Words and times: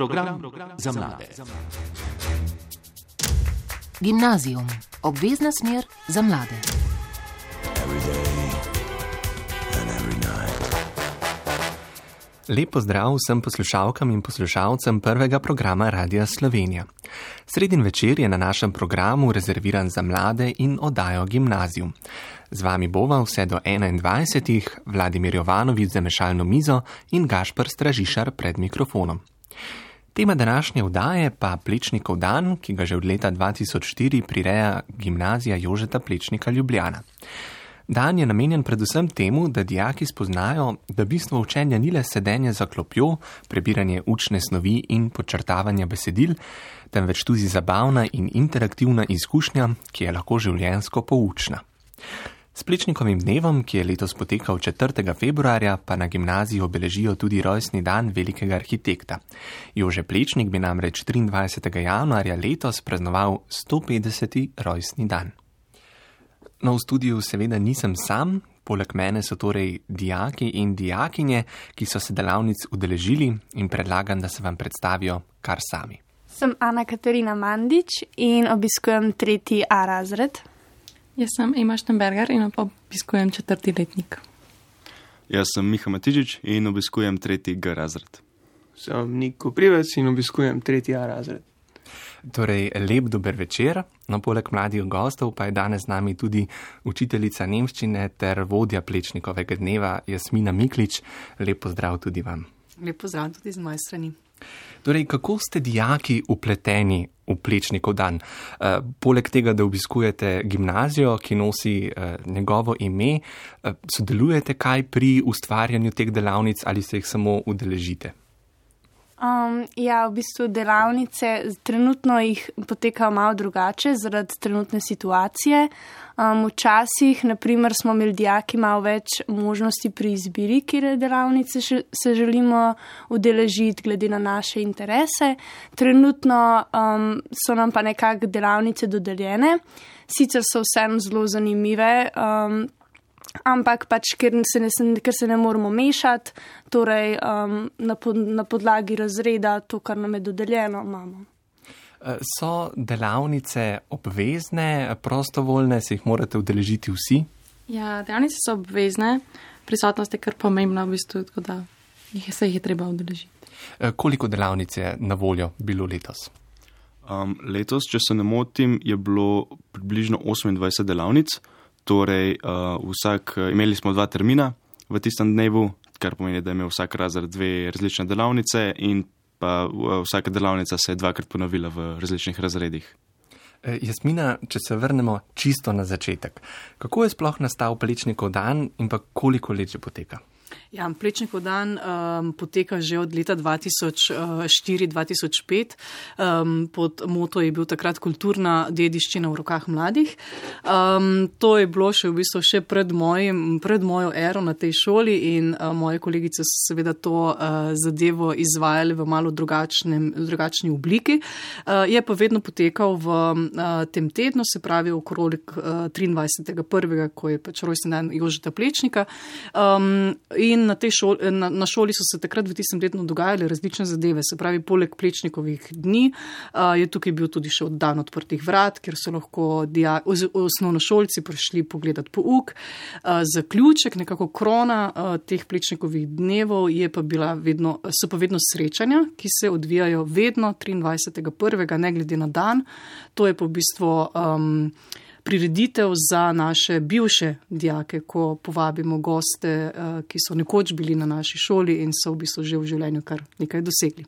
Program 0.00 0.42
za 0.78 0.92
mlade. 0.92 1.26
Gimnazijum, 4.00 4.66
obvezna 5.02 5.52
smer 5.52 5.84
za 6.08 6.22
mlade. 6.22 6.56
Lepo 12.48 12.80
zdrav 12.80 13.14
vsem 13.14 13.40
poslušalkam 13.40 14.10
in 14.10 14.22
poslušalcem 14.22 15.00
prvega 15.00 15.38
programa 15.38 15.90
Radia 15.90 16.26
Slovenija. 16.26 16.84
Sredin 17.46 17.82
večer 17.82 18.20
je 18.20 18.28
na 18.28 18.36
našem 18.36 18.72
programu 18.72 19.32
rezerviran 19.32 19.90
za 19.90 20.02
mlade 20.02 20.52
in 20.58 20.78
oddajo 20.82 21.24
gimnazijum. 21.24 21.92
Z 22.50 22.62
vami 22.62 22.88
bova 22.88 23.22
vse 23.22 23.46
do 23.46 23.58
21. 23.64 24.68
Vladimir 24.86 25.34
Jovanovič 25.34 25.90
za 25.92 26.00
mešalno 26.00 26.44
mizo 26.44 26.80
in 27.10 27.26
Gašpr 27.26 27.68
Stražišar 27.68 28.30
pred 28.30 28.58
mikrofonom. 28.58 29.20
Tema 30.20 30.34
današnje 30.34 30.82
vdaje 30.82 31.30
pa 31.30 31.56
Plečnikov 31.56 32.16
dan, 32.16 32.56
ki 32.56 32.74
ga 32.76 32.84
že 32.84 32.96
od 32.96 33.04
leta 33.04 33.30
2004 33.30 34.22
prireja 34.22 34.80
gimnazija 34.88 35.56
Jožeta 35.56 35.98
Plečnika 35.98 36.50
Ljubljana. 36.50 37.02
Dan 37.88 38.18
je 38.18 38.26
namenjen 38.26 38.62
predvsem 38.62 39.08
temu, 39.08 39.48
da 39.48 39.62
dijaki 39.62 40.06
spoznajo, 40.06 40.74
da 40.88 41.04
bistvo 41.04 41.40
učenja 41.40 41.78
ni 41.78 41.90
le 41.90 42.02
sedenje 42.04 42.52
za 42.52 42.66
klopjo, 42.66 43.16
prebiranje 43.48 44.02
učne 44.06 44.40
snovi 44.40 44.84
in 44.88 45.10
počrtavanje 45.10 45.86
besedil, 45.86 46.34
temveč 46.90 47.24
tudi 47.24 47.48
zabavna 47.48 48.06
in 48.12 48.30
interaktivna 48.34 49.04
izkušnja, 49.08 49.68
ki 49.92 50.04
je 50.04 50.12
lahko 50.12 50.38
življensko 50.38 51.02
poučna. 51.02 51.60
S 52.60 52.64
Plečnikovim 52.64 53.16
dnevom, 53.16 53.62
ki 53.64 53.78
je 53.78 53.84
letos 53.88 54.12
potekal 54.12 54.58
4. 54.60 55.14
februarja, 55.16 55.78
pa 55.80 55.96
na 55.96 56.08
gimnaziji 56.12 56.60
obeležijo 56.60 57.14
tudi 57.16 57.40
rojstni 57.40 57.80
dan 57.82 58.10
velikega 58.12 58.54
arhitekta. 58.54 59.16
Jože 59.74 60.02
Plečnik 60.02 60.50
bi 60.52 60.60
namreč 60.60 61.00
23. 61.08 61.80
januarja 61.80 62.36
letos 62.36 62.82
praznoval 62.84 63.38
150. 63.48 64.60
rojstni 64.60 65.08
dan. 65.08 65.32
No, 66.60 66.76
v 66.76 66.84
studiu 66.84 67.22
seveda 67.24 67.56
nisem 67.58 67.96
sam, 67.96 68.42
poleg 68.64 68.92
mene 68.92 69.24
so 69.24 69.40
torej 69.40 69.80
dijaki 69.88 70.50
in 70.60 70.76
dijakinje, 70.76 71.44
ki 71.74 71.88
so 71.88 71.96
se 71.96 72.12
delavnic 72.12 72.68
udeležili 72.70 73.32
in 73.54 73.72
predlagam, 73.72 74.20
da 74.20 74.28
se 74.28 74.42
vam 74.42 74.60
predstavijo 74.60 75.22
kar 75.40 75.64
sami. 75.64 75.96
Sem 76.28 76.52
Ana 76.60 76.84
Katarina 76.84 77.34
Mandič 77.34 78.04
in 78.16 78.52
obiskujem 78.52 79.12
tretji 79.12 79.64
A 79.64 79.86
razred. 79.86 80.59
Jaz 81.20 81.34
sem 81.36 81.52
Ema 81.56 81.76
Štenberger 81.76 82.30
in 82.30 82.50
obiskujem 82.56 83.30
četrti 83.30 83.74
letnik. 83.78 84.16
Jaz 85.28 85.50
sem 85.54 85.66
Miha 85.68 85.90
Matižič 85.90 86.38
in 86.42 86.66
obiskujem 86.66 87.18
tretji 87.20 87.54
G 87.54 87.74
razred. 87.74 88.20
Sem 88.76 89.18
Niko 89.18 89.50
Privec 89.52 89.96
in 89.96 90.08
obiskujem 90.08 90.60
tretji 90.60 90.94
A 90.96 91.06
razred. 91.06 91.42
Torej, 92.32 92.70
lep 92.88 93.12
dober 93.12 93.36
večer. 93.36 93.82
No, 94.08 94.20
poleg 94.20 94.48
mladih 94.52 94.88
gostov 94.88 95.34
pa 95.36 95.44
je 95.44 95.52
danes 95.52 95.84
z 95.84 95.92
nami 95.92 96.16
tudi 96.16 96.46
učiteljica 96.84 97.46
nemščine 97.46 98.08
ter 98.16 98.40
vodja 98.48 98.80
plečnikovega 98.80 99.60
dneva 99.60 99.98
Jasmina 100.06 100.52
Miklič. 100.52 101.02
Lep 101.38 101.60
pozdrav 101.60 102.00
tudi 102.00 102.24
vam. 102.24 102.46
Lep 102.80 102.96
pozdrav 102.96 103.36
tudi 103.36 103.52
z 103.52 103.60
moje 103.60 103.76
strani. 103.78 104.12
Torej, 104.82 105.04
kako 105.06 105.38
ste 105.38 105.60
dijaki 105.60 106.22
upleteni 106.28 107.04
v 107.26 107.36
plečnikov 107.36 107.94
dan? 107.94 108.16
E, 108.16 108.72
poleg 109.00 109.28
tega, 109.28 109.52
da 109.52 109.64
obiskujete 109.64 110.40
gimnazijo, 110.44 111.18
ki 111.18 111.36
nosi 111.36 111.74
e, 111.88 112.14
njegovo 112.26 112.76
ime, 112.80 113.20
e, 113.20 113.74
sodelujete 113.96 114.54
kaj 114.54 114.86
pri 114.88 115.20
ustvarjanju 115.26 115.92
teh 115.92 116.12
delavnic 116.12 116.64
ali 116.64 116.82
se 116.82 116.96
jih 116.96 117.06
samo 117.06 117.42
udeležite? 117.46 118.12
Um, 119.20 119.66
ja, 119.76 120.06
v 120.08 120.14
bistvu 120.16 120.46
delavnice 120.48 121.52
trenutno 121.62 122.20
jih 122.24 122.40
potekajo 122.68 123.10
malo 123.10 123.34
drugače 123.34 123.92
zaradi 123.94 124.38
trenutne 124.40 124.80
situacije. 124.80 125.68
Um, 126.16 126.46
včasih, 126.46 127.24
naprimer, 127.24 127.72
smo 127.82 127.92
imeli 127.92 128.12
dijaki 128.12 128.56
malo 128.56 128.80
več 128.80 129.20
možnosti 129.28 129.90
pri 129.90 130.14
izbiri, 130.16 130.62
kjer 130.64 130.96
delavnice 130.96 131.60
še, 131.60 131.82
se 131.92 132.14
želimo 132.14 132.74
udeležiti, 133.12 133.82
glede 133.82 134.08
na 134.08 134.18
naše 134.18 134.62
interese. 134.62 135.34
Trenutno 135.76 136.40
um, 136.72 137.12
so 137.44 137.54
nam 137.54 137.76
pa 137.76 137.82
nekako 137.82 138.26
delavnice 138.26 138.88
dodeljene, 138.88 139.58
sicer 140.08 140.40
so 140.48 140.64
vseeno 140.64 140.96
zelo 140.98 141.26
zanimive. 141.28 142.08
Um, 142.16 142.62
Ampak 143.46 143.86
pač, 143.86 144.14
ker 144.18 144.34
se 144.42 144.60
ne, 144.62 144.70
ker 145.00 145.14
se 145.14 145.26
ne 145.30 145.36
moramo 145.38 145.70
mešati, 145.70 146.32
torej 146.70 147.14
um, 147.22 147.68
na, 147.78 147.94
pod, 147.94 148.18
na 148.18 148.44
podlagi 148.44 148.96
razreda, 148.98 149.60
to, 149.60 149.78
kar 149.78 149.98
nam 149.98 150.16
je 150.18 150.20
dodeljeno, 150.30 150.82
imamo. 150.82 151.24
Eh, 152.00 152.18
so 152.24 152.70
delavnice 152.76 153.84
obvezne, 153.90 154.96
prostovoljne, 155.02 155.80
se 155.80 155.94
jih 155.94 156.06
morate 156.06 156.38
udeležiti 156.38 156.90
vsi? 156.90 157.20
Ja, 157.68 158.00
delavnice 158.02 158.40
so 158.42 158.56
obvezne, 158.58 159.20
prisotnost 159.68 160.14
je 160.16 160.20
kar 160.20 160.34
pomembna, 160.34 160.84
v 160.88 160.96
bistvu, 160.96 161.22
tako 161.28 161.46
da 161.46 161.60
jih, 162.12 162.32
se 162.34 162.48
jih 162.48 162.58
je 162.58 162.64
treba 162.66 162.88
udeležiti. 162.88 163.54
Eh, 163.78 163.92
koliko 163.96 164.28
delavnic 164.28 164.76
je 164.76 164.96
na 164.98 165.14
voljo 165.14 165.52
bilo 165.58 165.86
letos? 165.86 166.30
Um, 167.10 167.36
letos, 167.42 167.86
če 167.90 167.98
se 168.02 168.14
ne 168.14 168.22
motim, 168.22 168.78
je 168.84 168.96
bilo 168.96 169.46
približno 169.72 170.18
28 170.24 170.84
delavnic. 170.86 171.38
Torej, 171.90 172.36
uh, 172.38 172.78
vsak, 172.78 173.34
imeli 173.50 173.74
smo 173.74 173.90
dva 173.90 174.06
termina 174.06 174.52
v 174.86 175.00
tistem 175.02 175.32
dnevu, 175.34 175.64
kar 175.98 176.14
pomeni, 176.14 176.38
da 176.38 176.52
je 176.52 176.58
imel 176.60 176.70
vsak 176.70 176.94
razred 176.94 177.30
dve 177.34 177.72
različne 177.74 178.06
delavnice, 178.06 178.68
in 178.78 179.02
pa 179.42 179.64
uh, 179.66 179.98
vsaka 180.04 180.30
delavnica 180.30 180.78
se 180.78 180.92
je 180.92 181.00
dvakrat 181.02 181.26
ponovila 181.28 181.68
v 181.74 181.96
različnih 181.98 182.38
razredih. 182.40 182.86
E, 183.62 183.76
Jasmina, 183.82 184.36
če 184.48 184.62
se 184.68 184.76
vrnemo 184.76 185.18
čisto 185.34 185.72
na 185.76 185.84
začetek, 185.84 186.40
kako 186.78 187.04
je 187.04 187.12
sploh 187.12 187.40
nastal 187.44 187.76
Plečnikov 187.76 188.30
dan 188.32 188.68
in 188.78 188.88
pa 188.88 189.02
koliko 189.12 189.52
let 189.52 189.74
že 189.74 189.82
poteka? 189.82 190.22
Ja, 190.70 190.86
Plečnikov 190.86 191.42
dan 191.42 191.82
um, 191.82 192.30
poteka 192.30 192.78
že 192.78 193.02
od 193.02 193.10
leta 193.10 193.34
2004-2005. 193.34 195.74
Um, 196.14 196.70
pod 196.70 197.02
moto 197.10 197.42
je 197.42 197.50
bil 197.50 197.66
takrat 197.66 197.98
kulturna 197.98 198.70
dediščina 198.70 199.26
v 199.26 199.34
rokah 199.34 199.66
mladih. 199.66 200.14
Um, 200.62 201.26
to 201.42 201.58
je 201.58 201.66
bilo 201.66 201.90
še 201.90 202.14
v 202.14 202.22
bistvu 202.22 202.38
še 202.38 202.62
pred, 202.62 202.86
mojim, 202.94 203.58
pred 203.58 203.82
mojo 203.82 204.14
ero 204.14 204.38
na 204.38 204.54
tej 204.54 204.70
šoli 204.78 205.34
in 205.34 205.58
uh, 205.58 205.74
moje 205.74 205.98
kolegice 205.98 206.46
so 206.46 206.70
seveda 206.70 206.94
to 206.94 207.34
uh, 207.34 207.74
zadevo 207.74 208.30
izvajale 208.30 208.94
v 208.94 209.02
malo 209.10 209.34
drugačni 209.34 210.70
obliki. 210.70 211.18
Uh, 211.66 211.82
je 211.90 211.98
pa 211.98 212.14
vedno 212.14 212.38
potekal 212.38 212.94
v 212.94 213.10
uh, 213.10 213.90
tem 213.90 214.06
tednu, 214.06 214.46
se 214.46 214.62
pravi 214.62 214.94
okrog 214.94 215.34
uh, 215.34 215.90
23.1., 215.90 217.10
ko 217.10 217.34
je 217.34 217.42
pač 217.42 217.66
rojsten 217.66 217.90
dan 217.90 218.14
Jožeta 218.14 218.54
Plečnika. 218.54 219.10
Um, 219.50 220.14
In 220.59 220.59
na, 220.66 220.76
šol, 220.90 221.16
na, 221.30 221.48
na 221.50 221.66
šoli 221.66 221.94
so 221.96 222.04
se 222.06 222.20
takrat 222.20 222.48
v 222.48 222.54
tistem 222.58 222.80
letu 222.82 223.02
dogajale 223.06 223.48
različne 223.48 223.86
zadeve. 223.86 224.22
Se 224.26 224.36
pravi, 224.36 224.62
poleg 224.62 224.94
plečnikovih 224.96 225.70
dni 225.70 226.10
uh, 226.12 226.74
je 226.78 226.86
tukaj 226.90 227.14
bil 227.16 227.30
tudi 227.32 227.52
še 227.52 227.68
dan 227.70 228.02
odprtih 228.02 228.42
vrat, 228.46 228.80
kjer 228.82 228.96
so 228.98 229.14
lahko 229.14 229.48
osnovnošolci 229.66 231.24
prišli 231.26 231.64
pogledati 231.64 232.12
pouk. 232.12 232.54
Uh, 232.54 233.22
zaključek, 233.24 233.98
nekako 234.00 234.30
krona 234.34 234.80
uh, 234.90 235.12
teh 235.18 235.44
plečnikovih 235.46 236.08
dnevov 236.08 236.70
pa 236.92 237.02
vedno, 237.34 237.78
so 237.90 238.08
pa 238.10 238.16
vedno 238.16 238.38
srečanja, 238.40 239.04
ki 239.16 239.28
se 239.40 239.50
odvijajo 239.50 240.04
vedno 240.04 240.54
23.1., 240.54 241.78
ne 241.78 241.92
glede 241.92 242.16
na 242.16 242.26
dan. 242.26 242.64
To 243.14 243.26
je 243.26 243.34
pa 243.34 243.44
v 243.44 243.54
bistvu. 243.60 243.92
Um, 244.14 244.72
prireditev 245.24 245.92
za 246.10 246.32
naše 246.32 246.80
bivše 246.80 247.34
dijake, 247.50 248.00
ko 248.00 248.34
povabimo 248.42 248.98
goste, 248.98 249.48
eh, 249.48 250.02
ki 250.08 250.18
so 250.28 250.34
nekoč 250.34 250.72
bili 250.72 250.94
na 250.94 251.06
naši 251.06 251.38
šoli 251.38 251.82
in 251.82 251.92
so 251.92 252.12
v 252.12 252.16
bistvu 252.24 252.42
že 252.42 252.58
v 252.58 252.66
življenju 252.66 253.02
kar 253.02 253.22
nekaj 253.38 253.62
dosegli. 253.62 254.04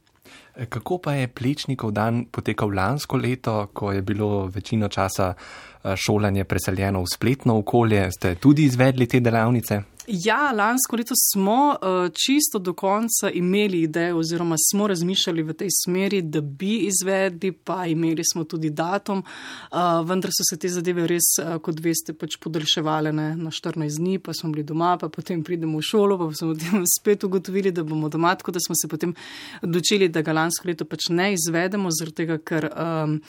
E, 0.57 0.67
kako 0.67 0.99
pa 0.99 1.15
je 1.15 1.29
Plečnikov 1.29 1.93
dan 1.93 2.25
potekal 2.31 2.75
lansko 2.75 3.17
leto, 3.17 3.71
ko 3.73 3.93
je 3.93 4.03
bilo 4.03 4.47
večino 4.47 4.89
časa 4.89 5.35
eh, 5.35 5.97
šolanje 5.97 6.45
preseljeno 6.45 7.03
v 7.03 7.07
spletno 7.15 7.59
okolje? 7.59 8.11
Ste 8.13 8.35
tudi 8.35 8.65
izvedli 8.65 9.07
te 9.07 9.21
delavnice? 9.21 9.83
Ja, 10.07 10.53
lansko 10.53 10.97
leto 10.97 11.15
smo 11.33 11.69
uh, 11.75 12.11
čisto 12.11 12.59
do 12.59 12.73
konca 12.75 13.31
imeli 13.31 13.83
idejo, 13.83 14.19
oziroma 14.19 14.57
smo 14.71 14.87
razmišljali 14.87 15.43
v 15.43 15.55
tej 15.55 15.69
smeri, 15.85 16.23
da 16.23 16.41
bi 16.41 16.77
izvedli, 16.77 17.53
pa 17.53 17.87
imeli 17.87 18.23
smo 18.33 18.45
tudi 18.45 18.71
datum, 18.71 19.23
uh, 19.23 20.09
vendar 20.09 20.31
so 20.35 20.43
se 20.51 20.59
te 20.59 20.69
zadeve 20.69 21.07
res, 21.07 21.29
uh, 21.39 21.55
kot 21.63 21.79
veste, 21.81 22.17
pač 22.19 22.35
podaljševale 22.43 23.13
ne, 23.13 23.29
na 23.37 23.55
14 23.55 24.03
dni, 24.03 24.19
pa 24.19 24.35
smo 24.35 24.51
bili 24.51 24.67
doma, 24.67 24.97
pa 24.99 25.09
potem 25.09 25.45
pridemo 25.47 25.79
v 25.79 25.87
šolo, 25.87 26.19
pa 26.19 26.35
smo 26.35 26.51
potem 26.57 26.83
spet 26.99 27.25
ugotovili, 27.25 27.71
da 27.71 27.87
bomo 27.87 28.11
doma, 28.11 28.35
tako 28.35 28.59
da 28.59 28.65
smo 28.67 28.75
se 28.75 28.91
potem 28.91 29.15
odločili, 29.63 30.11
da 30.11 30.27
ga 30.27 30.35
lansko 30.35 30.67
leto 30.69 30.85
pač 30.85 31.13
ne 31.15 31.33
izvedemo, 31.39 31.95
zaradi 31.95 32.25
tega, 32.25 32.43
ker. 32.43 32.73
Um, 32.75 33.21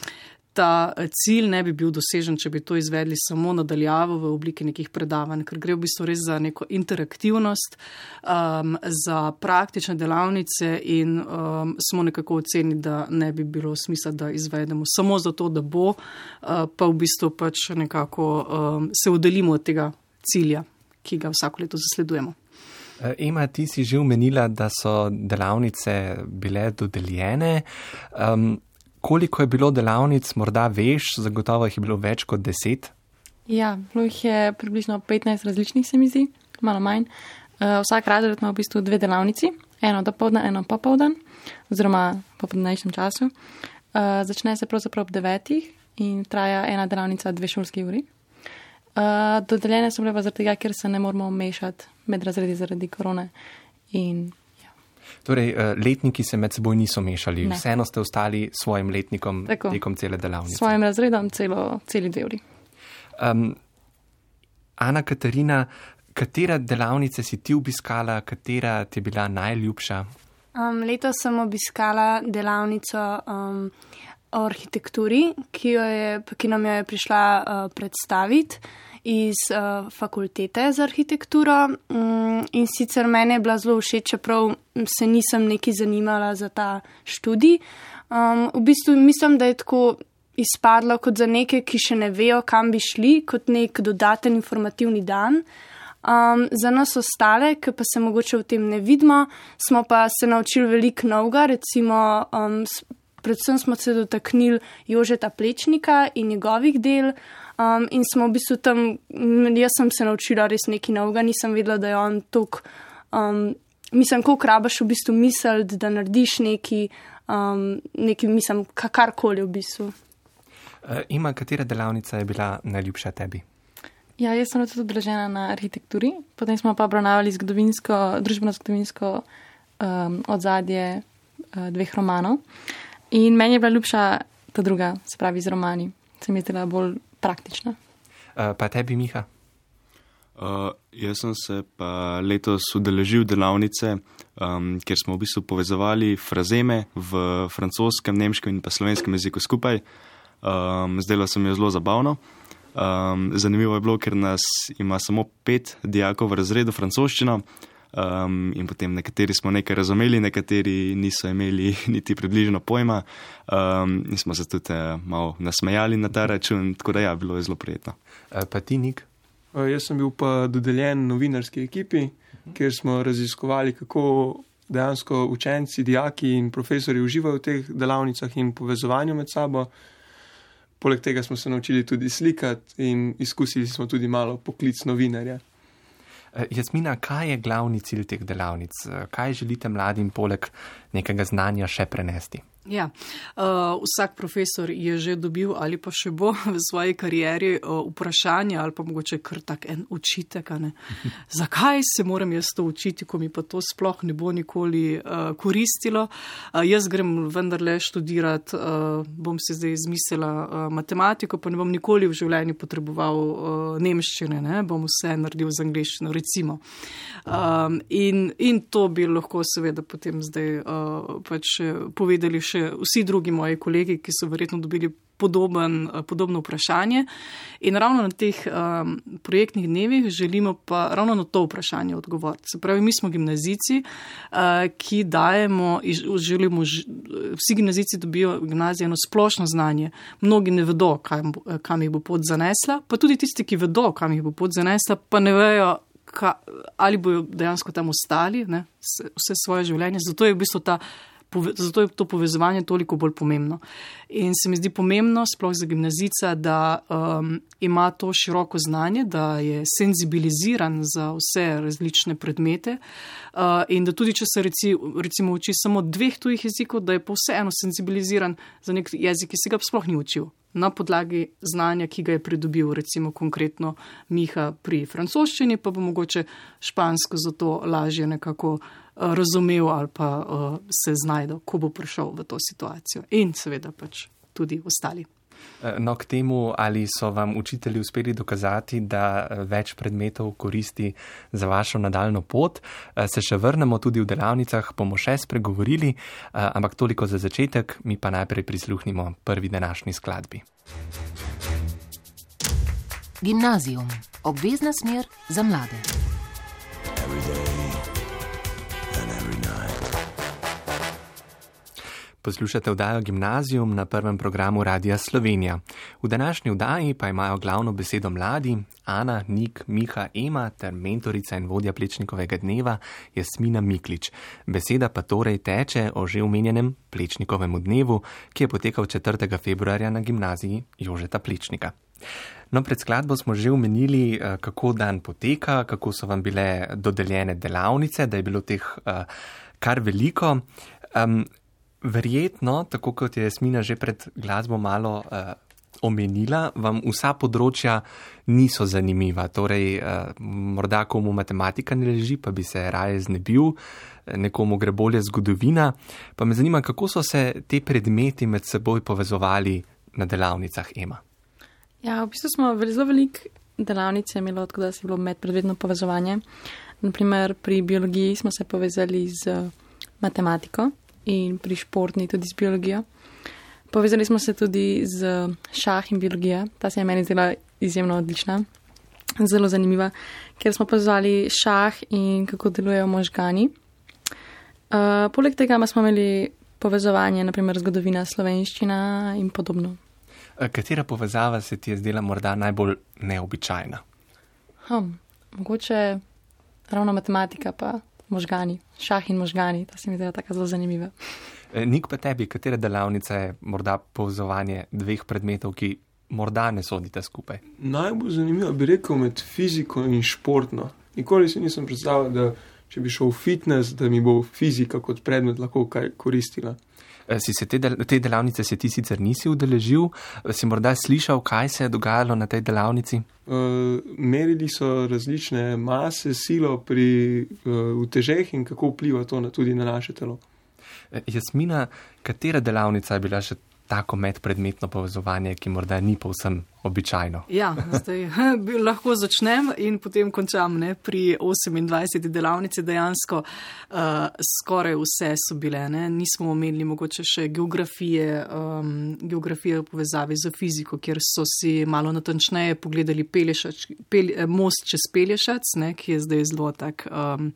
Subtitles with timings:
[0.53, 4.67] ta eh, cilj ne bi bil dosežen, če bi to izvedli samo nadaljavo v obliki
[4.67, 7.77] nekih predavanj, ker gre v bistvu res za neko interaktivnost,
[8.23, 14.31] um, za praktične delavnice in um, smo nekako ocenili, da ne bi bilo smisla, da
[14.31, 19.65] izvedemo samo zato, da bo, uh, pa v bistvu pač nekako um, se oddelimo od
[19.65, 19.91] tega
[20.23, 20.63] cilja,
[21.03, 22.33] ki ga vsako leto zasledujemo.
[23.03, 27.61] Eh, Ema, ti si že omenila, da so delavnice bile dodeljene.
[28.15, 28.61] Um,
[29.03, 32.87] koliko je bilo delavnic, morda veš, zagotovo jih je bilo več kot deset?
[33.51, 36.27] Ja, bilo jih je približno 15 različnih, se mi zdi,
[36.61, 37.09] malo manj.
[37.59, 39.49] Uh, vsak razred ima v bistvu dve delavnici,
[39.83, 41.17] eno do povdne, eno popovdan,
[41.71, 43.27] oziroma po podnajšnjem času.
[43.27, 45.67] Uh, začne se pravzaprav ob devetih
[45.99, 48.05] in traja ena delavnica dve šolski uri.
[48.95, 52.87] Uh, dodeljene so bile pa zaradi tega, ker se ne moramo mešati med razredi zaradi
[52.87, 53.27] korone.
[53.99, 54.29] In.
[55.23, 57.55] Torej, uh, letniki se med seboj niso mešali, Ne.
[57.55, 59.69] vseeno ste ostali svojim letnikom Tako.
[59.71, 60.57] tekom cele delavnice.
[60.57, 62.39] svojim razredom celo, celi dve uri.
[63.31, 63.55] Um,
[64.75, 65.65] Ana Katarina,
[66.13, 70.05] katere delavnice si ti obiskala, katera ti je bila najljubša?
[70.55, 73.71] Um, letos sem obiskala delavnico um,
[74.31, 78.59] o arhitekturi, ki, jo je, ki nam jo je prišla uh, predstaviti
[79.03, 81.69] iz uh, fakultete za arhitekturo.
[81.89, 84.55] Um, in sicer meni je bila zelo všeč, čeprav
[84.97, 87.59] se nisem neki zanimala za ta študij.
[88.09, 89.95] Um, v bistvu mislim, da je tako
[90.37, 95.03] izpadlo kot za neke, ki še ne vejo, kam bi šli, kot nek dodaten informativni
[95.05, 95.43] dan.
[96.03, 99.25] Um, za nas ostale, ki pa se mogoče v tem ne vidimo,
[99.57, 101.99] smo pa se naučili veliko novega, recimo,
[102.35, 102.63] um,
[103.23, 107.13] predvsem smo se dotaknili Jožeta Plečnika in njegovih del.
[107.53, 108.79] Um, in smo v bistvu tam,
[109.55, 112.63] jaz sem se naučila res nekaj novega, nisem vedela, da je on tok.
[113.13, 113.53] Um,
[113.91, 116.87] mislim, koliko rabaš v bistvu misliti, da narediš neki,
[117.29, 119.91] um, neki mislim, ka- karkoli v bistvu.
[120.83, 123.43] Uh, Ima, katera delavnica je bila najljubša tebi?
[124.17, 130.23] Ja, jaz sem bila tudi udeležena na arhitekturi, potem smo pa obravnavali zgodovinsko, družbeno-zgodovinsko um,
[130.27, 132.41] odzadje uh, dveh romanov.
[133.13, 134.17] In meni je bila ljubša
[134.53, 137.75] ta druga, se pravi z romani, se mi je zdela bolj praktična.
[138.35, 139.23] Uh, pa tebi, Miha?
[140.33, 143.99] Uh, jaz sem se pa letos udeležil delavnice,
[144.41, 149.83] um, kjer smo v bistvu povezovali frazeme v francoskem, nemškem in pa slovenskem jeziku skupaj.
[150.41, 152.17] Um, zdelo se mi je zelo zabavno.
[152.73, 154.41] Um, zanimivo je bilo, ker nas
[154.79, 157.43] ima samo pet dijakov v razredu francoščino.
[157.93, 163.01] Um, in potem nekateri smo nekaj razumeli, nekateri niso imeli niti približno pojma,
[163.51, 167.35] um, in smo se tudi uh, malo nasmejali na ta račun, tako da ja, bilo
[167.35, 167.93] je zelo prijetno.
[168.49, 169.03] Pa ti, Nik?
[169.53, 172.07] Jaz sem bil pa dodeljen novinarski ekipi,
[172.53, 179.15] kjer smo raziskovali, kako dejansko učenci, dijaki in profesori uživajo v teh delavnicah in povezovanju
[179.15, 179.65] med sabo.
[180.79, 185.39] Poleg tega smo se naučili tudi slikati in izkusili smo tudi malo poklic novinarja.
[186.33, 188.73] Uh, Jasmina, kaj je glavni cilj teh delavnic?
[188.87, 190.49] Uh, kaj želite mladim poleg
[190.93, 192.41] nekega znanja še prenesti?
[192.63, 192.89] Ja,
[193.35, 193.43] uh,
[193.83, 198.71] vsak profesor je že dobil ali pa še bo v svoji karieri uh, vprašanje ali
[198.71, 200.47] pa mogoče kar tak en učitek.
[201.39, 205.35] Zakaj se moram jaz to učiti, ko mi pa to sploh ne bo nikoli uh,
[205.35, 206.07] koristilo?
[206.53, 211.67] Uh, jaz grem vendarle študirati, uh, bom si zdaj izmislila uh, matematiko, pa ne bom
[211.67, 214.63] nikoli v življenju potreboval uh, nemščine, ne?
[214.63, 216.61] bom vse naredil z angliščino, recimo.
[217.27, 221.59] Um, in, in to bi lahko seveda potem zdaj uh, pač
[221.95, 227.05] povedali še vsi drugi moji kolegi, ki so verjetno dobili podoben, eh, podobno vprašanje.
[227.59, 232.43] In ravno na teh um, projektnih dnevih želimo pa ravno na to vprašanje odgovoriti.
[232.51, 233.83] Se pravi, mi smo gimnazici,
[234.31, 234.37] uh,
[234.77, 235.79] ki dajemo,
[236.17, 236.61] želimo,
[237.35, 239.91] vsi gimnazici dobijo v gimnaziji eno splošno znanje.
[240.21, 243.91] Mnogi ne vedo, kam, bo- kam jih bo pot zanesla, pa tudi tisti, ki vedo,
[243.91, 246.33] kam jih bo pot zanesla, pa ne vejo, ka,
[246.77, 248.65] ali bojo dejansko tam ostali ne,
[249.15, 249.99] vse svoje življenje.
[250.03, 250.79] Zato je v bistvu ta.
[251.55, 253.59] Zato je to povezovanje toliko bolj pomembno.
[254.09, 259.39] In se mi zdi pomembno, sploh za gimnazica, da um, ima to široko znanje, da
[259.39, 265.55] je senzibiliziran za vse različne predmete uh, in da tudi, če se reci, recimo uči
[265.55, 269.61] samo dveh tujih jezikov, da je pa vseeno senzibiliziran za nek jezik, ki se ga
[269.69, 270.29] sploh ni učil.
[270.53, 273.73] Na podlagi znanja, ki ga je pridobil, recimo konkretno
[274.13, 276.23] Miha pri francoščini, pa bo mogoče
[276.61, 282.23] špansko zato lažje nekako uh, razumel ali pa uh, se znajdel, ko bo prišel v
[282.23, 283.03] to situacijo.
[283.11, 285.05] In seveda pač tudi ostali.
[285.79, 290.93] No, k temu, ali so vam učitelji uspeli dokazati, da več predmetov koristi
[291.31, 292.59] za vašo nadaljno pot,
[293.07, 295.93] se še vrnemo tudi v delavnicah, bomo še spregovorili,
[296.33, 300.43] ampak toliko za začetek, mi pa najprej prisluhnimo prvi današnji skladbi.
[303.23, 303.87] Gimnazijum,
[304.27, 305.79] obvezna smer za mlade.
[312.23, 315.59] Poslušate vdajo Gimnazijum na prvem programu Radia Slovenija.
[316.01, 321.47] V današnji vdaji pa imajo glavno besedo mladi Ana, Nik, Miha, Ema ter mentorica in
[321.47, 322.77] vodja Plečnikovega dneva
[323.15, 324.11] Jasmina Miklič.
[324.45, 328.01] Beseda pa torej teče o že omenjenem Plečnikovem dnevu,
[328.33, 329.37] ki je potekal 4.
[329.37, 331.71] februarja na gimnaziji Jožeta Plečnika.
[332.51, 337.35] No, pred skladbo smo že omenili, eh, kako dan poteka, kako so vam bile dodeljene
[337.35, 339.03] delavnice, da je bilo teh uh,
[339.59, 340.39] kar veliko.
[340.95, 341.25] Um,
[341.83, 345.33] verjetno, tako kot je Jasmina že pred glasbo malo uh,
[345.81, 347.81] omenila, vam vsa področja
[348.31, 349.27] niso zanimiva.
[349.27, 353.51] Torej, uh, morda komu matematika ne leži, pa bi se raje znebil,
[354.15, 355.71] nekomu gre bolje zgodovina.
[356.15, 359.61] Pa me zanima, kako so se te predmeti med seboj povezovali
[359.99, 360.99] na delavnicah EMA.
[361.83, 366.19] Ja, v bistvu smo zelo veliko delavnic imeli, tako da se je bilo medpredmetno povezovanje.
[366.81, 369.49] Naprimer, pri biologiji smo se povezali z
[369.99, 370.71] matematiko
[371.05, 372.83] in pri športni tudi z biologijo.
[373.71, 378.43] Povezali smo se tudi z šah in biologijo, ta se je meni zdela izjemno odlična,
[379.29, 379.89] zelo zanimiva,
[380.37, 383.49] ker smo povezali šah in kako delujejo možgani.
[384.73, 386.29] Uh, poleg tega smo imeli
[386.59, 388.77] povezovanje, naprimer zgodovina slovenščina
[389.17, 389.75] in podobno.
[390.51, 393.79] Katera povezava se ti je zdela morda najbolj neobičajna?
[394.67, 394.89] Hm,
[395.37, 395.99] mogoče
[396.69, 397.79] ravno matematika pa
[398.13, 400.89] možgani, šah in možgani, to se mi zdi tako zelo zanimivo.
[401.53, 405.75] E, Nik pa tebi, katera delavnica je morda povezovanje dveh predmetov, ki
[406.13, 407.41] morda ne sodite skupaj?
[407.57, 410.69] Najbolj zanimivo bi rekel med fiziko in športno.
[410.95, 412.31] Nikoli si nisem predstavljal, da
[412.69, 416.55] če bi šel v fitness, da mi bo fizika kot predmet lahko kaj koristila.
[417.07, 419.89] Eh, si se te, del, te delavnice se ti sicer nisi udeležil,
[420.23, 423.01] eh, si morda slišal, kaj se je dogajalo na tej delavnici?
[423.25, 429.53] Uh, merili so različne mase, silo pri uh, utežeh in kako vpliva to na, tudi
[429.55, 430.19] na naše telo.
[431.07, 431.67] Jasmina,
[432.03, 433.35] katera delavnica je bila še
[433.67, 437.23] tako medpredmetno povezovanje, ki morda ni povsem običajno.
[437.29, 438.09] Ja, zdaj
[438.67, 442.07] lahko začnem in potem končam ne, pri 28.
[442.07, 442.63] delavnici.
[442.63, 443.77] Dejansko uh,
[444.23, 445.65] skoraj vse so bile.
[445.69, 445.89] Ne.
[445.89, 451.91] Nismo omenili mogoče še geografije, um, geografije v povezavi z fiziko, kjer so si malo
[451.91, 456.87] natančneje pogledali pelešač, pel, most čez Pelješac, ne, ki je zdaj zelo tak.
[456.91, 457.33] Um,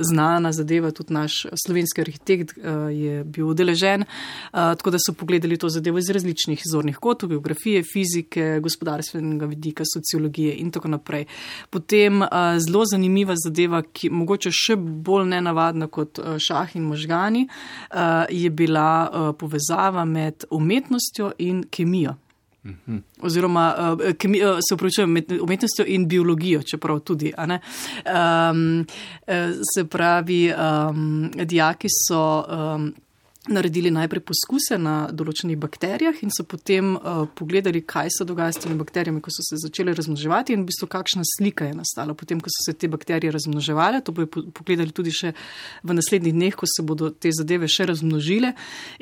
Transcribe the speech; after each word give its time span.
Znana 0.00 0.50
zadeva, 0.50 0.88
tudi 0.90 1.14
naš 1.14 1.44
slovenski 1.54 2.02
arhitekt 2.02 2.56
uh, 2.58 2.88
je 2.90 3.20
bil 3.22 3.52
udeležen, 3.52 4.02
uh, 4.02 4.72
tako 4.74 4.90
da 4.90 4.98
so 4.98 5.14
pogledali 5.14 5.29
to 5.38 5.68
zadevo 5.68 5.98
iz 5.98 6.10
različnih 6.10 6.62
zornih 6.64 6.96
kotov, 6.96 7.28
geografije, 7.28 7.82
fizike 7.82 8.60
gospodarstvenega 8.62 9.46
vidika, 9.46 9.84
sociologije 9.94 10.54
in 10.54 10.70
tako 10.70 10.88
naprej. 10.88 11.24
Potem 11.70 12.22
zelo 12.58 12.84
zanimiva 12.86 13.34
zadeva, 13.36 13.82
ki 13.82 14.10
mogoče 14.10 14.50
še 14.50 14.76
bolj 14.76 15.28
nenavadna 15.28 15.86
kot 15.86 16.18
šah 16.38 16.74
in 16.76 16.88
možgani, 16.88 17.46
je 18.30 18.50
bila 18.50 19.34
povezava 19.38 20.04
med 20.04 20.44
umetnostjo 20.50 21.32
in 21.38 21.64
kemijo. 21.70 22.16
Mhm. 22.64 22.96
Oziroma, 23.22 23.96
kemi, 24.18 24.38
se 24.68 24.74
upravičujem, 24.74 25.10
med 25.10 25.32
umetnostjo 25.40 25.84
in 25.88 26.08
biologijo, 26.08 26.62
čeprav 26.62 27.00
tudi. 27.00 27.32
Um, 27.36 28.86
se 29.74 29.84
pravi, 29.84 30.52
um, 30.52 31.30
dijaki 31.44 31.88
so. 32.08 32.44
Um, 32.48 32.94
naredili 33.50 33.90
najprej 33.90 34.22
poskuse 34.24 34.78
na 34.78 35.08
določenih 35.12 35.58
bakterijah 35.60 36.22
in 36.24 36.32
so 36.34 36.44
potem 36.48 36.94
uh, 36.96 37.24
pogledali, 37.36 37.82
kaj 37.86 38.10
se 38.14 38.26
dogaja 38.26 38.54
s 38.54 38.62
temi 38.62 38.76
bakterijami, 38.78 39.22
ko 39.22 39.32
so 39.34 39.44
se 39.46 39.58
začele 39.60 39.94
razmnoževati 39.96 40.54
in 40.54 40.64
v 40.64 40.70
bistvu 40.70 40.88
kakšna 40.90 41.24
slika 41.26 41.68
je 41.68 41.76
nastala. 41.78 42.14
Potem, 42.14 42.40
ko 42.40 42.52
so 42.52 42.64
se 42.66 42.74
te 42.78 42.88
bakterije 42.90 43.32
razmnoževale, 43.34 44.02
to 44.04 44.14
bodo 44.16 44.44
pogledali 44.56 44.94
tudi 44.94 45.14
še 45.14 45.32
v 45.82 45.96
naslednjih 45.96 46.34
dneh, 46.36 46.56
ko 46.58 46.68
se 46.70 46.84
bodo 46.86 47.10
te 47.10 47.32
zadeve 47.34 47.68
še 47.70 47.88
razmnožile. 47.90 48.52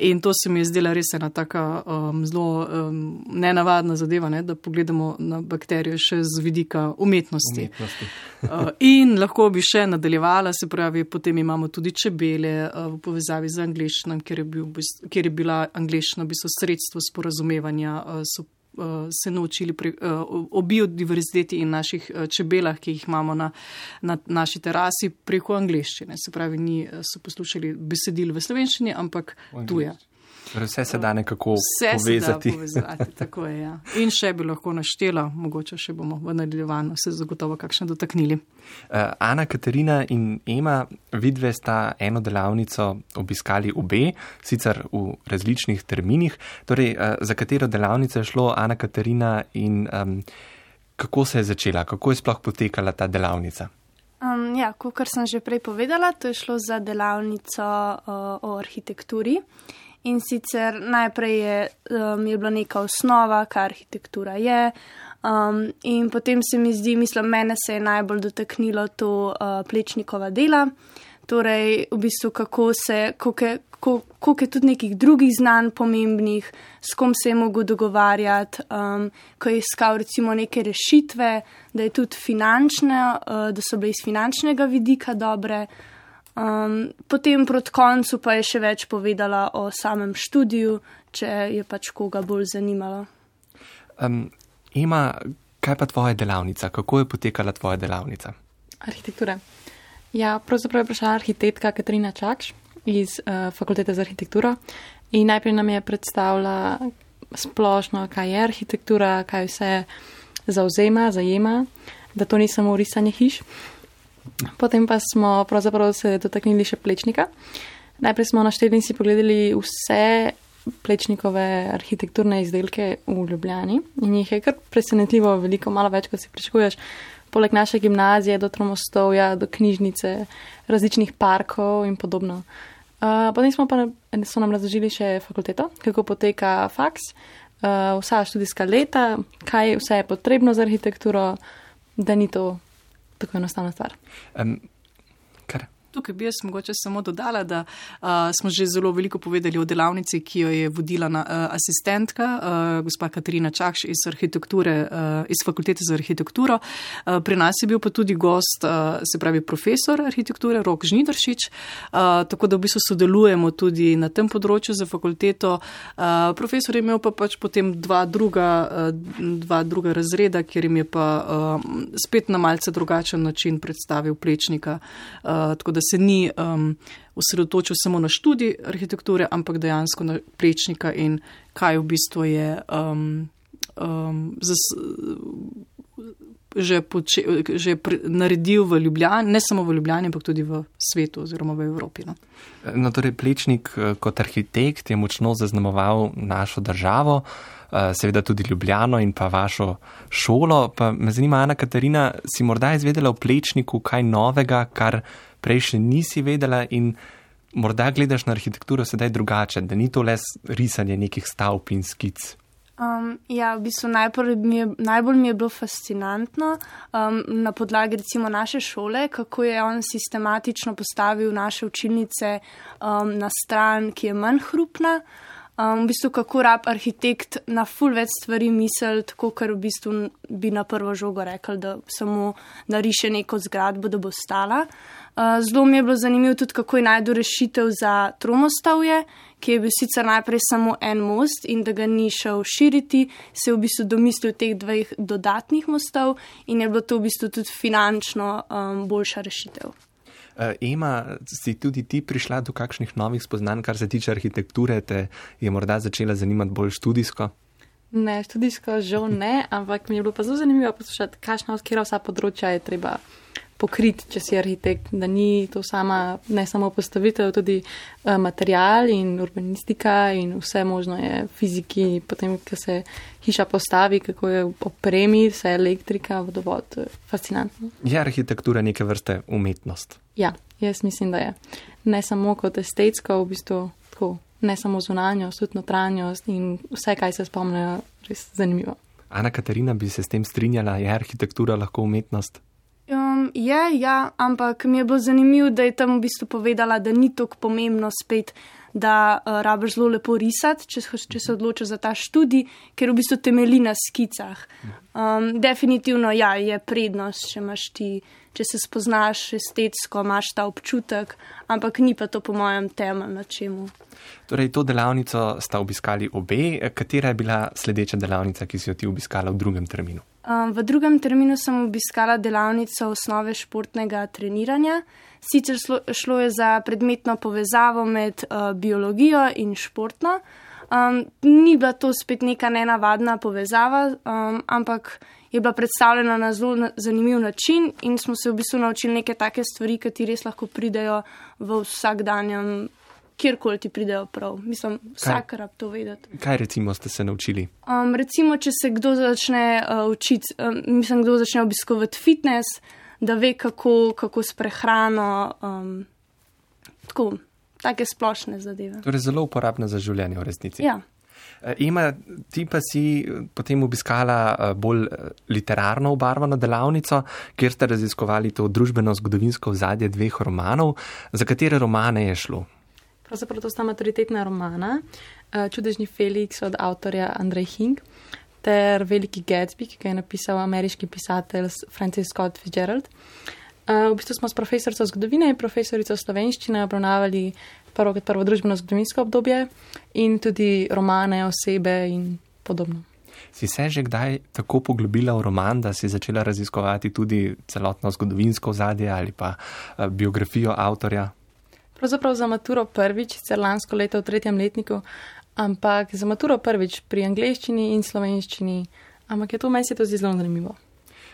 In 0.09 0.21
to 0.23 0.33
se 0.35 0.49
mi 0.49 0.63
je 0.63 0.69
zdela 0.71 0.93
res 0.97 1.13
ena 1.17 1.29
taka 1.33 1.65
um, 1.83 2.23
zelo 2.29 2.65
um, 2.65 3.01
nenavadna 3.29 3.97
zadeva, 3.99 4.29
ne, 4.33 4.43
da 4.45 4.55
pogledamo 4.55 5.15
na 5.19 5.41
bakterije 5.41 5.97
še 5.97 6.21
z 6.23 6.43
vidika 6.45 6.89
umetnosti. 6.97 7.69
umetnosti. 7.69 8.09
uh, 8.49 8.71
in 8.93 9.17
lahko 9.19 9.49
bi 9.53 9.63
še 9.65 9.85
nadaljevala, 9.89 10.53
se 10.55 10.69
pravi, 10.69 11.03
potem 11.05 11.37
imamo 11.37 11.67
tudi 11.67 11.91
čebele 11.91 12.55
uh, 12.67 12.87
v 12.93 12.99
povezavi 13.03 13.49
z 13.49 13.65
angliščino 13.67 14.19
kjer 14.23 14.38
je, 14.39 14.45
bil, 14.47 14.69
kjer 15.09 15.29
je 15.29 15.33
bila 15.33 15.59
angliščina 15.73 16.25
v 16.25 16.31
bistvu 16.33 16.51
sredstvo 16.59 17.03
sporazumevanja, 17.03 17.95
eh, 17.99 18.23
so 18.25 18.45
eh, 18.45 19.07
se 19.11 19.31
naučili 19.31 19.73
pri, 19.73 19.89
eh, 19.89 20.23
o 20.51 20.61
biodiverziteti 20.61 21.61
in 21.61 21.73
naših 21.75 22.11
čebelah, 22.29 22.79
ki 22.79 22.97
jih 22.97 23.07
imamo 23.07 23.35
na, 23.35 23.51
na 24.01 24.17
naši 24.25 24.59
terasi 24.59 25.09
preko 25.09 25.57
angliščine. 25.59 26.17
Se 26.17 26.31
pravi, 26.31 26.57
ni 26.57 26.77
so 27.03 27.21
poslušali 27.23 27.73
besedil 27.73 28.33
v 28.33 28.43
slovenščini, 28.43 28.95
ampak 28.95 29.35
tuje. 29.67 29.95
Vse 30.55 30.85
se 30.85 30.97
da 30.97 31.13
nekako 31.13 31.53
Vse 31.53 31.91
povezati. 31.97 32.51
povezati 32.51 33.11
tako 33.11 33.45
je, 33.45 33.59
ja. 33.61 33.79
In 34.01 34.09
še 34.11 34.33
bi 34.33 34.43
lahko 34.43 34.73
naštela, 34.73 35.27
mogoče 35.35 35.77
še 35.77 35.93
bomo 35.93 36.17
v 36.23 36.33
nadaljevanju 36.33 36.97
se 36.97 37.11
zagotovo 37.11 37.57
kakšne 37.57 37.87
dotaknili. 37.87 38.35
Uh, 38.35 38.97
Ana, 39.19 39.45
Katarina 39.45 40.03
in 40.09 40.39
Ema, 40.45 40.85
vidve 41.11 41.53
sta 41.53 41.93
eno 41.99 42.21
delavnico 42.21 42.95
obiskali 43.15 43.73
obe, 43.75 44.11
sicer 44.43 44.83
v 44.91 45.15
različnih 45.29 45.83
terminih. 45.83 46.37
Torej, 46.65 46.95
uh, 46.95 47.17
za 47.21 47.33
katero 47.33 47.67
delavnico 47.67 48.19
je 48.19 48.23
šlo 48.23 48.53
Ana, 48.57 48.75
Katarina 48.75 49.43
in 49.53 49.87
um, 49.93 50.23
kako 50.95 51.25
se 51.25 51.39
je 51.39 51.43
začela, 51.43 51.85
kako 51.85 52.11
je 52.11 52.15
sploh 52.15 52.39
potekala 52.41 52.91
ta 52.91 53.07
delavnica? 53.07 53.69
Um, 54.19 54.55
ja, 54.55 54.73
kot 54.75 55.07
sem 55.07 55.23
že 55.27 55.39
prej 55.39 55.61
povedala, 55.63 56.11
to 56.11 56.27
je 56.27 56.35
šlo 56.35 56.57
za 56.59 56.79
delavnico 56.83 57.63
uh, 57.63 58.43
o 58.43 58.57
arhitekturi. 58.59 59.37
In 60.03 60.19
sicer 60.23 60.79
najprej 60.79 61.39
je, 61.39 61.67
um, 61.91 62.27
je 62.27 62.37
bila 62.37 62.49
neka 62.49 62.79
osnova, 62.79 63.45
kar 63.45 63.71
arhitektura 63.71 64.37
je, 64.39 64.71
um, 65.23 65.65
in 65.83 66.09
potem 66.09 66.39
se 66.43 66.57
mi 66.57 66.73
zdi, 66.73 66.95
mislim, 66.95 67.25
mene 67.25 67.55
se 67.65 67.73
je 67.73 67.79
najbolj 67.79 68.19
dotaknilo 68.19 68.87
to 68.87 69.11
uh, 69.27 69.67
plečnikova 69.69 70.29
dela. 70.29 70.67
torej 71.29 71.85
v 71.91 71.97
bistvu 71.97 72.31
kako 72.31 72.71
se, 72.73 73.13
koliko 73.17 73.59
koliko 74.19 74.43
je 74.43 74.49
tudi 74.49 74.67
nekih 74.67 74.97
drugih 74.97 75.29
znanj 75.39 75.69
pomembnih, 75.71 76.51
s 76.81 76.93
kom 76.93 77.13
se 77.15 77.29
je 77.29 77.35
mogel 77.35 77.63
dogovarjati, 77.63 78.61
um, 78.69 79.11
ko 79.39 79.49
je 79.49 79.57
iskal 79.57 79.97
recimo 79.97 80.33
neke 80.33 80.63
rešitve, 80.63 81.41
da 81.73 81.83
je 81.83 81.89
tudi 81.89 82.15
finančne, 82.15 82.99
uh, 83.13 83.49
da 83.55 83.61
so 83.61 83.77
bile 83.77 83.89
iz 83.89 84.03
finančnega 84.03 84.65
vidika 84.65 85.13
dobre. 85.13 85.65
Um, 86.35 86.93
potem 87.07 87.45
proti 87.45 87.71
koncu 87.71 88.19
pa 88.21 88.37
je 88.37 88.45
še 88.47 88.59
več 88.63 88.85
povedala 88.87 89.49
o 89.57 89.67
samem 89.73 90.13
študiju, 90.15 90.77
če 91.11 91.31
je 91.55 91.63
pač 91.67 91.89
koga 91.95 92.21
bolj 92.21 92.45
zanimalo. 92.53 93.05
Um, 93.99 94.29
ima, 94.77 95.09
kaj 95.59 95.75
pa 95.75 95.87
tvoja 95.89 96.13
delavnica? 96.13 96.69
Kako 96.69 97.01
je 97.01 97.09
potekala 97.09 97.51
tvoja 97.51 97.81
delavnica? 97.81 98.33
Arhitektura. 98.79 99.39
Ja, 100.13 100.37
pravzaprav 100.39 100.85
je 100.85 100.89
prišla 100.93 101.15
arhitektka 101.17 101.73
Katarina 101.75 102.11
Čakš 102.15 102.53
iz 102.85 103.19
uh, 103.19 103.49
Fakultete 103.53 103.93
za 103.93 104.01
arhitekturo 104.05 104.55
in 105.11 105.27
najprej 105.27 105.53
nam 105.53 105.69
je 105.69 105.81
predstavila 105.81 106.79
splošno, 107.35 108.07
kaj 108.09 108.31
je 108.31 108.43
arhitektura, 108.43 109.11
kaj 109.23 109.45
vse 109.45 109.71
zauzema, 110.47 111.11
zajema, 111.11 111.65
da 112.15 112.25
to 112.25 112.37
ni 112.37 112.47
samo 112.47 112.77
risanje 112.77 113.11
hiš. 113.11 113.41
Potem 114.57 114.87
pa 114.87 114.99
smo 115.03 115.43
pravzaprav 115.49 115.93
se 115.93 116.17
dotaknili 116.17 116.65
še 116.67 116.79
plečnika. 116.79 117.27
Najprej 117.99 118.29
smo 118.31 118.43
našteli 118.43 118.79
in 118.79 118.85
si 118.85 118.95
pogledali 118.95 119.39
vse 119.55 120.31
plečnikove 120.83 121.45
arhitekturne 121.73 122.41
izdelke 122.43 122.99
v 123.07 123.25
Ljubljani 123.29 123.79
in 124.03 124.15
jih 124.21 124.31
je 124.31 124.41
kar 124.43 124.57
presenetljivo 124.71 125.35
veliko, 125.43 125.71
malo 125.71 125.89
več, 125.91 126.09
kot 126.11 126.21
si 126.21 126.31
pričakuješ. 126.31 126.77
Poleg 127.29 127.53
naše 127.53 127.79
gimnazije, 127.79 128.39
do 128.41 128.49
Tromostovja, 128.49 129.35
do 129.37 129.45
knjižnice, 129.47 130.13
različnih 130.67 131.13
parkov 131.13 131.85
in 131.85 131.95
podobno. 131.95 132.41
Uh, 132.99 133.29
potem 133.35 133.51
smo 133.51 133.67
pa 133.69 133.85
so 134.25 134.41
nam 134.41 134.51
razložili 134.51 134.89
še 134.91 135.19
fakulteto, 135.23 135.69
kako 135.83 136.03
poteka 136.03 136.67
faks, 136.73 137.11
uh, 137.13 137.99
vsa 138.01 138.23
študijska 138.25 138.65
leta, 138.65 139.03
kaj 139.45 139.77
vse 139.79 140.01
je 140.01 140.07
potrebno 140.09 140.55
za 140.57 140.65
arhitekturo, 140.65 141.35
da 141.95 142.15
ni 142.15 142.27
to 142.27 142.57
tako 143.19 143.37
enostavna 143.37 143.71
stvar. 143.71 143.93
Um, 144.35 144.59
Tukaj 145.91 146.15
bi 146.15 146.25
jaz 146.25 146.35
mogoče 146.43 146.71
samo 146.75 147.01
dodala, 147.01 147.43
da 147.43 147.63
uh, 147.63 148.07
smo 148.41 148.49
že 148.49 148.65
zelo 148.65 148.91
veliko 148.91 149.17
povedali 149.19 149.57
o 149.57 149.65
delavnici, 149.65 150.19
ki 150.21 150.39
jo 150.39 150.49
je 150.49 150.69
vodila 150.69 151.09
na, 151.09 151.21
uh, 151.21 151.55
asistentka, 151.55 152.25
uh, 152.37 152.83
gospa 152.85 153.09
Katarina 153.09 153.49
Čakš 153.49 153.83
iz, 153.89 153.97
uh, 154.05 155.25
iz 155.29 155.41
Fakultete 155.45 155.81
za 155.87 155.93
arhitekturo. 155.93 156.59
Uh, 156.59 157.23
pri 157.23 157.35
nas 157.35 157.55
je 157.61 157.67
bil 157.67 157.79
pa 157.79 157.89
tudi 157.89 158.13
gost, 158.13 158.63
uh, 158.63 159.01
se 159.11 159.19
pravi 159.19 159.41
profesor 159.41 160.01
arhitekture 160.01 160.61
Rok 160.63 160.85
Žnidršič, 160.85 161.49
uh, 161.49 161.99
tako 162.29 162.47
da 162.47 162.55
v 162.55 162.59
bistvu 162.67 162.81
sodelujemo 162.87 163.51
tudi 163.51 163.95
na 163.95 164.09
tem 164.09 164.29
področju 164.29 164.75
za 164.77 164.85
fakulteto. 164.85 165.57
Uh, 165.57 166.35
profesor 166.37 166.75
je 166.75 166.83
imel 166.85 167.01
pa 167.01 167.11
pač 167.11 167.39
potem 167.41 167.73
dva 167.81 168.05
druga, 168.05 168.49
uh, 168.91 169.33
dva 169.41 169.63
druga 169.63 169.93
razreda, 169.97 170.43
kjer 170.43 170.69
jim 170.69 170.77
je 170.83 170.85
pa 170.85 171.07
uh, 171.17 171.67
spet 171.97 172.29
na 172.29 172.37
malce 172.37 172.71
drugačen 172.71 173.23
način 173.25 173.57
predstavil 173.59 174.13
plečnika. 174.15 174.77
Uh, 175.23 175.57
da 175.79 175.87
se 175.91 175.97
ni 175.97 176.29
um, 176.35 176.75
osredotočil 177.15 177.75
samo 177.83 177.99
na 177.99 178.11
študij 178.11 178.55
arhitekture, 178.65 179.27
ampak 179.31 179.57
dejansko 179.57 180.03
na 180.03 180.19
prečnika 180.37 180.93
in 180.93 181.19
kaj 181.53 181.79
v 181.79 181.83
bistvu 181.95 182.25
je 182.27 182.49
um, 182.67 183.29
um, 183.79 184.37
zas, 184.41 184.63
že, 186.59 186.81
poče, 186.81 187.23
že 187.55 187.75
pre, 187.75 187.99
naredil 188.03 188.65
v 188.67 188.79
Ljubljani, 188.85 189.31
ne 189.31 189.41
samo 189.43 189.63
v 189.63 189.79
Ljubljani, 189.79 190.11
ampak 190.11 190.23
tudi 190.23 190.43
v 190.43 190.63
svetu 190.77 191.23
oziroma 191.23 191.53
v 191.53 191.69
Evropi. 191.69 192.05
No. 192.07 192.15
No, 192.75 192.91
torej, 192.91 193.15
plečnik 193.15 193.71
eh, 193.77 193.95
kot 193.99 194.19
arhitekt 194.19 194.89
je 194.89 194.99
močno 194.99 195.35
zaznamoval 195.35 196.11
našo 196.15 196.61
državo. 196.61 197.23
Eh, 197.71 197.93
seveda 197.93 198.21
tudi 198.21 198.43
Ljubljano 198.49 198.99
in 198.99 199.13
pa 199.13 199.27
vašo 199.27 199.75
šolo. 200.09 200.73
Pa 200.75 200.91
me 200.91 201.11
zanima, 201.11 201.37
Ana 201.37 201.55
Katarina, 201.55 202.11
si 202.35 202.43
morda 202.43 202.73
izvedela 202.73 203.09
v 203.09 203.19
plečniku 203.21 203.79
kaj 203.79 204.03
novega, 204.03 204.65
kar 204.73 205.01
prej 205.41 205.59
še 205.71 205.79
nisi 205.79 206.23
vedela 206.25 206.63
in 206.69 206.95
morda 207.53 207.91
gledaš 207.91 208.25
na 208.25 208.33
arhitekturo 208.33 208.85
sedaj 208.85 209.09
drugače, 209.09 209.61
da 209.61 209.75
ni 209.75 209.89
to 209.89 210.01
le 210.01 210.17
risanje 210.49 210.97
nekih 210.97 211.27
stavb 211.27 211.71
in 211.71 211.83
skic. 211.83 212.35
Um, 212.79 213.17
ja, 213.27 213.55
v 213.55 213.61
bistvu 213.67 213.89
mi 214.37 214.55
je, 214.55 214.67
najbolj 214.77 215.15
mi 215.15 215.27
je 215.27 215.33
bilo 215.33 215.49
fascinantno 215.49 216.57
um, 216.93 217.23
na 217.27 217.51
podlagi 217.51 217.97
recimo 217.97 218.29
naše 218.29 218.59
šole, 218.59 219.07
kako 219.07 219.43
je 219.43 219.63
on 219.63 219.81
sistematično 219.83 220.75
postavil 220.75 221.33
naše 221.33 221.65
učilnice 221.65 222.39
um, 222.39 223.17
na 223.17 223.29
stran, 223.43 223.91
ki 223.91 224.07
je 224.07 224.13
manj 224.13 224.39
hrupna. 224.39 225.01
Um, 225.59 225.83
v 225.83 225.87
bistvu, 225.91 226.09
kako 226.09 226.41
rab 226.41 226.67
arhitekt 226.71 227.37
na 227.47 227.65
full 227.65 227.91
več 227.91 228.13
stvari 228.21 228.47
misli, 228.47 229.03
tako 229.03 229.33
ker 229.35 229.51
v 229.51 229.59
bistvu 229.59 229.95
bi 230.29 230.51
na 230.55 230.63
prvo 230.63 230.95
žogo 230.95 231.25
rekel, 231.27 231.57
da 231.59 231.75
samo 231.83 232.31
nariše 232.71 233.09
neko 233.11 233.41
zgradbo, 233.43 233.91
da 233.91 233.99
bo 233.99 234.11
stala. 234.11 234.63
Uh, 235.15 235.43
zelo 235.43 235.65
mi 235.65 235.77
je 235.77 235.83
bilo 235.83 235.95
zanimivo 235.95 236.35
tudi, 236.35 236.53
kako 236.53 236.77
je 236.77 236.83
najdel 236.83 237.13
rešitev 237.13 237.71
za 237.81 238.11
tromostavje, 238.19 239.03
ki 239.39 239.51
je 239.51 239.59
bil 239.59 239.71
sicer 239.79 240.05
najprej 240.05 240.39
samo 240.49 240.75
en 240.81 240.99
most 241.03 241.45
in 241.45 241.63
da 241.63 241.71
ga 241.71 241.87
ni 241.87 242.09
šel 242.11 242.43
širiti, 242.43 243.09
se 243.33 243.49
je 243.49 243.55
v 243.55 243.61
bistvu 243.65 243.85
domislil 243.85 244.33
teh 244.33 244.55
dveh 244.57 244.93
dodatnih 244.97 245.67
mostov 245.67 246.17
in 246.47 246.61
je 246.61 246.69
bilo 246.69 246.81
to 246.81 246.99
v 246.99 247.07
bistvu 247.07 247.29
tudi 247.29 247.51
finančno 247.51 248.43
um, 248.49 248.87
boljša 248.87 249.21
rešitev. 249.21 249.75
Uh, 250.39 250.55
Ema, 250.61 251.17
si 251.27 251.55
tudi 251.59 251.83
ti 251.83 252.01
prišla 252.01 252.41
do 252.41 252.53
kakšnih 252.55 252.95
novih 252.95 253.23
spoznanj, 253.23 253.61
kar 253.61 253.77
se 253.77 253.89
tiče 253.89 254.11
arhitekture, 254.11 254.81
te 254.81 255.07
je 255.39 255.51
morda 255.51 255.79
začela 255.79 256.15
zanimati 256.15 256.51
bolj 256.51 256.71
študijsko? 256.79 257.29
Ne, 257.91 258.23
študijsko 258.23 258.81
žal 258.85 259.09
ne, 259.09 259.47
ampak 259.49 259.89
mi 259.89 259.97
je 259.97 260.03
bilo 260.03 260.13
pa 260.13 260.23
zelo 260.23 260.37
zanimivo 260.37 260.71
poslušati, 260.77 261.17
kakšna 261.19 261.57
od 261.57 261.63
kjer 261.65 261.81
vsa 261.81 261.99
področja 261.99 262.53
je 262.53 262.61
treba 262.61 262.99
pokriti, 263.59 264.07
če 264.13 264.21
si 264.23 264.37
arhitekt, 264.39 264.93
da 264.95 265.07
ni 265.07 265.47
to 265.51 265.61
sama, 265.65 266.17
ne 266.31 266.45
samo 266.47 266.69
postavitev, 266.73 267.33
tudi 267.35 267.57
uh, 267.59 268.15
material 268.21 268.89
in 268.93 269.17
urbanistika 269.19 270.11
in 270.15 270.37
vse 270.39 270.63
možno 270.67 270.97
je 270.97 271.25
fiziki, 271.35 272.01
potem, 272.07 272.37
ko 272.39 272.55
se 272.59 272.81
hiša 273.25 273.45
postavi, 273.51 273.99
kako 273.99 274.29
je 274.29 274.45
opremi, 274.69 275.25
vse 275.29 275.53
elektrika, 275.59 276.21
vodovod, 276.25 276.79
fascinantno. 277.11 277.71
Je 277.83 277.99
arhitektura 277.99 278.63
neke 278.65 278.87
vrste 278.87 279.21
umetnost? 279.27 279.99
Ja, 280.15 280.33
jaz 280.59 280.83
mislim, 280.83 281.11
da 281.11 281.25
je. 281.25 281.33
Ne 281.83 282.01
samo 282.01 282.35
kot 282.39 282.57
estetsko, 282.57 283.21
v 283.23 283.31
bistvu 283.33 283.61
tako, 283.89 284.17
ne 284.41 284.55
samo 284.55 284.81
zunanjost, 284.81 285.43
tudi 285.43 285.59
notranjost 285.59 286.27
in 286.31 286.53
vse, 286.71 286.95
kaj 286.95 287.19
se 287.19 287.25
spomnijo, 287.27 287.79
res 288.07 288.29
zanimivo. 288.39 288.75
Ana 289.09 289.31
Katarina 289.33 289.73
bi 289.73 289.89
se 289.89 290.03
s 290.03 290.07
tem 290.07 290.23
strinjala, 290.23 290.77
je 290.77 290.91
arhitektura 290.93 291.55
lahko 291.57 291.81
umetnost? 291.81 292.39
Um, 293.29 293.31
je, 293.33 293.79
ja, 293.79 294.11
ampak 294.17 294.65
mi 294.65 294.77
je 294.77 294.83
bilo 294.83 294.99
zanimivo, 294.99 295.49
da 295.49 295.63
je 295.63 295.71
tam 295.71 295.97
v 295.97 296.01
bistvu 296.01 296.27
povedala, 296.27 296.79
da 296.79 296.91
ni 296.91 297.15
tako 297.15 297.37
pomembno 297.39 297.89
spet, 298.03 298.33
da 298.73 299.19
uh, 299.25 299.41
rabiš 299.41 299.75
zelo 299.75 299.87
lepo 299.87 300.17
risati, 300.17 300.67
če, 300.67 300.81
če 301.09 301.19
se 301.19 301.33
odločiš 301.33 301.67
za 301.67 301.77
ta 301.77 301.93
študij, 301.97 302.45
ker 302.75 302.91
v 302.91 302.99
bistvu 303.01 303.17
temelji 303.17 303.59
na 303.59 303.73
skicah. 303.73 304.45
Um, 304.93 305.39
definitivno 305.41 306.11
ja, 306.11 306.35
je 306.35 306.59
prednost, 306.59 307.31
če, 307.31 307.41
ti, 307.73 307.89
če 308.33 308.45
se 308.45 308.61
spoznaš 308.61 309.33
estetsko, 309.39 310.03
imaš 310.05 310.33
ta 310.35 310.45
občutek, 310.45 311.17
ampak 311.47 311.79
ni 311.79 311.95
pa 311.97 312.07
to 312.07 312.21
po 312.21 312.33
mojem 312.33 312.69
temelj 312.69 313.13
na 313.13 313.23
čemu. 313.23 313.69
Torej, 314.29 314.51
to 314.53 314.63
delavnico 314.63 315.41
sta 315.41 315.59
obiskali 315.59 316.09
obe. 316.13 316.71
Katera 316.73 317.09
je 317.09 317.17
bila 317.17 317.41
sledeča 317.55 317.97
delavnica, 317.97 318.45
ki 318.45 318.59
si 318.59 318.69
jo 318.69 318.77
ti 318.77 318.87
obiskala 318.87 319.33
v 319.33 319.41
drugem 319.41 319.65
terminu? 319.65 320.05
Um, 320.29 320.51
v 320.53 320.61
drugem 320.61 320.99
terminu 321.01 321.33
sem 321.37 321.55
obiskala 321.65 322.19
delavnico 322.21 322.91
osnove 322.93 323.33
športnega 323.33 324.03
treniranja. 324.13 324.83
Sicer 325.25 325.57
šlo, 325.57 325.79
šlo 325.89 326.19
je 326.19 326.29
za 326.29 326.49
predmetno 326.65 327.15
povezavo 327.15 327.85
med 327.85 328.23
uh, 328.29 328.53
biologijo 328.53 329.23
in 329.35 329.55
športno. 329.55 330.19
Um, 330.69 331.05
ni 331.25 331.57
bila 331.57 331.73
to 331.73 331.89
spet 331.93 332.21
neka 332.21 332.49
nenavadna 332.49 333.17
povezava, 333.17 333.87
um, 333.89 334.43
ampak 334.45 334.99
je 335.31 335.41
bila 335.41 335.53
predstavljena 335.53 336.17
na 336.17 336.33
zelo 336.33 336.69
zanimiv 336.77 337.19
način 337.19 337.71
in 337.81 337.97
smo 337.97 338.13
se 338.15 338.29
v 338.29 338.35
bistvu 338.35 338.59
naučili 338.59 338.93
neke 338.93 339.13
take 339.13 339.41
stvari, 339.43 339.77
ki 339.77 340.05
res 340.05 340.25
lahko 340.25 340.45
pridejo 340.45 341.01
v 341.39 341.63
vsakdanjem 341.63 342.69
kjerkoli 343.19 343.57
ti 343.57 343.69
pridejo 343.69 344.05
prav. 344.05 344.39
Mislim, 344.43 344.79
vsak 344.95 345.33
rab 345.33 345.49
to 345.57 345.69
vedeti. 345.69 346.17
Kaj 346.17 346.37
recimo 346.37 346.73
ste 346.73 346.89
se 346.89 347.03
naučili? 347.03 347.47
Um, 347.67 347.95
recimo, 347.95 348.37
če 348.37 348.51
se 348.55 348.71
kdo 348.71 348.95
začne 348.95 349.45
uh, 349.61 349.91
učiti, 349.91 350.33
um, 350.37 350.61
mislim, 350.79 351.03
kdo 351.03 351.17
začne 351.19 351.41
obiskovati 351.43 351.99
fitness, 351.99 352.59
da 352.99 353.15
ve, 353.19 353.33
kako, 353.33 353.93
kako 353.97 354.23
s 354.23 354.33
prehrano. 354.33 355.33
Um, 355.41 355.73
tako, 356.87 357.11
take 357.61 357.85
splošne 357.85 358.39
zadeve. 358.39 358.79
Torej, 358.85 359.03
zelo 359.03 359.25
uporabne 359.27 359.67
za 359.67 359.81
življenje 359.83 360.19
v 360.19 360.23
resnici. 360.23 360.63
Ja. 360.63 360.79
Ima, 361.63 361.93
ti 362.31 362.43
pa 362.43 362.59
si 362.63 363.05
potem 363.35 363.61
obiskala 363.63 364.53
bolj 364.59 364.83
literarno 365.31 365.93
obarvano 365.95 366.35
delavnico, 366.35 367.01
kjer 367.39 367.55
ste 367.55 367.69
raziskovali 367.71 368.33
to 368.35 368.47
družbeno-zgodovinsko 368.51 369.53
vzadje 369.55 369.87
dveh 369.93 370.19
romanov. 370.27 370.75
Za 371.15 371.27
katere 371.27 371.59
romane 371.59 372.09
je 372.09 372.15
šlo? 372.25 372.41
Pravzaprav 373.09 373.41
to 373.41 373.49
sta 373.49 373.63
maturitetna 373.65 374.23
romana, 374.23 374.81
Čudežni 375.33 375.87
Felix 375.89 376.43
od 376.45 376.55
avtorja 376.59 377.09
Andrej 377.17 377.45
Hing 377.45 377.79
ter 378.41 378.83
Veliki 378.85 379.23
Gatsby, 379.25 379.65
ki 379.65 379.79
ga 379.81 379.89
je 379.89 379.95
napisal 379.97 380.37
ameriški 380.37 380.87
pisatelj 380.87 381.49
Francis 381.73 382.13
Scott 382.13 382.37
Fitzgerald. 382.37 382.85
V 383.65 383.95
bistvu 383.97 384.13
smo 384.13 384.29
s 384.29 384.37
profesorico 384.37 384.85
zgodovine 384.85 385.29
in 385.29 385.37
profesorico 385.41 385.97
slovenščine 385.97 386.63
obravnavali 386.63 387.33
prvo 387.73 387.93
kot 387.97 388.05
prvo 388.05 388.23
družbeno 388.23 388.55
zgodovinsko 388.61 389.01
obdobje 389.01 389.43
in 389.93 390.19
tudi 390.21 390.67
romane, 390.71 391.25
osebe 391.25 391.89
in 391.89 392.17
podobno. 392.43 392.83
Si 393.33 393.47
se 393.47 393.69
že 393.69 393.83
kdaj 393.83 394.19
tako 394.31 394.61
poglobila 394.61 395.17
v 395.17 395.21
roman, 395.21 395.61
da 395.61 395.73
si 395.73 395.89
začela 395.89 396.23
raziskovati 396.23 396.93
tudi 396.93 397.35
celotno 397.47 397.91
zgodovinsko 397.91 398.53
zadje 398.53 398.89
ali 398.89 399.11
pa 399.11 399.33
biografijo 399.89 400.53
avtorja? 400.57 401.09
Pravzaprav 401.79 402.15
za 402.15 402.27
maturo 402.27 402.65
prvič, 402.65 403.15
sicer 403.15 403.39
lansko 403.39 403.75
leto 403.79 404.01
v 404.01 404.03
tretjem 404.03 404.35
letniku, 404.35 404.81
ampak 405.39 405.95
za 405.95 406.03
maturo 406.03 406.35
prvič 406.37 406.81
pri 406.91 407.07
angleščini 407.07 407.71
in 407.71 407.83
slovenščini, 407.87 408.57
ampak 409.07 409.33
je 409.33 409.39
to 409.39 409.49
meni 409.49 409.63
se 409.63 409.79
to 409.79 409.87
zdi 409.87 409.97
zelo 409.97 410.11
zanimivo. 410.19 410.57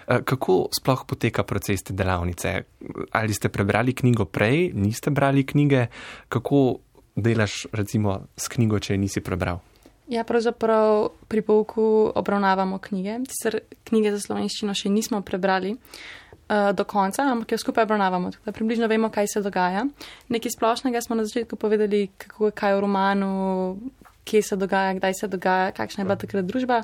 Eh, 0.07 0.21
kako 0.25 0.73
sploh 0.73 1.05
poteka 1.05 1.45
proces 1.45 1.83
te 1.83 1.93
delavnice? 1.93 2.63
Ali 3.11 3.33
ste 3.33 3.49
prebrali 3.49 3.93
knjigo 3.93 4.25
prej, 4.25 4.73
niste 4.73 5.13
brali 5.13 5.45
knjige? 5.45 5.87
Kako 6.29 6.79
delaš 7.15 7.67
recimo 7.71 8.25
s 8.37 8.49
knjigo, 8.49 8.79
če 8.79 8.93
je 8.93 8.97
nisi 8.97 9.21
prebral? 9.21 9.61
Ja, 10.09 10.23
pravzaprav 10.23 11.09
pri 11.27 11.41
pouku 11.41 12.11
obravnavamo 12.15 12.77
knjige. 12.77 13.19
Sicer 13.29 13.61
knjige 13.85 14.17
za 14.17 14.21
slovenščino 14.21 14.73
še 14.73 14.89
nismo 14.89 15.21
prebrali 15.25 15.73
uh, 15.73 15.79
do 16.47 16.83
konca, 16.85 17.23
ampak 17.31 17.51
jo 17.51 17.57
skupaj 17.57 17.83
obravnavamo. 17.83 18.31
Tako 18.31 18.45
da 18.45 18.51
približno 18.51 18.87
vemo, 18.87 19.09
kaj 19.09 19.27
se 19.27 19.41
dogaja. 19.41 19.85
Nekaj 20.29 20.51
splošnega 20.51 21.01
smo 21.01 21.15
na 21.15 21.25
začetku 21.25 21.55
povedali, 21.55 22.07
kako 22.17 22.51
je 22.51 22.57
kaj 22.59 22.75
v 22.75 22.83
romanu, 22.85 23.31
kje 24.25 24.41
se 24.41 24.55
dogaja, 24.55 24.93
kdaj 24.93 25.13
se 25.13 25.27
dogaja, 25.27 25.71
kakšna 25.71 26.01
je 26.01 26.05
bila 26.05 26.15
takrat 26.15 26.45
družba. 26.45 26.83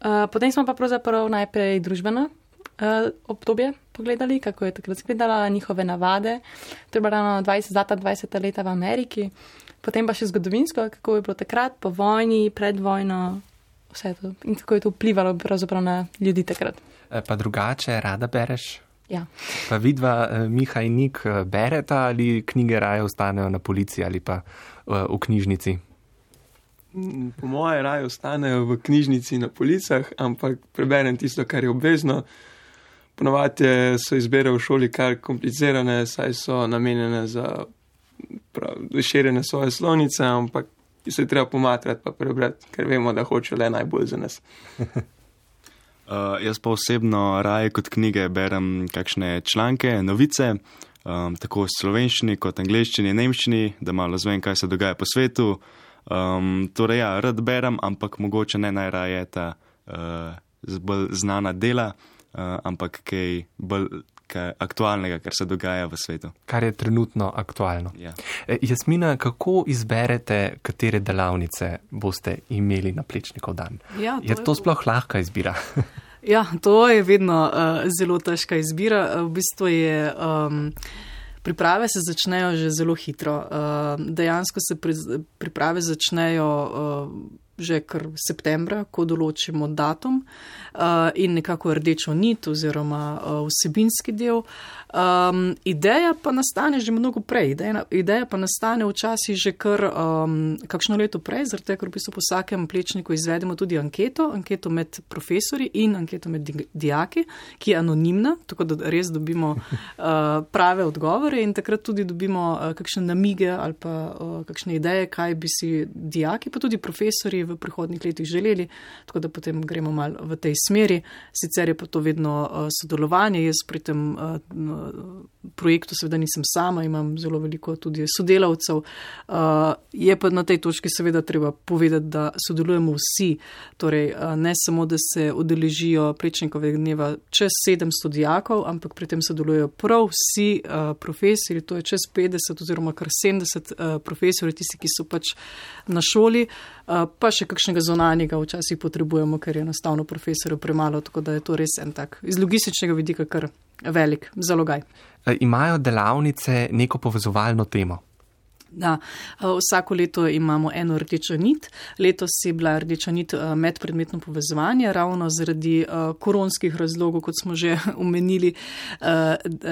Uh, 0.00 0.24
potem 0.32 0.52
smo 0.52 0.64
pa 0.64 0.74
pravzaprav 0.74 1.28
najprej 1.28 1.80
družbeno 1.84 2.28
uh, 2.28 3.12
obdobje 3.28 3.72
pogledali, 3.92 4.40
kako 4.40 4.64
je 4.64 4.76
takrat 4.80 4.98
izgledala, 4.98 5.48
njihove 5.48 5.84
navade. 5.84 6.40
To 6.90 6.98
je 6.98 7.00
bilo 7.00 7.10
ravno 7.10 7.42
20, 7.42 7.72
zata 7.72 7.96
20 7.96 8.42
leta 8.42 8.62
v 8.62 8.68
Ameriki, 8.68 9.30
potem 9.80 10.06
pa 10.06 10.16
še 10.16 10.32
zgodovinsko, 10.32 10.88
kako 10.96 11.16
je 11.16 11.22
bilo 11.28 11.34
takrat, 11.34 11.76
po 11.80 11.92
vojni, 11.92 12.50
pred 12.50 12.80
vojno, 12.80 13.40
vse 13.92 14.14
to 14.20 14.32
in 14.44 14.56
kako 14.56 14.74
je 14.74 14.80
to 14.80 14.90
vplivalo 14.96 15.36
na 15.80 16.06
ljudi 16.20 16.44
takrat. 16.44 16.80
Pa 17.10 17.36
drugače, 17.36 18.00
rada 18.00 18.26
bereš? 18.26 18.80
Ja. 19.10 19.24
Pa 19.68 19.76
vidva, 19.82 20.28
e, 20.30 20.48
Miha 20.48 20.82
in 20.86 20.96
Nik, 20.96 21.24
e, 21.26 21.44
bereta 21.44 22.06
ali 22.08 22.42
knjige 22.46 22.80
raje 22.80 23.02
ostanejo 23.02 23.48
na 23.50 23.58
policiji 23.58 24.04
ali 24.04 24.20
pa 24.20 24.40
v 24.86 25.18
knjižnici? 25.20 25.78
Po 27.40 27.46
mojem, 27.46 27.82
raje 27.82 28.04
ostanejo 28.04 28.64
v 28.64 28.78
knjižnici 28.82 29.38
na 29.38 29.48
policah, 29.48 30.06
ampak 30.18 30.58
preberem 30.72 31.16
tisto, 31.16 31.44
kar 31.44 31.64
je 31.64 31.70
obvezno. 31.70 32.22
Ponovadi 33.14 33.68
so 33.98 34.16
izbire 34.16 34.50
v 34.50 34.58
šoli 34.58 34.90
kar 34.90 35.20
komplicirane, 35.20 36.06
saj 36.06 36.34
so 36.34 36.66
namenjene 36.66 37.26
za 37.26 37.64
širjenje 39.02 39.42
svoje 39.42 39.70
slovnice, 39.70 40.24
ampak 40.24 40.66
se 41.10 41.22
je 41.22 41.28
treba 41.28 41.46
pomatrati 41.46 42.00
pa 42.04 42.12
prebrati, 42.12 42.66
ker 42.70 42.86
vemo, 42.86 43.12
da 43.12 43.24
hoče 43.24 43.56
le 43.56 43.70
najbolj 43.70 44.06
za 44.06 44.16
nas. 44.16 44.40
Uh, 46.10 46.42
jaz 46.42 46.58
pa 46.58 46.72
osebno 46.74 47.38
raje 47.42 47.70
kot 47.70 47.88
knjige 47.88 48.28
berem 48.28 48.88
kakšne 48.90 49.40
članke, 49.46 49.92
novice, 50.02 50.56
um, 51.04 51.36
tako 51.38 51.68
v 51.68 51.74
slovenščini 51.76 52.34
kot 52.36 52.58
angliščini, 52.58 53.14
nemščini, 53.14 53.76
da 53.80 53.94
malo 53.94 54.18
zvem, 54.18 54.42
kaj 54.42 54.58
se 54.58 54.66
dogaja 54.66 54.98
po 54.98 55.06
svetu. 55.06 55.52
Um, 56.10 56.66
torej, 56.74 57.04
ja, 57.04 57.12
rad 57.22 57.38
berem, 57.46 57.78
ampak 57.82 58.18
mogoče 58.18 58.58
ne 58.58 58.72
najraje 58.74 59.24
ta 59.30 59.52
uh, 59.54 60.34
bolj 60.82 61.12
znana 61.14 61.52
dela 61.54 61.92
uh, 62.34 62.58
ampak 62.64 63.00
kaj 63.04 63.44
bolj 63.58 63.88
kaj 64.30 64.52
aktualnega, 64.62 65.18
kar 65.24 65.34
se 65.36 65.46
dogaja 65.48 65.88
v 65.90 65.98
svetu. 65.98 66.30
Kar 66.46 66.64
je 66.64 66.72
trenutno 66.72 67.32
aktualno. 67.36 67.92
Ja. 67.98 68.12
E, 68.46 68.58
Jasmina, 68.62 69.16
kako 69.20 69.64
izberete, 69.66 70.40
katere 70.62 71.00
delavnice 71.00 71.76
boste 71.90 72.38
imeli 72.48 72.92
na 72.96 73.02
plečnikov 73.02 73.58
dan? 73.58 73.80
Ja, 73.98 74.20
to 74.22 74.32
je 74.32 74.44
to 74.44 74.54
sploh 74.54 74.86
lahka 74.86 75.20
izbira? 75.22 75.54
ja, 76.34 76.46
to 76.62 76.88
je 76.88 77.02
vedno 77.02 77.44
uh, 77.46 77.84
zelo 77.98 78.18
težka 78.18 78.60
izbira. 78.60 79.06
Uh, 79.14 79.28
v 79.28 79.40
bistvu 79.40 79.72
je. 79.74 80.02
Um, 80.14 80.66
Priprave 81.40 81.86
se 81.88 82.02
začnejo 82.04 82.52
že 82.56 82.70
zelo 82.70 82.94
hitro. 82.94 83.36
Uh, 83.48 83.96
dejansko 83.96 84.60
se 84.60 84.76
pri, 84.76 84.92
priprave 85.40 85.80
začnejo 85.80 86.44
uh, 86.44 87.14
že 87.60 87.80
kar 87.84 88.08
septembra, 88.16 88.84
ko 88.90 89.04
določimo 89.04 89.68
datum 89.68 90.22
uh, 90.22 91.10
in 91.14 91.36
nekako 91.38 91.76
rdečo 91.78 92.14
nit 92.16 92.48
oziroma 92.50 93.04
uh, 93.14 93.40
vsebinski 93.46 94.16
del. 94.16 94.42
Um, 94.90 95.54
ideja 95.64 96.14
pa 96.22 96.32
nastane 96.32 96.80
že 96.80 96.92
mnogo 96.92 97.20
prej. 97.20 97.50
Ideja, 97.50 97.84
ideja 97.90 98.26
pa 98.26 98.36
nastane 98.36 98.82
včasih 98.84 99.38
že 99.38 99.52
kar 99.52 99.86
um, 99.86 100.58
kakšno 100.66 100.98
leto 100.98 101.22
prej, 101.22 101.46
zato 101.54 101.62
ker 101.62 101.86
v 101.88 101.94
bistvu 101.94 102.10
po 102.10 102.18
vsakem 102.18 102.66
plečniku 102.66 103.14
izvedemo 103.14 103.54
tudi 103.54 103.78
anketo, 103.78 104.32
anketo 104.34 104.70
med 104.70 104.98
profesori 105.08 105.70
in 105.78 105.94
anketo 105.94 106.28
med 106.28 106.50
dijaki, 106.74 107.24
ki 107.58 107.70
je 107.70 107.76
anonimna, 107.78 108.34
tako 108.46 108.64
da 108.64 108.90
res 108.90 109.12
dobimo 109.14 109.54
uh, 109.54 110.42
prave 110.54 110.84
odgovore 110.84 111.38
in 111.42 111.54
takrat 111.54 111.86
tudi 111.86 112.04
dobimo 112.04 112.58
uh, 112.58 112.74
kakšne 112.74 113.06
namige 113.06 113.50
ali 113.50 113.78
pa 113.78 113.94
uh, 114.10 114.42
kakšne 114.46 114.74
ideje, 114.74 115.06
kaj 115.06 115.34
bi 115.34 115.48
si 115.48 115.86
dijaki, 115.86 116.50
pa 116.50 116.58
tudi 116.58 116.82
profesori 116.82 117.44
v 117.46 117.54
prihodnih 117.56 118.02
letih 118.04 118.26
želeli, 118.26 118.66
tako 119.06 119.22
da 119.22 119.28
potem 119.28 119.62
gremo 119.62 119.92
mal 119.94 120.18
v 120.18 120.34
tej 120.34 120.58
smeri. 120.66 120.98
Sicer 121.30 121.68
je 121.68 121.78
pa 121.78 121.86
to 121.86 122.02
vedno 122.02 122.42
uh, 122.42 122.66
sodelovanje, 122.74 123.46
jaz 123.46 123.62
pri 123.66 123.78
tem 123.78 124.18
uh, 124.18 124.79
projektu 125.56 125.94
seveda 126.00 126.16
nisem 126.16 126.42
sama, 126.44 126.84
imam 126.84 127.18
zelo 127.18 127.38
veliko 127.38 127.76
tudi 127.76 128.04
sodelavcev. 128.16 128.76
Uh, 128.76 129.34
je 129.92 130.16
pa 130.16 130.30
na 130.30 130.44
tej 130.44 130.60
točki 130.60 130.88
seveda 130.96 131.22
treba 131.22 131.52
povedati, 131.52 132.06
da 132.06 132.30
sodelujemo 132.46 132.92
vsi, 132.92 133.38
torej 133.76 134.12
uh, 134.12 134.36
ne 134.36 134.52
samo, 134.54 134.86
da 134.86 134.96
se 134.98 135.32
udeležijo 135.32 136.12
prečnikovega 136.12 136.78
dneva 136.78 137.14
čez 137.30 137.56
700 137.68 138.08
dijakov, 138.08 138.64
ampak 138.68 138.94
pri 138.94 139.06
tem 139.06 139.22
sodelujo 139.22 139.68
prav 139.68 140.08
vsi 140.12 140.60
uh, 140.64 140.96
profesori, 140.96 141.60
to 141.60 141.76
je 141.76 141.82
čez 141.82 142.08
50 142.14 142.62
oziroma 142.62 142.92
kar 142.92 143.08
70 143.24 143.72
uh, 143.72 144.02
profesori, 144.02 144.52
tisti, 144.52 144.78
ki 144.80 144.92
so 144.96 145.04
pač 145.04 145.34
na 145.86 146.04
šoli, 146.04 146.46
uh, 146.46 147.06
pa 147.18 147.32
še 147.32 147.48
kakšnega 147.48 147.80
zonanjega 147.84 148.40
včasih 148.40 148.78
potrebujemo, 148.78 149.38
ker 149.38 149.56
je 149.56 149.64
enostavno 149.66 150.04
profesorjev 150.04 150.60
premalo, 150.60 151.00
tako 151.00 151.24
da 151.24 151.36
je 151.36 151.44
to 151.44 151.56
res 151.56 151.78
en 151.80 151.92
tak 151.96 152.20
iz 152.22 152.38
logističnega 152.38 152.94
vidika 152.94 153.24
kar 153.24 153.48
velik 153.84 154.30
zalogaj. 154.36 154.82
E, 155.26 155.36
imajo 155.40 155.78
delavnice 155.78 156.68
neko 156.72 156.98
povezovalno 156.98 157.64
temo? 157.64 157.98
Da, 158.72 158.98
e, 159.40 159.44
vsako 159.58 159.94
leto 159.94 160.28
imamo 160.28 160.70
eno 160.74 160.98
rdečo 160.98 161.36
nit. 161.36 161.70
Letos 161.98 162.30
je 162.44 162.52
bila 162.52 162.78
rdeča 162.78 163.10
nit 163.12 163.34
e, 163.34 163.54
medpredmetno 163.54 164.20
povezovanje, 164.20 164.92
ravno 164.92 165.30
zaradi 165.30 165.84
koronskih 166.18 166.76
razlogov, 166.76 167.20
kot 167.20 167.34
smo 167.42 167.54
že 167.54 167.78
omenili, 168.04 168.54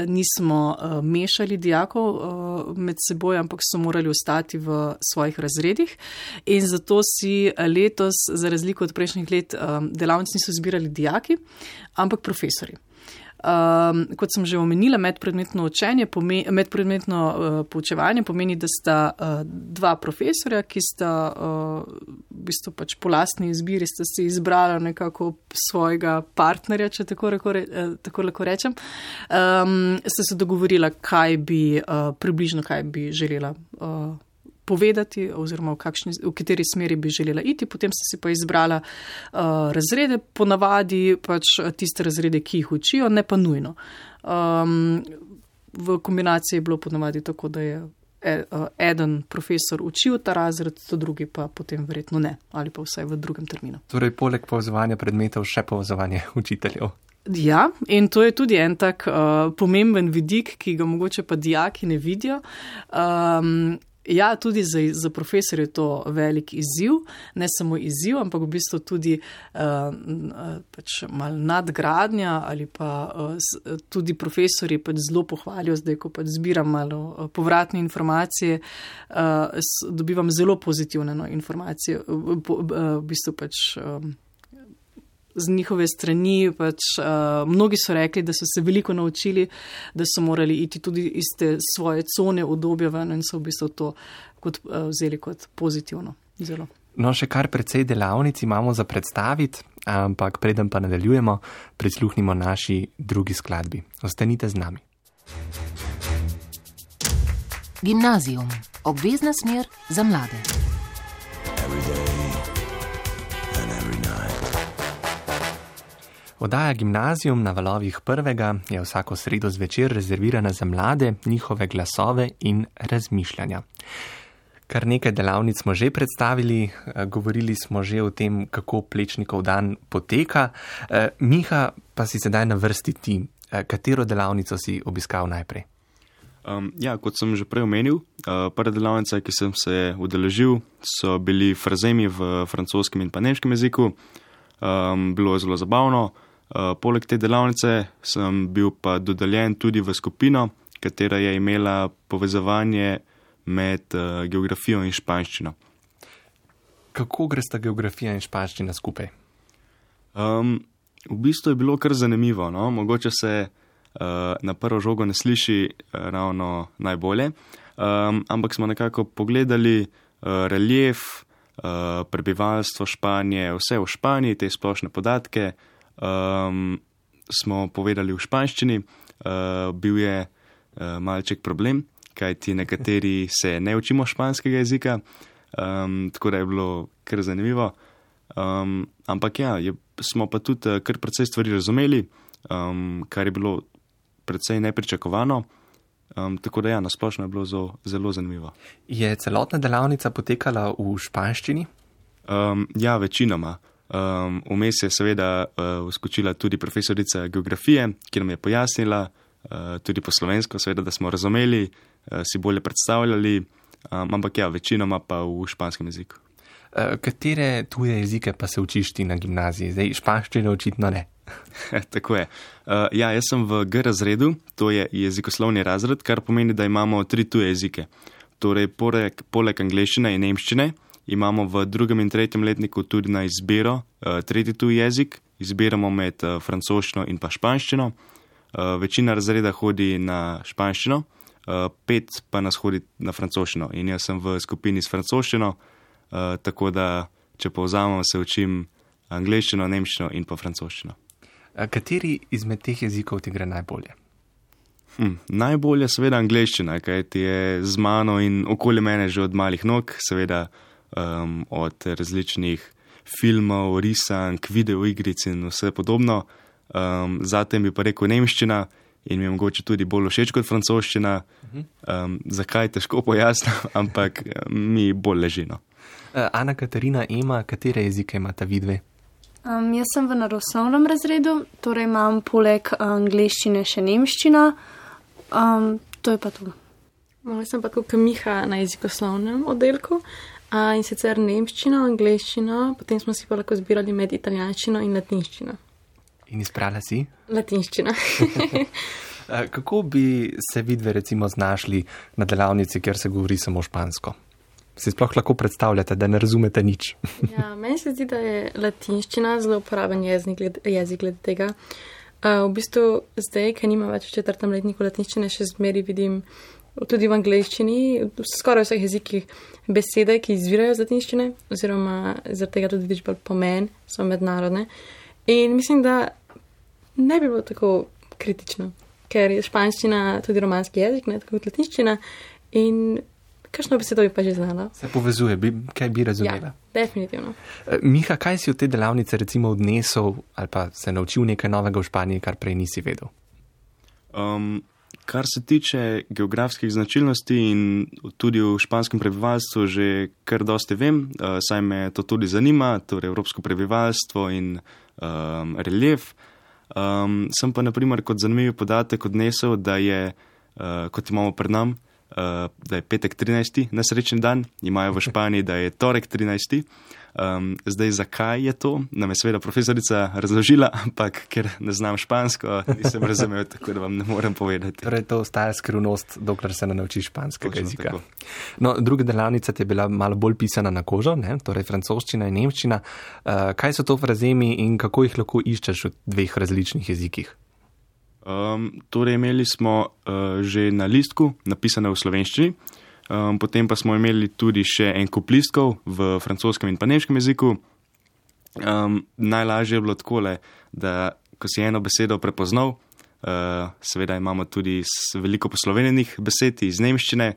nismo 0.06 0.76
mešali 1.02 1.56
dijakov 1.56 2.16
med 2.76 2.96
seboj, 3.08 3.36
ampak 3.36 3.60
so 3.62 3.78
morali 3.78 4.08
ostati 4.08 4.58
v 4.58 4.94
svojih 5.12 5.40
razredih. 5.40 5.96
In 6.46 6.66
zato 6.66 7.00
si 7.02 7.52
letos, 7.58 8.14
za 8.34 8.48
razliko 8.48 8.84
od 8.84 8.92
prejšnjih 8.92 9.30
let, 9.30 9.54
delavnic 9.90 10.34
niso 10.34 10.52
zbirali 10.60 10.88
dijaki, 10.88 11.36
ampak 11.94 12.20
profesori. 12.20 12.76
Um, 13.38 14.00
kot 14.18 14.32
sem 14.34 14.42
že 14.42 14.58
omenila, 14.58 14.98
medpredmetno 14.98 15.68
učenje, 15.70 16.08
pomeni, 16.10 16.42
medpredmetno 16.50 17.20
uh, 17.22 17.58
poučevanje 17.70 18.24
pomeni, 18.26 18.56
da 18.58 18.66
sta 18.66 18.96
uh, 19.14 19.40
dva 19.46 19.94
profesorja, 19.96 20.64
ki 20.66 20.82
sta 20.82 21.12
uh, 21.30 21.86
v 21.86 22.42
bistvu 22.50 22.74
pač 22.74 22.96
po 22.98 23.12
lastni 23.14 23.52
izbiri, 23.54 23.86
sta 23.86 24.02
si 24.10 24.26
izbrala 24.26 24.80
nekako 24.82 25.36
svojega 25.54 26.18
partnerja, 26.34 26.90
če 26.98 27.06
tako, 27.14 27.30
reko, 27.36 27.54
uh, 27.62 27.94
tako 28.02 28.26
lahko 28.26 28.48
rečem, 28.48 28.74
um, 29.30 29.98
sta 30.02 30.30
se 30.32 30.38
dogovorila, 30.38 30.90
kaj 30.90 31.38
bi 31.38 31.62
uh, 31.78 32.10
približno, 32.18 32.66
kaj 32.66 32.88
bi 32.90 33.12
želela. 33.14 33.54
Uh, 33.78 34.16
povedati, 34.68 35.28
oziroma 35.32 35.72
v, 35.72 35.80
kakšni, 35.80 36.12
v 36.20 36.32
kateri 36.36 36.66
smeri 36.68 36.98
bi 37.00 37.12
želela 37.12 37.44
iti. 37.44 37.66
Potem 37.66 37.94
sem 37.94 38.10
si 38.12 38.20
pa 38.20 38.32
izbrala 38.34 38.82
uh, 38.82 39.40
razrede, 39.72 40.20
ponavadi 40.20 41.16
pač 41.22 41.56
tiste 41.80 42.04
razrede, 42.06 42.42
ki 42.44 42.62
jih 42.62 42.72
učijo, 42.76 43.08
ne 43.08 43.24
pa 43.24 43.40
nujno. 43.40 43.74
Um, 44.28 45.00
v 45.72 45.98
kombinaciji 46.02 46.56
je 46.56 46.60
bilo 46.60 46.76
ponavadi 46.76 47.20
tako, 47.24 47.48
da 47.48 47.60
je 47.60 47.82
e, 48.22 48.44
eden 48.78 49.22
profesor 49.28 49.82
učil 49.82 50.18
ta 50.18 50.32
razred, 50.32 50.80
to 50.90 50.96
drugi 50.96 51.26
pa 51.26 51.48
potem 51.48 51.84
verjetno 51.84 52.18
ne, 52.18 52.36
ali 52.50 52.70
pa 52.70 52.82
vsaj 52.82 53.04
v 53.04 53.16
drugem 53.16 53.46
terminu. 53.46 53.78
Torej, 53.86 54.10
poleg 54.16 54.46
povezovanja 54.46 54.96
predmetov, 54.96 55.46
še 55.46 55.62
povezovanje 55.62 56.24
učiteljev. 56.40 56.90
Ja, 57.34 57.68
in 57.86 58.08
to 58.08 58.22
je 58.24 58.32
tudi 58.32 58.56
en 58.56 58.76
tak 58.76 59.04
uh, 59.06 59.52
pomemben 59.56 60.08
vidik, 60.10 60.54
ki 60.58 60.78
ga 60.78 60.86
mogoče 60.88 61.22
pa 61.28 61.36
dijaki 61.36 61.86
ne 61.86 61.98
vidijo. 61.98 62.40
Um, 62.88 63.76
Ja, 64.08 64.36
tudi 64.36 64.64
za, 64.64 64.80
za 64.92 65.10
profesor 65.10 65.60
je 65.60 65.66
to 65.72 66.02
velik 66.06 66.54
izziv, 66.54 66.92
ne 67.34 67.46
samo 67.58 67.76
izziv, 67.76 68.18
ampak 68.18 68.42
v 68.42 68.46
bistvu 68.56 68.78
tudi 68.78 69.14
uh, 69.20 69.60
pač 70.72 71.02
mal 71.12 71.36
nadgradnja 71.36 72.38
ali 72.48 72.66
pa 72.66 72.90
uh, 73.14 73.76
tudi 73.88 74.14
profesori 74.14 74.78
pač 74.78 75.02
zelo 75.10 75.26
pohvalijo, 75.28 75.76
zdaj, 75.76 75.98
ko 76.00 76.08
pač 76.08 76.30
zbiram 76.38 76.70
malo 76.70 77.28
povratne 77.34 77.80
informacije, 77.80 78.60
uh, 78.60 79.60
dobivam 79.90 80.32
zelo 80.32 80.56
pozitivne 80.56 81.14
no, 81.14 81.28
informacije, 81.28 82.00
uh, 82.06 82.32
uh, 82.32 82.64
v 82.98 83.04
bistvu 83.12 83.36
pač. 83.36 83.76
Um, 83.76 84.16
z 85.38 85.50
njihove 85.50 85.86
strani. 85.88 86.52
Pač, 86.52 86.90
uh, 86.98 87.48
mnogi 87.48 87.76
so 87.80 87.94
rekli, 87.94 88.22
da 88.22 88.32
so 88.32 88.46
se 88.46 88.60
veliko 88.60 88.92
naučili, 88.92 89.48
da 89.94 90.04
so 90.06 90.22
morali 90.22 90.62
iti 90.64 90.78
tudi 90.78 91.06
iz 91.08 91.30
te 91.38 91.56
svoje 91.76 92.04
cone 92.16 92.44
obdobja 92.44 92.88
ven 92.88 93.12
in 93.12 93.22
so 93.22 93.38
v 93.38 93.48
bistvu 93.48 93.68
to 93.68 93.92
kot, 94.40 94.60
uh, 94.64 94.88
vzeli 94.90 95.18
kot 95.18 95.48
pozitivno. 95.54 96.14
Zelo. 96.38 96.68
No, 96.98 97.12
še 97.14 97.28
kar 97.30 97.46
precej 97.50 97.84
delavnic 97.86 98.42
imamo 98.42 98.74
za 98.74 98.84
predstaviti, 98.86 99.62
ampak 99.86 100.40
preden 100.42 100.70
pa 100.70 100.82
nadaljujemo, 100.82 101.38
prisluhnimo 101.78 102.34
naši 102.34 102.80
drugi 102.98 103.34
skladbi. 103.38 103.82
Ostanite 104.02 104.48
z 104.48 104.58
nami. 104.58 104.82
Gimnazijum, 107.82 108.48
obvezna 108.84 109.30
smer 109.32 109.70
za 109.88 110.02
mlade. 110.02 110.67
Oddaja 116.38 116.72
Gimnazijum 116.72 117.42
na 117.42 117.50
valovih 117.50 118.00
prvega 118.04 118.54
je 118.70 118.80
vsako 118.80 119.16
sredo 119.16 119.50
zvečer 119.50 119.92
rezervirana 119.92 120.52
za 120.52 120.64
mlade, 120.64 121.14
njihove 121.24 121.66
glasove 121.66 122.28
in 122.40 122.66
razmišljanja. 122.76 123.62
Kar 124.66 124.86
nekaj 124.86 125.12
delavnic 125.12 125.58
smo 125.58 125.74
že 125.74 125.90
predstavili, 125.90 126.64
eh, 126.64 127.04
govorili 127.06 127.54
smo 127.54 127.82
že 127.82 128.02
o 128.02 128.10
tem, 128.10 128.46
kako 128.46 128.82
plečnikov 128.82 129.42
dan 129.42 129.76
poteka. 129.88 130.48
Eh, 130.90 131.08
Miha, 131.18 131.70
pa 131.94 132.06
si 132.06 132.18
sedaj 132.18 132.46
na 132.46 132.54
vrsti 132.54 132.92
ti, 132.92 133.26
eh, 133.50 133.64
katero 133.64 134.04
delavnico 134.04 134.56
si 134.58 134.82
obiskal 134.84 135.26
najprej? 135.26 135.62
Um, 136.46 136.72
ja, 136.78 136.96
kot 136.96 137.18
sem 137.18 137.36
že 137.36 137.44
prej 137.44 137.62
omenil, 137.62 137.94
uh, 137.94 138.48
prva 138.54 138.70
delavnica, 138.70 139.20
ki 139.20 139.32
sem 139.32 139.52
se 139.52 139.94
udeležil, 139.98 140.60
so 140.80 141.18
bili 141.18 141.54
frazemi 141.54 142.06
v 142.08 142.46
francoskem 142.46 143.02
in 143.02 143.10
pa 143.10 143.20
nemškem 143.20 143.50
jeziku. 143.52 143.92
Um, 144.60 145.14
bilo 145.14 145.34
je 145.34 145.38
zelo 145.38 145.56
zabavno. 145.56 146.12
Eh, 146.48 146.72
poleg 146.80 147.04
te 147.04 147.18
delavnice 147.20 147.72
sem 148.00 148.46
bil 148.56 148.70
pa 148.72 148.96
dodeljen 148.98 149.58
tudi 149.60 149.82
v 149.84 149.92
skupino, 149.92 150.46
katera 150.80 151.18
je 151.20 151.34
imela 151.36 151.90
povezovanje 152.08 152.98
med 153.48 153.94
uh, 153.96 154.26
geografijo 154.28 154.82
in 154.84 154.92
španščino. 154.92 155.54
Kako 156.92 157.26
gre 157.32 157.40
sta 157.40 157.56
geografija 157.58 158.12
in 158.12 158.20
španščina 158.20 158.74
skupaj? 158.76 159.08
Um, 160.12 160.58
v 161.08 161.16
bistvu 161.24 161.54
je 161.54 161.56
bilo 161.56 161.78
kar 161.80 161.94
zanimivo. 161.96 162.50
No? 162.52 162.66
Mogoče 162.70 163.10
se 163.10 163.32
uh, 163.48 164.36
na 164.44 164.54
prvo 164.54 164.82
žogo 164.84 165.08
ne 165.08 165.16
sliši 165.16 165.70
ravno 165.92 166.68
najbolje, 166.76 167.30
um, 167.30 168.20
ampak 168.28 168.54
smo 168.54 168.68
nekako 168.68 169.04
pogledali 169.04 169.80
uh, 169.80 170.44
relief, 170.52 171.24
uh, 171.64 172.04
prebivalstvo 172.04 172.86
Španije, 172.86 173.56
vse 173.56 173.80
v 173.80 173.88
Španiji, 173.88 174.42
te 174.44 174.52
splošne 174.52 174.92
podatke 174.92 175.54
um, 176.02 176.80
smo 177.28 177.68
povedali 177.68 178.12
v 178.12 178.22
španščini, 178.22 178.78
uh, 178.78 179.74
bil 179.74 179.98
je 179.98 180.16
uh, 180.24 180.98
malček 181.00 181.42
problem, 181.42 181.84
kajti 182.14 182.54
nekateri 182.54 183.28
se 183.30 183.60
ne 183.60 183.76
učimo 183.76 184.06
španskega 184.06 184.58
jezika, 184.58 184.98
um, 185.58 186.10
tako 186.14 186.30
da 186.30 186.36
je 186.42 186.46
bilo 186.46 186.88
kar 187.04 187.22
zanimivo. 187.22 187.72
Um, 188.36 188.88
ampak 189.06 189.38
ja, 189.38 189.58
je, 189.58 189.72
smo 190.00 190.26
pa 190.26 190.38
tudi 190.38 190.68
uh, 190.68 190.80
kar 190.84 190.98
precej 190.98 191.26
stvari 191.26 191.52
razumeli, 191.52 192.08
um, 192.50 193.04
kar 193.08 193.26
je 193.26 193.30
bilo 193.30 193.60
precej 194.24 194.60
nepričakovano. 194.60 195.44
Um, 196.16 196.38
tako 196.38 196.60
da 196.60 196.68
ja, 196.68 196.80
nasplošno 196.80 197.24
je 197.24 197.28
bilo 197.28 197.44
zelo, 197.44 197.76
zelo 197.84 198.12
zanimivo. 198.12 198.52
Je 198.88 199.16
celotna 199.16 199.58
delavnica 199.58 200.10
potekala 200.10 200.70
v 200.78 200.96
španščini? 200.98 201.66
Um, 202.28 202.68
ja, 202.76 202.96
večinoma. 202.96 203.58
Um, 203.88 204.42
vmes 204.50 204.82
je 204.82 204.90
seveda 204.92 205.46
uh, 205.48 205.88
vskočila 205.88 206.34
tudi 206.34 206.58
profesorica 206.60 207.26
geografije, 207.26 207.88
ki 208.10 208.20
nam 208.20 208.30
je 208.30 208.36
pojasnila, 208.36 209.06
uh, 209.08 209.78
tudi 209.82 210.00
po 210.00 210.12
slovensko, 210.12 210.58
seveda, 210.58 210.82
da 210.82 210.90
smo 210.90 211.10
razumeli, 211.10 211.62
uh, 211.64 212.20
si 212.24 212.38
bolje 212.38 212.60
predstavljali, 212.60 213.38
um, 213.38 214.14
ampak 214.14 214.38
ja, 214.38 214.48
večinoma 214.48 215.00
pa 215.00 215.22
v 215.22 215.46
španskem 215.48 215.86
jeziku. 215.88 216.16
Uh, 216.72 216.98
katere 217.00 217.64
tuje 217.64 217.98
jezike 217.98 218.32
pa 218.32 218.46
se 218.46 218.60
učiš 218.60 218.92
ti 218.92 219.04
na 219.04 219.16
gimnaziji? 219.16 219.72
Zdaj, 219.72 219.94
španščine 220.02 220.50
očitno 220.50 220.90
ne. 220.90 221.06
Tako 221.94 222.16
je. 222.16 222.26
Uh, 222.66 222.72
ja, 222.92 223.12
jaz 223.16 223.30
sem 223.30 223.46
v 223.48 223.64
G 223.64 223.82
razredu, 223.82 224.34
to 224.54 224.68
je 224.70 224.84
jezikoslovni 224.92 225.62
razred, 225.62 226.04
kar 226.04 226.20
pomeni, 226.20 226.52
da 226.52 226.68
imamo 226.68 227.00
tri 227.04 227.24
tuje 227.24 227.48
jezike. 227.48 227.86
Torej, 228.38 228.68
poleg, 228.68 229.24
poleg 229.30 229.60
angleščine 229.64 230.12
in 230.12 230.28
nemščine 230.28 230.68
imamo 231.08 231.46
v 231.48 231.64
drugem 231.66 232.00
in 232.00 232.10
tretjem 232.10 232.44
letniku 232.44 232.82
tudi 232.82 233.12
na 233.12 233.24
izbiro 233.24 233.80
uh, 233.80 234.20
tretji 234.20 234.54
tuji 234.54 234.76
jezik, 234.76 235.20
izbiramo 235.38 235.90
med 235.90 236.22
uh, 236.22 236.38
francoščino 236.42 237.06
in 237.08 237.18
pa 237.18 237.30
španščino. 237.30 237.86
Uh, 237.88 238.76
večina 238.80 239.14
razreda 239.14 239.52
hodi 239.52 239.98
na 239.98 240.40
španščino, 240.44 241.02
uh, 241.02 241.68
pet 241.86 242.22
pa 242.30 242.40
nas 242.40 242.56
hodi 242.60 242.80
na 242.98 243.12
francoščino 243.12 243.70
in 243.72 243.92
jaz 243.92 244.08
sem 244.08 244.20
v 244.20 244.38
skupini 244.40 244.82
s 244.82 244.90
francoščino, 244.92 245.52
uh, 245.54 246.36
tako 246.42 246.70
da 246.70 247.08
če 247.38 247.50
povzamem, 247.54 248.02
se 248.04 248.18
učim 248.18 248.66
angliščino, 249.14 249.68
nemščino 249.68 250.10
in 250.12 250.26
pa 250.28 250.36
francoščino. 250.36 250.96
Kateri 251.72 252.18
izmed 252.30 252.62
teh 252.62 252.84
jezikov 252.84 253.24
ti 253.24 253.32
gre 253.34 253.46
najbolje? 253.48 253.96
Hm, 254.98 255.14
najbolje 255.28 255.86
je 255.86 255.94
seveda 255.94 256.18
angliščina, 256.18 256.78
kajti 256.82 257.20
je 257.22 257.42
z 257.62 257.82
mano 257.82 258.18
in 258.22 258.42
okoli 258.50 258.82
mene 258.82 259.08
že 259.08 259.22
od 259.28 259.34
malih 259.34 259.64
nog, 259.64 259.94
seveda 260.02 260.48
um, 260.96 261.44
od 261.50 261.86
različnih 261.86 262.72
filmov, 263.20 263.78
risank, 263.80 264.50
videoigric 264.50 265.26
in 265.26 265.48
vse 265.48 265.70
podobno. 265.70 266.24
Um, 266.68 267.20
Zatem 267.22 267.62
bi 267.62 267.72
pa 267.72 267.82
rekel 267.82 268.08
nemščina 268.08 268.66
in 269.08 269.18
mi 269.18 269.24
je 269.24 269.30
mogoče 269.30 269.62
tudi 269.64 269.84
bolj 269.88 270.10
všeč 270.12 270.32
kot 270.36 270.46
francoščina. 270.46 271.14
Um, 271.52 272.18
zakaj 272.26 272.74
težko 272.76 273.02
pojasnim, 273.02 273.54
ampak 273.80 274.22
mi 274.50 274.92
bolj 274.92 275.24
ležino. 275.24 275.62
Uh, 276.12 276.28
Ana 276.32 276.54
Katarina 276.54 277.06
ima, 277.08 277.42
katere 277.42 277.82
jezike 277.86 278.16
imata 278.16 278.44
vidve? 278.44 278.80
Um, 279.44 279.72
jaz 279.72 279.88
sem 279.94 280.08
v 280.10 280.16
naravoslovnem 280.18 280.86
razredu, 280.90 281.34
torej 281.64 281.86
imam 281.88 282.20
poleg 282.26 282.68
angliščine 282.78 283.62
še 283.64 283.84
nemščino. 283.86 284.44
Um, 285.32 285.78
to 286.02 286.16
je 286.16 286.20
pa 286.20 286.32
to. 286.34 286.50
No, 287.24 287.38
jaz 287.40 287.54
sem 287.54 287.62
pa 287.64 287.70
kot 287.72 287.94
Miha 287.96 288.42
na 288.48 288.60
jezikoslovnem 288.60 289.46
oddelku. 289.48 290.02
A, 290.48 290.72
in 290.78 290.84
sicer 290.86 291.18
nemščino, 291.20 291.82
angliščino, 291.84 292.60
potem 292.80 293.00
smo 293.02 293.12
si 293.12 293.26
pa 293.28 293.36
lahko 293.36 293.58
zbirali 293.58 293.92
med 293.92 294.14
italijanščino 294.16 294.80
in 294.84 294.94
latinščino. 294.96 295.56
In 296.32 296.40
izbrala 296.44 296.80
si? 296.84 297.02
Latinščina. 297.32 297.92
Kako 299.56 299.82
bi 299.82 300.32
se 300.52 300.62
vidve 300.62 300.92
recimo 300.96 301.28
znašli 301.28 301.82
na 302.16 302.24
delavnici, 302.24 302.80
kjer 302.80 302.96
se 302.96 303.08
govori 303.12 303.36
samo 303.36 303.62
špansko? 303.62 304.14
Si 304.78 304.92
sploh 304.94 305.16
lahko 305.16 305.34
predstavljate, 305.34 305.96
da 305.98 306.06
ne 306.06 306.20
razumete 306.22 306.62
nič? 306.62 306.94
ja, 307.36 307.52
meni 307.56 307.78
se 307.78 307.92
zdi, 307.92 308.06
da 308.08 308.20
je 308.22 308.50
latinščina 308.56 309.36
zelo 309.44 309.60
uporaben 309.60 310.04
jezik 310.04 310.40
jezik 310.64 311.00
glede 311.00 311.20
tega. 311.22 311.52
Uh, 312.18 312.48
v 312.48 312.54
bistvu 312.56 312.84
zdaj, 313.20 313.52
ker 313.60 313.70
nima 313.70 313.90
več 313.92 314.08
v 314.08 314.16
četrtem 314.16 314.50
letniku 314.50 314.82
latinščine, 314.86 315.28
še 315.30 315.44
zmeri 315.52 315.84
vidim 315.86 316.22
tudi 316.86 317.08
v 317.08 317.16
angleščini, 317.18 317.78
v 318.14 318.26
skoraj 318.28 318.68
vseh 318.68 318.84
jezikih, 318.86 319.26
besede, 319.68 320.18
ki 320.22 320.36
izvirajo 320.36 320.76
iz 320.76 320.82
latinščine, 320.82 321.28
oziroma 321.52 322.16
zaradi 322.24 322.54
tega 322.54 322.70
tudi 322.72 322.88
več 322.90 323.02
bolj 323.06 323.18
pomen, 323.26 323.68
so 323.90 324.06
mednarodne. 324.06 324.66
In 325.28 325.56
mislim, 325.58 325.82
da 325.84 326.08
ne 326.96 327.20
bi 327.20 327.28
bilo 327.28 327.42
tako 327.42 327.72
kritično, 328.18 328.70
ker 329.12 329.34
je 329.34 329.44
španščina 329.44 330.20
tudi 330.26 330.40
romanski 330.44 330.80
jezik, 330.80 331.10
ne 331.10 331.20
tako 331.20 331.36
kot 331.36 331.50
latinščina. 331.50 331.98
In 332.58 333.00
kakšno 333.50 333.78
besedo 333.80 334.04
bi 334.06 334.12
pa 334.14 334.24
že 334.24 334.34
znala? 334.38 334.70
Se 334.74 334.88
povezuje, 334.92 335.36
bi, 335.36 335.52
kaj 335.74 335.90
bi 335.90 336.04
razumela? 336.04 336.52
Ja, 336.52 336.54
definitivno. 336.74 337.34
Eh, 337.66 337.78
Miha, 337.82 338.16
kaj 338.16 338.38
si 338.38 338.50
od 338.50 338.56
te 338.56 338.66
delavnice 338.66 339.16
recimo 339.16 339.52
odnesel 339.52 340.14
ali 340.34 340.48
pa 340.48 340.68
se 340.72 340.92
naučil 340.92 341.24
nekaj 341.24 341.50
novega 341.50 341.80
v 341.80 341.88
Španiji, 341.90 342.20
kar 342.20 342.36
prej 342.36 342.54
nisi 342.54 342.84
vedel? 342.84 343.08
Um, 344.16 344.62
kar 345.08 345.24
se 345.24 345.40
tiče 345.40 346.02
geografskih 346.10 346.72
značilnosti 346.72 347.36
in 347.50 347.86
tudi 348.20 348.42
v 348.44 348.58
španskem 348.60 349.00
prebivalstvu, 349.00 349.64
že 349.66 349.86
kar 350.28 350.44
dosti 350.44 350.76
vem, 350.76 351.08
uh, 351.16 351.40
saj 351.40 351.62
me 351.64 351.88
to 351.96 352.04
tudi 352.04 352.28
zanima, 352.28 352.76
torej 352.84 353.08
evropsko 353.08 353.42
prebivalstvo 353.42 354.28
in 354.30 354.58
um, 354.60 355.56
relief. 355.64 356.12
Um, 356.76 357.30
sem 357.32 357.54
pa, 357.56 357.64
naprimer, 357.64 358.04
kot 358.04 358.20
zanimiv 358.20 358.52
podatek 358.60 359.08
odnesel, 359.08 359.56
da 359.56 359.78
je, 359.80 360.12
uh, 360.12 360.92
kot 360.92 361.08
imamo 361.08 361.32
pred 361.32 361.56
nami, 361.56 361.78
uh, 362.12 362.52
da 362.68 362.76
je 362.76 362.84
petek 362.84 363.16
13. 363.16 363.72
nesrečen 363.72 364.20
dan, 364.20 364.44
imajo 364.60 364.98
v 364.98 365.06
Španiji, 365.08 365.48
da 365.48 365.56
je 365.56 365.72
torek 365.72 366.04
13. 366.04 366.60
Um, 367.18 367.56
zdaj, 367.66 367.90
zakaj 367.90 368.46
je 368.46 368.52
to, 368.52 368.80
nam 368.90 369.10
je 369.10 369.16
seveda 369.22 369.40
profesorica 369.40 370.10
razložila, 370.14 370.70
ampak 370.84 371.24
ker 371.28 371.48
ne 371.58 371.72
znam 371.72 371.96
špansko, 371.98 372.62
nisem 372.78 373.02
razumel, 373.02 373.44
tako 373.44 373.72
da 373.74 373.80
vam 373.80 373.96
ne 373.96 374.04
morem 374.04 374.34
povedati. 374.34 374.84
Torej, 374.84 375.02
to 375.02 375.18
ostaja 375.20 375.54
skrivnost, 375.54 376.18
dokler 376.20 376.54
se 376.54 376.66
ne 376.66 376.74
naučiš 376.74 377.06
španskega 377.10 377.50
Točno 377.50 377.66
jezika. 377.66 377.92
No, 378.58 378.76
druga 378.78 379.04
delavnica 379.04 379.52
je 379.58 379.64
bila 379.64 379.88
malo 379.88 380.14
bolj 380.14 380.34
pisana 380.34 380.70
na 380.70 380.82
kožo, 380.82 381.16
ne? 381.16 381.38
torej 381.42 381.66
francoščina 381.66 382.28
in 382.28 382.38
nemščina. 382.38 382.78
Uh, 382.78 383.50
kaj 383.58 383.74
so 383.80 383.82
to 383.82 383.98
frazemi 383.98 384.54
in 384.62 384.78
kako 384.78 385.08
jih 385.08 385.18
lahko 385.18 385.42
iščeš 385.42 385.84
v 385.84 385.94
dveh 386.06 386.38
različnih 386.38 386.88
jezikih? 386.88 387.34
Um, 388.28 388.70
torej, 388.90 389.18
imeli 389.18 389.46
smo 389.46 389.80
uh, 389.86 390.42
že 390.42 390.70
na 390.70 390.86
listku 390.86 391.32
napisane 391.48 391.90
v 391.90 391.98
slovenščini, 391.98 392.54
um, 393.08 393.38
potem 393.38 393.68
pa 393.68 393.76
smo 393.76 393.96
imeli 393.96 394.28
tudi 394.28 394.64
še 394.64 394.92
en 394.94 395.08
kup 395.08 395.30
listkov 395.30 395.78
v 395.84 396.18
francoskem 396.20 396.70
in 396.70 396.78
paneškem 396.80 397.16
jeziku. 397.20 397.56
Um, 398.58 399.06
najlažje 399.16 399.76
je 399.76 399.80
bilo 399.80 399.94
tako, 399.94 400.22
da 400.72 401.12
ko 401.38 401.48
si 401.48 401.62
eno 401.62 401.80
besedo 401.80 402.18
prepoznal, 402.18 402.74
uh, 403.22 403.70
seveda 403.80 404.16
imamo 404.16 404.44
tudi 404.44 404.82
veliko 405.14 405.48
poslovenjenih 405.48 406.16
besed 406.18 406.62
iz 406.62 406.80
nemščine, 406.80 407.32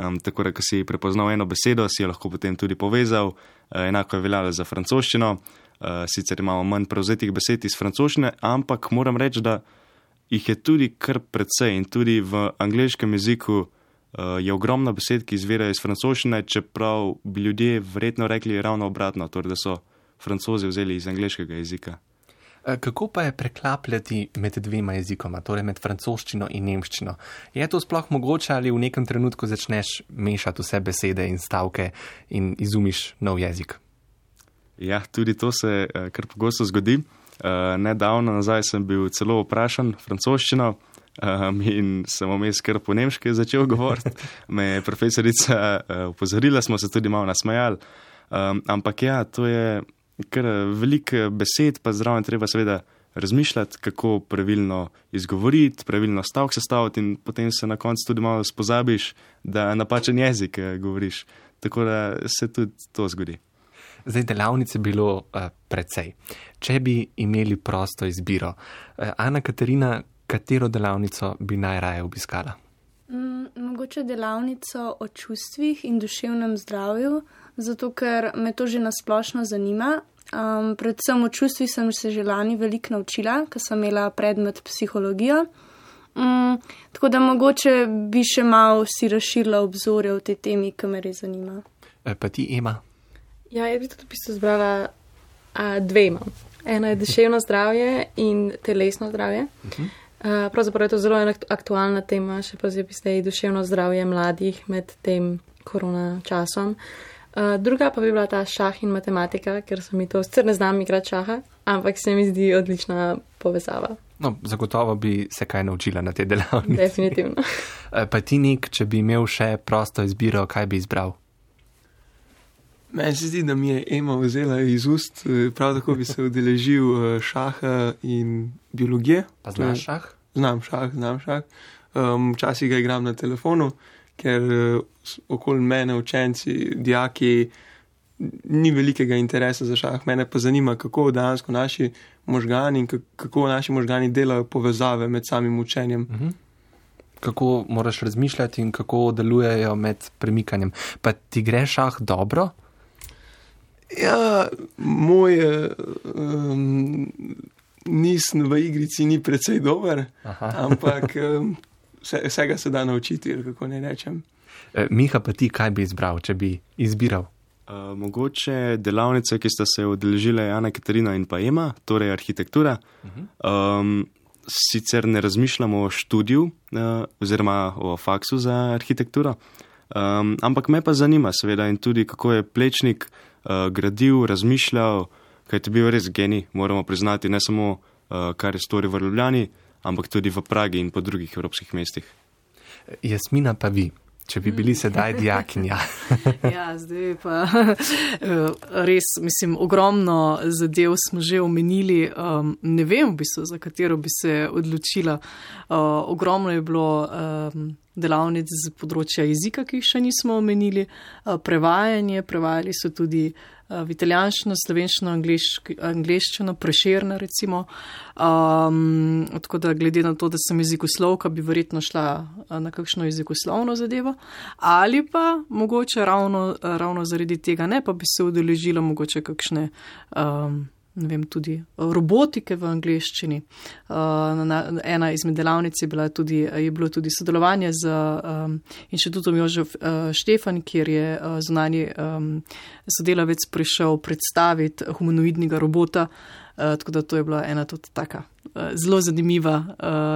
um, 0.00 0.18
tako 0.18 0.48
da 0.48 0.52
ko 0.52 0.62
si 0.62 0.84
prepoznal 0.84 1.30
eno 1.30 1.46
besedo, 1.46 1.86
si 1.88 2.02
jo 2.02 2.10
lahko 2.10 2.30
potem 2.30 2.56
tudi 2.56 2.74
povezal. 2.74 3.34
Uh, 3.34 3.86
enako 3.88 4.16
je 4.16 4.26
veljalo 4.26 4.52
za 4.52 4.64
francoščino, 4.64 5.30
uh, 5.34 6.04
sicer 6.10 6.40
imamo 6.40 6.64
manj 6.64 6.88
prevzetih 6.90 7.32
besed 7.32 7.64
iz 7.64 7.78
francoščine, 7.78 8.34
ampak 8.42 8.90
moram 8.90 9.16
reči, 9.20 9.42
da 9.44 9.60
jih 10.32 10.48
je 10.48 10.56
tudi 10.56 10.90
kar 10.98 11.20
precej 11.20 11.76
in 11.76 11.84
tudi 11.84 12.20
v 12.20 12.48
angliškem 12.58 13.12
jeziku 13.14 13.66
je 14.40 14.52
ogromno 14.52 14.92
besed, 14.92 15.24
ki 15.26 15.34
izvirajo 15.34 15.74
iz 15.74 15.80
francoščine, 15.82 16.42
čeprav 16.46 17.16
bi 17.24 17.40
ljudje 17.48 17.80
verjetno 17.94 18.28
rekli 18.30 18.62
ravno 18.62 18.86
obratno, 18.86 19.28
torej 19.28 19.54
da 19.54 19.56
so 19.58 19.76
francozi 20.22 20.70
vzeli 20.70 20.96
iz 20.96 21.08
angliškega 21.10 21.54
jezika. 21.54 21.98
Eh, 22.66 22.76
kako 22.80 23.08
pa 23.08 23.22
je 23.22 23.32
preklapljati 23.32 24.28
med 24.36 24.52
dvema 24.56 24.92
jezikoma, 24.92 25.40
torej 25.40 25.62
med 25.62 25.80
francoščino 25.80 26.48
in 26.50 26.64
nemščino? 26.64 27.16
Je 27.54 27.66
to 27.68 27.80
sploh 27.80 28.08
mogoče 28.10 28.54
ali 28.54 28.70
v 28.72 28.80
nekem 28.86 29.06
trenutku 29.06 29.46
začneš 29.46 30.00
mešati 30.08 30.62
vse 30.62 30.80
besede 30.80 31.26
in 31.28 31.38
stavke 31.38 31.90
in 32.30 32.54
izumiš 32.58 33.14
nov 33.20 33.40
jezik? 33.40 33.76
Ja, 34.78 35.02
tudi 35.12 35.36
to 35.36 35.52
se 35.52 35.84
uh, 35.84 36.08
kar 36.08 36.26
pogosto 36.26 36.64
zgodi. 36.64 37.02
Nedavno 37.78 38.32
nazaj 38.32 38.62
sem 38.62 38.84
bil 38.86 39.08
celo 39.10 39.40
vprašan 39.42 39.88
francoščino 39.98 40.68
um, 41.22 41.60
in 41.62 42.04
sem 42.08 42.30
vmes 42.30 42.60
kar 42.64 42.80
po 42.82 42.94
nemški 42.94 43.34
začel 43.34 43.66
govoriti. 43.70 44.10
Me 44.48 44.64
je 44.64 44.84
profesorica 44.86 45.58
uh, 45.80 46.08
upozorila, 46.10 46.62
smo 46.62 46.78
se 46.78 46.90
tudi 46.90 47.08
malo 47.08 47.26
nasmejali. 47.30 47.78
Um, 48.30 48.62
ampak 48.68 49.02
ja, 49.02 49.24
to 49.24 49.46
je 49.46 49.82
kar 50.30 50.46
veliko 50.74 51.28
besed, 51.30 51.80
pa 51.82 51.92
zraven 51.92 52.24
treba 52.24 52.46
seveda 52.46 52.80
razmišljati, 53.14 53.78
kako 53.78 54.20
pravilno 54.20 54.88
izgovoriti, 55.12 55.84
pravilno 55.84 56.22
stavek 56.22 56.54
sestaviti 56.54 57.00
in 57.00 57.16
potem 57.16 57.52
se 57.52 57.66
na 57.66 57.76
koncu 57.76 58.06
tudi 58.06 58.20
malo 58.20 58.44
spozabiš, 58.44 59.14
da 59.42 59.74
napačen 59.74 60.18
jezik 60.18 60.58
govoriš. 60.78 61.26
Tako 61.60 61.84
da 61.84 62.16
se 62.38 62.52
tudi 62.52 62.72
to 62.92 63.08
zgodi. 63.08 63.38
Zdaj, 64.06 64.22
delavnice 64.22 64.78
je 64.78 64.82
bilo 64.82 65.14
uh, 65.16 65.42
precej. 65.68 66.12
Če 66.58 66.80
bi 66.80 67.06
imeli 67.16 67.56
prosto 67.56 68.06
izbiro, 68.06 68.52
uh, 68.52 69.08
Ana 69.16 69.40
Katarina, 69.40 70.02
katero 70.34 70.68
delavnico 70.68 71.36
bi 71.40 71.56
najraje 71.56 72.02
obiskala? 72.02 72.52
Mm, 73.08 73.46
mogoče 73.56 74.02
delavnico 74.02 74.96
o 75.00 75.08
čustvih 75.08 75.84
in 75.84 75.98
duševnem 75.98 76.56
zdravju, 76.58 77.22
zato 77.56 77.90
ker 77.92 78.30
me 78.34 78.52
to 78.52 78.66
že 78.66 78.78
nasplošno 78.78 79.44
zanima. 79.44 80.00
Um, 80.32 80.74
predvsem 80.76 81.22
o 81.22 81.28
čustvih 81.28 81.70
sem 81.70 81.92
se 81.92 82.10
že 82.10 82.24
lani 82.24 82.56
veliko 82.56 82.94
naučila, 82.94 83.44
ker 83.46 83.62
sem 83.62 83.78
imela 83.78 84.10
predmet 84.10 84.62
psihologijo. 84.64 85.46
Um, 86.14 86.58
tako 86.92 87.08
da 87.08 87.20
mogoče 87.20 87.86
bi 88.10 88.24
še 88.26 88.42
malo 88.42 88.84
si 88.90 89.08
razširila 89.08 89.60
obzorje 89.62 90.14
v 90.14 90.20
tej 90.20 90.36
temi, 90.36 90.72
ki 90.72 90.90
me 90.90 91.00
res 91.00 91.22
zanima. 91.22 91.62
E, 92.04 92.14
pa 92.14 92.28
ti, 92.28 92.48
Ema? 92.50 92.80
Ja, 93.50 93.68
jaz 93.70 93.80
bi 93.80 93.88
tudi 93.88 94.10
pisal 94.10 94.34
zbrala 94.34 94.72
a, 95.54 95.80
dve 95.80 96.06
imam. 96.06 96.34
Eno 96.64 96.88
je 96.88 96.96
duševno 96.96 97.38
zdravje 97.40 98.06
in 98.16 98.52
telesno 98.62 99.10
zdravje. 99.10 99.46
Uh 99.64 99.70
-huh. 99.70 99.88
A, 100.24 100.48
pravzaprav 100.52 100.86
je 100.86 100.88
to 100.88 100.98
zelo 100.98 101.20
aktualna 101.48 102.00
tema, 102.00 102.40
še 102.42 102.56
posebej 102.56 102.96
zdaj 102.96 103.22
duševno 103.26 103.64
zdravje 103.64 104.04
mladih 104.08 104.62
med 104.72 104.94
tem 105.04 105.36
korona 105.64 106.20
časom. 106.24 106.74
A, 107.34 107.56
druga 107.60 107.90
pa 107.92 108.00
bi 108.00 108.12
bila 108.12 108.26
ta 108.26 108.44
šah 108.48 108.82
in 108.82 108.94
matematika, 108.94 109.60
ker 109.60 109.82
sem 109.84 109.98
mi 110.00 110.08
to, 110.08 110.22
sicer 110.24 110.46
ne 110.48 110.54
znam 110.56 110.80
igrati 110.80 111.12
šaha, 111.12 111.40
ampak 111.64 112.00
se 112.00 112.14
mi 112.14 112.24
zdi 112.30 112.54
odlična 112.54 113.16
povezava. 113.38 113.96
No, 114.18 114.36
zagotovo 114.42 114.94
bi 114.94 115.28
se 115.32 115.44
kaj 115.44 115.64
naučila 115.64 116.00
na 116.00 116.12
te 116.12 116.24
delavnice. 116.24 116.82
Definitivno. 116.82 117.42
pa 118.10 118.20
ti 118.20 118.38
nek, 118.38 118.70
če 118.70 118.86
bi 118.88 119.02
imel 119.04 119.26
še 119.26 119.56
prosto 119.60 120.02
izbiro, 120.02 120.46
kaj 120.46 120.66
bi 120.66 120.80
izbral? 120.80 121.12
Meni 122.94 123.16
se 123.16 123.26
zdi, 123.26 123.42
da 123.42 123.54
mi 123.54 123.68
je 123.68 123.84
Ema 123.90 124.16
vzela 124.16 124.60
iz 124.60 124.86
ust, 124.86 125.26
eh, 125.26 125.50
prav 125.50 125.74
tako 125.74 125.94
bi 125.94 126.04
se 126.04 126.22
udeležil 126.22 127.16
eh, 127.16 127.20
šaha 127.20 127.92
in 128.02 128.52
biologije. 128.72 129.24
Pa 129.42 129.50
znaš 129.50 129.84
šah? 129.84 130.04
Znam 130.34 130.60
šah, 130.62 130.90
znam 130.92 131.20
šah. 131.20 131.42
Včasih 132.34 132.66
um, 132.66 132.70
ga 132.70 132.78
igram 132.78 133.04
na 133.04 133.14
telefonu, 133.14 133.70
ker 134.16 134.42
uh, 134.42 134.80
okoli 135.28 135.60
mene 135.60 135.94
učenci, 135.94 136.72
dijaki, 136.76 137.50
ni 138.44 138.70
velikega 138.70 139.16
interesa 139.16 139.64
za 139.64 139.76
šah. 139.76 140.06
Mene 140.06 140.30
pa 140.30 140.38
zanima, 140.38 140.76
kako 140.76 141.10
dejansko 141.10 141.52
naši 141.52 141.90
možgani 142.26 142.78
in 142.78 142.88
kako 143.16 143.48
naši 143.48 143.72
možgani 143.72 144.08
delajo 144.08 144.44
povezave 144.44 145.08
med 145.08 145.26
samim 145.26 145.58
učenjem. 145.58 146.02
Uh 146.02 146.16
mhm. 146.16 146.24
-huh. 146.24 146.32
Kako 147.20 147.64
moraš 147.68 148.00
razmišljati 148.00 148.62
in 148.62 148.72
kako 148.72 149.12
delujejo 149.12 149.74
med 149.74 149.96
premikanjem. 150.18 150.72
Pa 151.00 151.12
ti 151.12 151.42
gre 151.42 151.66
šah 151.66 152.00
dobro? 152.00 152.50
Ja, 154.02 154.48
moj 154.76 155.38
um, 156.14 157.12
nis 157.86 158.30
v 158.34 158.58
igrici 158.58 159.04
ni 159.04 159.20
precej 159.22 159.60
dober, 159.60 160.04
Aha. 160.24 160.52
ampak 160.66 161.14
um, 161.22 161.56
vse, 162.02 162.22
vsega 162.28 162.58
se 162.58 162.70
da 162.70 162.84
naučiti, 162.84 163.36
kako 163.44 163.66
ne 163.66 163.80
rečem. 163.80 164.22
E, 164.74 164.86
Miha, 164.90 165.20
pa 165.20 165.32
ti, 165.32 165.48
kaj 165.48 165.70
bi 165.70 165.82
izbral, 165.82 166.20
če 166.20 166.34
bi 166.34 166.56
izbiral? 166.76 167.28
Uh, 167.64 167.94
mogoče 167.96 168.76
delavnice, 168.76 169.38
ki 169.40 169.48
sta 169.48 169.64
se 169.68 169.86
odeležile 169.88 170.50
Jana 170.50 170.68
Katarina 170.70 171.14
in 171.16 171.24
pa 171.24 171.40
Ema, 171.40 171.70
torej 171.84 172.12
arhitektura. 172.12 172.76
Uh 173.02 173.10
-huh. 173.10 173.80
um, 173.80 174.06
sicer 174.48 175.06
ne 175.06 175.20
razmišljamo 175.20 175.82
o 175.82 175.90
študiju 175.90 176.42
uh, 176.44 176.80
oziroma 177.20 177.74
o 177.76 177.96
faksu 177.96 178.38
za 178.38 178.54
arhitekturo, 178.74 179.34
um, 179.94 180.36
ampak 180.42 180.68
me 180.68 180.82
pa 180.82 180.94
zanima, 180.94 181.32
seveda, 181.32 181.68
in 181.68 181.76
tudi 181.76 182.06
kako 182.06 182.32
je 182.32 182.42
plečnik 182.42 183.10
uh, 183.44 183.68
gradil, 183.70 184.26
razmišljal, 184.26 185.06
kaj 185.46 185.60
je 185.66 185.70
bil 185.70 185.90
res 185.90 186.08
genij, 186.10 186.46
moramo 186.52 186.82
priznati, 186.82 187.28
ne 187.28 187.40
samo 187.40 187.70
uh, 187.70 188.32
kar 188.36 188.54
je 188.54 188.60
storil 188.60 188.90
v 188.90 189.00
Ljubljani, 189.04 189.48
ampak 189.82 190.08
tudi 190.08 190.30
v 190.30 190.42
Pragi 190.42 190.80
in 190.80 190.90
po 190.90 191.00
drugih 191.00 191.32
evropskih 191.36 191.74
mestih. 191.74 192.04
Jasmina 193.02 193.54
pa 193.54 193.68
vi. 193.68 193.90
Če 194.24 194.40
bi 194.40 194.52
bili 194.56 194.72
sedaj 194.74 195.12
dijakinja. 195.18 195.76
ja, 196.56 196.70
zdaj 196.80 197.14
pa 197.22 197.44
res, 198.88 199.10
mislim, 199.20 199.56
ogromno 199.60 200.40
zadev 200.44 200.96
smo 201.08 201.20
že 201.20 201.42
omenili. 201.44 202.08
Um, 202.08 202.54
ne 202.62 202.84
vem, 202.88 203.12
v 203.12 203.20
bistvu, 203.20 203.44
za 203.44 203.58
katero 203.60 203.96
bi 204.00 204.08
se 204.08 204.48
odločila. 204.48 205.18
Uh, 205.20 205.76
ogromno 206.08 206.50
je 206.50 206.62
bilo 206.62 206.88
um, 207.04 207.66
delavnic 207.94 208.48
z 208.48 208.72
področja 208.80 209.26
jezika, 209.28 209.66
ki 209.68 209.82
jih 209.82 209.90
še 209.92 210.00
nismo 210.02 210.40
omenili, 210.40 210.86
uh, 210.88 211.36
prevajanje, 211.36 212.24
prevajali 212.24 212.72
so 212.74 212.90
tudi 212.96 213.28
uh, 213.28 213.53
Eh, 213.53 213.53
v 213.68 213.94
italijanščino, 213.94 214.54
slovenščino, 214.60 215.12
angliščino, 215.88 216.54
preširno, 216.60 217.16
recimo. 217.18 217.64
Um, 218.14 219.24
tako 219.42 219.58
da, 219.58 219.72
glede 219.74 220.02
na 220.04 220.14
to, 220.14 220.28
da 220.28 220.38
sem 220.40 220.60
jezikoslovka, 220.60 221.30
bi 221.32 221.44
verjetno 221.44 221.80
šla 221.84 222.04
eh, 222.20 222.60
na 222.60 222.70
kakšno 222.74 223.08
jezikoslovno 223.08 223.76
zadevo, 223.76 224.14
ali 224.56 225.02
pa 225.06 225.40
mogoče 225.48 226.04
ravno, 226.04 226.44
ravno 226.62 227.04
zaradi 227.04 227.38
tega 227.38 227.66
ne, 227.66 227.80
pa 227.84 227.92
bi 227.92 228.04
se 228.08 228.24
udeležila 228.24 228.84
mogoče 228.84 229.24
kakšne 229.24 229.68
um, 230.16 230.64
ne 230.94 231.08
vem, 231.08 231.24
tudi 231.26 231.56
robotike 231.76 232.56
v 232.56 232.68
angleščini. 232.70 233.40
Uh, 233.88 234.42
ena 234.84 235.10
izmed 235.12 235.34
delavnic 235.36 235.82
je, 235.82 235.88
bila 235.90 236.08
tudi, 236.08 236.44
je 236.46 236.70
bilo 236.70 236.88
tudi 236.88 237.10
sodelovanje 237.10 237.72
z 237.74 237.90
um, 237.90 238.60
inštitutom 238.94 239.36
Jožef 239.36 239.74
uh, 239.74 240.12
Štefan, 240.14 240.62
kjer 240.62 240.88
je 240.88 241.08
uh, 241.16 241.40
zunani 241.42 241.88
um, 241.90 242.30
sodelavec 242.98 243.48
prišel 243.50 243.98
predstaviti 243.98 244.86
humanoidnega 244.98 245.58
robota. 245.58 246.06
Uh, 246.54 246.76
tako 246.78 246.94
da 246.94 247.02
to 247.02 247.16
je 247.18 247.26
bila 247.26 247.42
ena 247.46 247.64
tudi 247.64 247.90
taka 247.92 248.22
zelo 248.74 249.00
zanimiva 249.00 249.64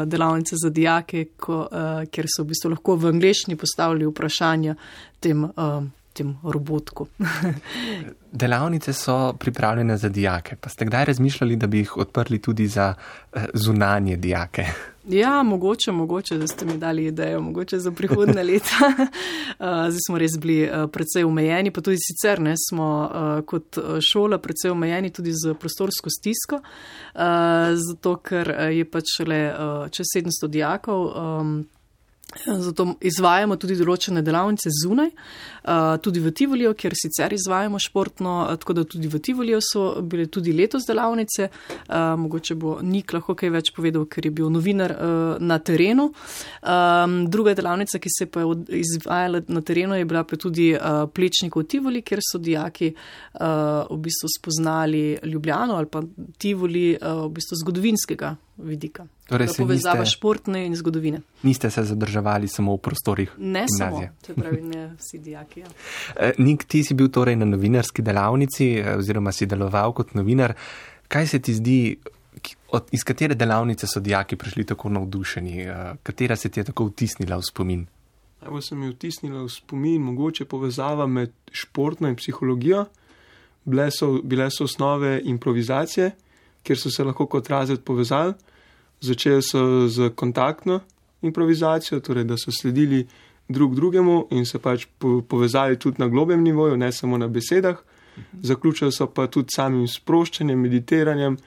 delavnica 0.07 0.57
za 0.57 0.70
dijake, 0.70 1.24
ko, 1.37 1.66
kjer 2.11 2.26
so 2.31 2.45
v 2.45 2.53
bistvu 2.53 2.70
lahko 2.70 2.95
v 2.95 3.11
angleščini 3.11 3.57
postavili 3.59 4.07
vprašanja 4.07 4.76
tem. 5.18 5.43
Uh, 5.45 5.89
tem 6.19 6.37
robotku. 6.43 7.07
Delavnice 8.33 8.93
so 8.93 9.33
pripravljene 9.33 9.97
za 9.97 10.09
dijake. 10.09 10.57
Pa 10.57 10.69
ste 10.69 10.85
kdaj 10.85 11.05
razmišljali, 11.05 11.57
da 11.57 11.66
bi 11.66 11.79
jih 11.79 11.97
odprli 11.97 12.43
tudi 12.43 12.66
za 12.66 12.95
eh, 13.33 13.47
zunanje 13.55 14.16
dijake? 14.16 14.66
Ja, 15.11 15.43
mogoče, 15.43 15.93
mogoče, 15.93 16.37
da 16.39 16.47
ste 16.47 16.66
mi 16.66 16.77
dali 16.79 17.05
idejo, 17.05 17.41
mogoče 17.41 17.79
za 17.79 17.91
prihodne 17.91 18.43
leta. 18.51 18.91
Eh, 18.99 19.55
zdaj 19.59 20.01
smo 20.07 20.19
res 20.19 20.37
bili 20.39 20.62
eh, 20.62 20.87
precej 20.93 21.25
omejeni, 21.25 21.71
pa 21.71 21.81
tudi 21.81 21.97
sicer 21.97 22.41
ne 22.41 22.53
smo 22.69 22.89
kot 23.47 23.79
šola 24.11 24.39
precej 24.39 24.71
omejeni 24.71 25.11
tudi 25.11 25.33
z 25.33 25.55
prostorsko 25.55 26.11
stisko, 26.11 26.61
zato 27.89 28.16
ker 28.16 28.53
je 28.69 28.85
pač 28.85 29.16
le 29.27 29.41
čez 29.91 30.12
700 30.16 30.49
dijakov. 30.49 31.09
Zato 32.37 32.85
izvajamo 33.01 33.57
tudi 33.57 33.72
določene 33.79 34.20
delavnice 34.20 34.68
zunaj, 34.83 35.09
tudi 36.05 36.20
v 36.20 36.33
Tivoliju, 36.37 36.74
kjer 36.76 36.93
sicer 37.01 37.33
izvajamo 37.33 37.81
športno, 37.81 38.35
tako 38.61 38.76
da 38.76 38.85
tudi 38.85 39.09
v 39.09 39.20
Tivoliju 39.24 39.62
so 39.64 40.03
bile 40.05 40.26
tudi 40.29 40.53
letos 40.53 40.85
delavnice. 40.85 41.49
Mogoče 41.89 42.59
bo 42.61 42.76
Nik 42.85 43.16
lahko 43.16 43.33
kaj 43.33 43.53
več 43.57 43.72
povedal, 43.72 44.05
ker 44.12 44.29
je 44.29 44.35
bil 44.37 44.53
novinar 44.53 44.93
na 45.41 45.57
terenu. 45.59 46.11
Druga 47.33 47.57
delavnica, 47.57 47.97
ki 47.97 48.12
se 48.12 48.29
je 48.29 48.47
izvajala 48.76 49.47
na 49.49 49.64
terenu, 49.64 49.97
je 49.97 50.05
bila 50.05 50.26
pa 50.29 50.37
tudi 50.37 50.74
plečnik 50.76 51.57
v 51.57 51.64
Tivoli, 51.64 52.05
kjer 52.05 52.20
so 52.20 52.37
dijaki 52.37 52.93
v 53.41 54.03
bistvu 54.05 54.29
spoznali 54.37 55.07
Ljubljano 55.24 55.81
ali 55.81 55.89
pa 55.89 56.05
Tivoli 56.37 56.91
v 56.93 57.31
bistvu 57.33 57.64
zgodovinskega 57.64 58.37
vidika. 58.68 59.09
Torej, 59.29 59.51
povezava 59.59 60.01
niste, 60.01 60.16
športne 60.16 60.62
in 60.64 60.76
zgodovine. 60.76 61.20
Niste 61.43 61.68
se 61.70 61.83
zadrževali 61.85 62.49
samo 62.49 62.72
v 62.79 62.81
prostorih? 62.81 63.35
Ne 63.37 63.66
gimnazije. 63.68 64.07
samo, 64.09 64.26
to 64.26 64.35
pravi 64.35 64.62
ne 64.72 64.87
vsi 64.97 65.18
dijaki. 65.18 65.61
Ja. 65.61 65.66
Eh, 66.16 66.33
Nik, 66.39 66.64
ti 66.64 66.81
si 66.85 66.97
bil 66.97 67.11
torej 67.12 67.37
na 67.37 67.45
novinarski 67.45 68.03
delavnici 68.03 68.70
eh, 68.79 68.97
oziroma 68.97 69.33
si 69.33 69.47
deloval 69.47 69.93
kot 69.93 70.16
novinar. 70.16 70.57
Kaj 71.12 71.26
se 71.26 71.43
ti 71.45 71.55
zdi, 71.55 71.99
od, 72.72 72.89
iz 72.93 73.05
katere 73.05 73.35
delavnice 73.35 73.87
so 73.87 74.01
dijaki 74.01 74.37
prišli 74.37 74.64
tako 74.64 74.89
navdušeni, 74.97 75.61
eh, 75.61 75.95
katera 76.03 76.37
se 76.37 76.49
ti 76.49 76.61
je 76.61 76.64
tako 76.72 76.89
vtisnila 76.89 77.37
v 77.37 77.43
spomin? 77.53 77.87
Najbolj 78.41 78.62
se 78.62 78.74
mi 78.74 78.87
je 78.87 78.97
vtisnila 78.97 79.45
v 79.45 79.53
spomin 79.53 80.03
mogoče 80.03 80.45
povezava 80.45 81.07
med 81.07 81.37
športno 81.53 82.09
in 82.09 82.16
psihologijo. 82.16 82.87
Bile 83.64 83.91
so, 83.91 84.22
bile 84.24 84.49
so 84.51 84.64
osnove 84.64 85.20
improvizacije, 85.24 86.11
kjer 86.62 86.79
so 86.79 86.91
se 86.91 87.05
lahko 87.05 87.26
kot 87.26 87.49
razred 87.49 87.85
povezali. 87.85 88.33
Začeli 89.01 89.42
so 89.42 89.88
z 89.88 90.11
kontaktno 90.14 90.80
improvizacijo, 91.22 92.01
torej 92.01 92.24
da 92.24 92.36
so 92.36 92.51
sledili 92.53 93.07
drug 93.49 93.74
drugemu 93.74 94.26
in 94.30 94.46
se 94.46 94.59
pač 94.59 94.86
povezali 95.28 95.78
tudi 95.78 96.03
na 96.03 96.09
globem 96.09 96.42
nivoju, 96.42 96.76
ne 96.76 96.92
samo 96.92 97.18
na 97.18 97.28
besedah. 97.28 97.78
Zaključili 98.42 98.92
so 98.92 99.07
pa 99.07 99.26
tudi 99.26 99.55
samim 99.55 99.86
sproščanjem, 99.88 100.59
meditiranjem 100.61 101.38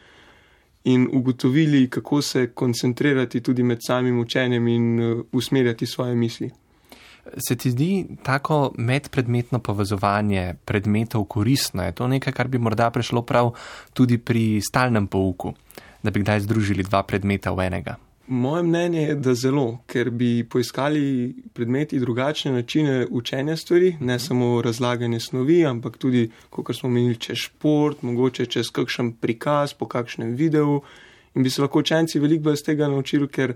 in 0.83 1.07
ugotovili, 1.13 1.89
kako 1.89 2.21
se 2.21 2.47
koncentrirati 2.47 3.41
tudi 3.41 3.63
med 3.63 3.79
samim 3.87 4.19
učenjem 4.19 4.67
in 4.67 4.99
uh, 4.99 5.25
usmerjati 5.31 5.85
svoje 5.85 6.15
misli. 6.15 6.49
Se 7.37 7.55
ti 7.55 7.71
zdi 7.71 8.05
tako 8.23 8.73
medpredmetno 8.77 9.59
povezovanje 9.59 10.55
predmetov 10.65 11.23
koristno? 11.23 11.83
Je 11.83 11.91
to 11.91 12.07
nekaj, 12.07 12.33
kar 12.33 12.47
bi 12.47 12.57
morda 12.57 12.89
prišlo 12.89 13.21
prav 13.21 13.51
tudi 13.93 14.17
pri 14.17 14.61
stalnem 14.61 15.07
pouku? 15.07 15.53
Da 16.03 16.11
bi 16.11 16.21
kdaj 16.23 16.39
združili 16.47 16.83
dva 16.83 17.03
predmeta 17.03 17.51
v 17.51 17.67
enega? 17.67 17.97
Moje 18.27 18.63
mnenje 18.63 19.01
je, 19.01 19.15
da 19.15 19.33
zelo, 19.35 19.81
ker 19.91 20.09
bi 20.09 20.43
poiskali 20.47 21.33
predmeti 21.53 21.99
drugačne 21.99 22.51
načine 22.51 23.07
učenja 23.09 23.57
stvari, 23.57 23.95
ne 23.99 24.19
samo 24.19 24.61
razlaganje 24.61 25.19
snovi, 25.19 25.65
ampak 25.65 25.97
tudi, 25.97 26.29
kot 26.49 26.75
smo 26.75 26.89
menili, 26.89 27.17
čez 27.19 27.37
šport, 27.37 28.03
mogoče 28.03 28.45
čez 28.45 28.69
kakšen 28.71 29.13
prikaz, 29.19 29.73
po 29.73 29.85
kakšnem 29.85 30.35
videu. 30.35 30.79
In 31.35 31.43
bi 31.43 31.49
se 31.49 31.61
lahko 31.61 31.79
učenci 31.79 32.19
veliko 32.19 32.43
bolj 32.43 32.59
iz 32.59 32.63
tega 32.63 32.87
naučili, 32.87 33.27
ker, 33.27 33.55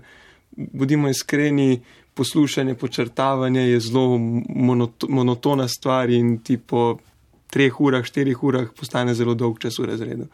bodimo 0.56 1.08
iskreni, 1.08 1.80
poslušanje, 2.14 2.74
počrtavanje 2.74 3.60
je 3.60 3.80
zelo 3.80 4.18
monot 4.48 5.04
monotona 5.08 5.68
stvar 5.68 6.10
in 6.10 6.38
ti 6.38 6.56
po 6.58 6.98
treh 7.50 7.80
urah, 7.80 8.04
štirih 8.04 8.42
urah 8.42 8.68
postane 8.76 9.14
zelo 9.14 9.34
dolg 9.34 9.58
čas 9.58 9.78
v 9.78 9.88
razredu. 9.92 10.28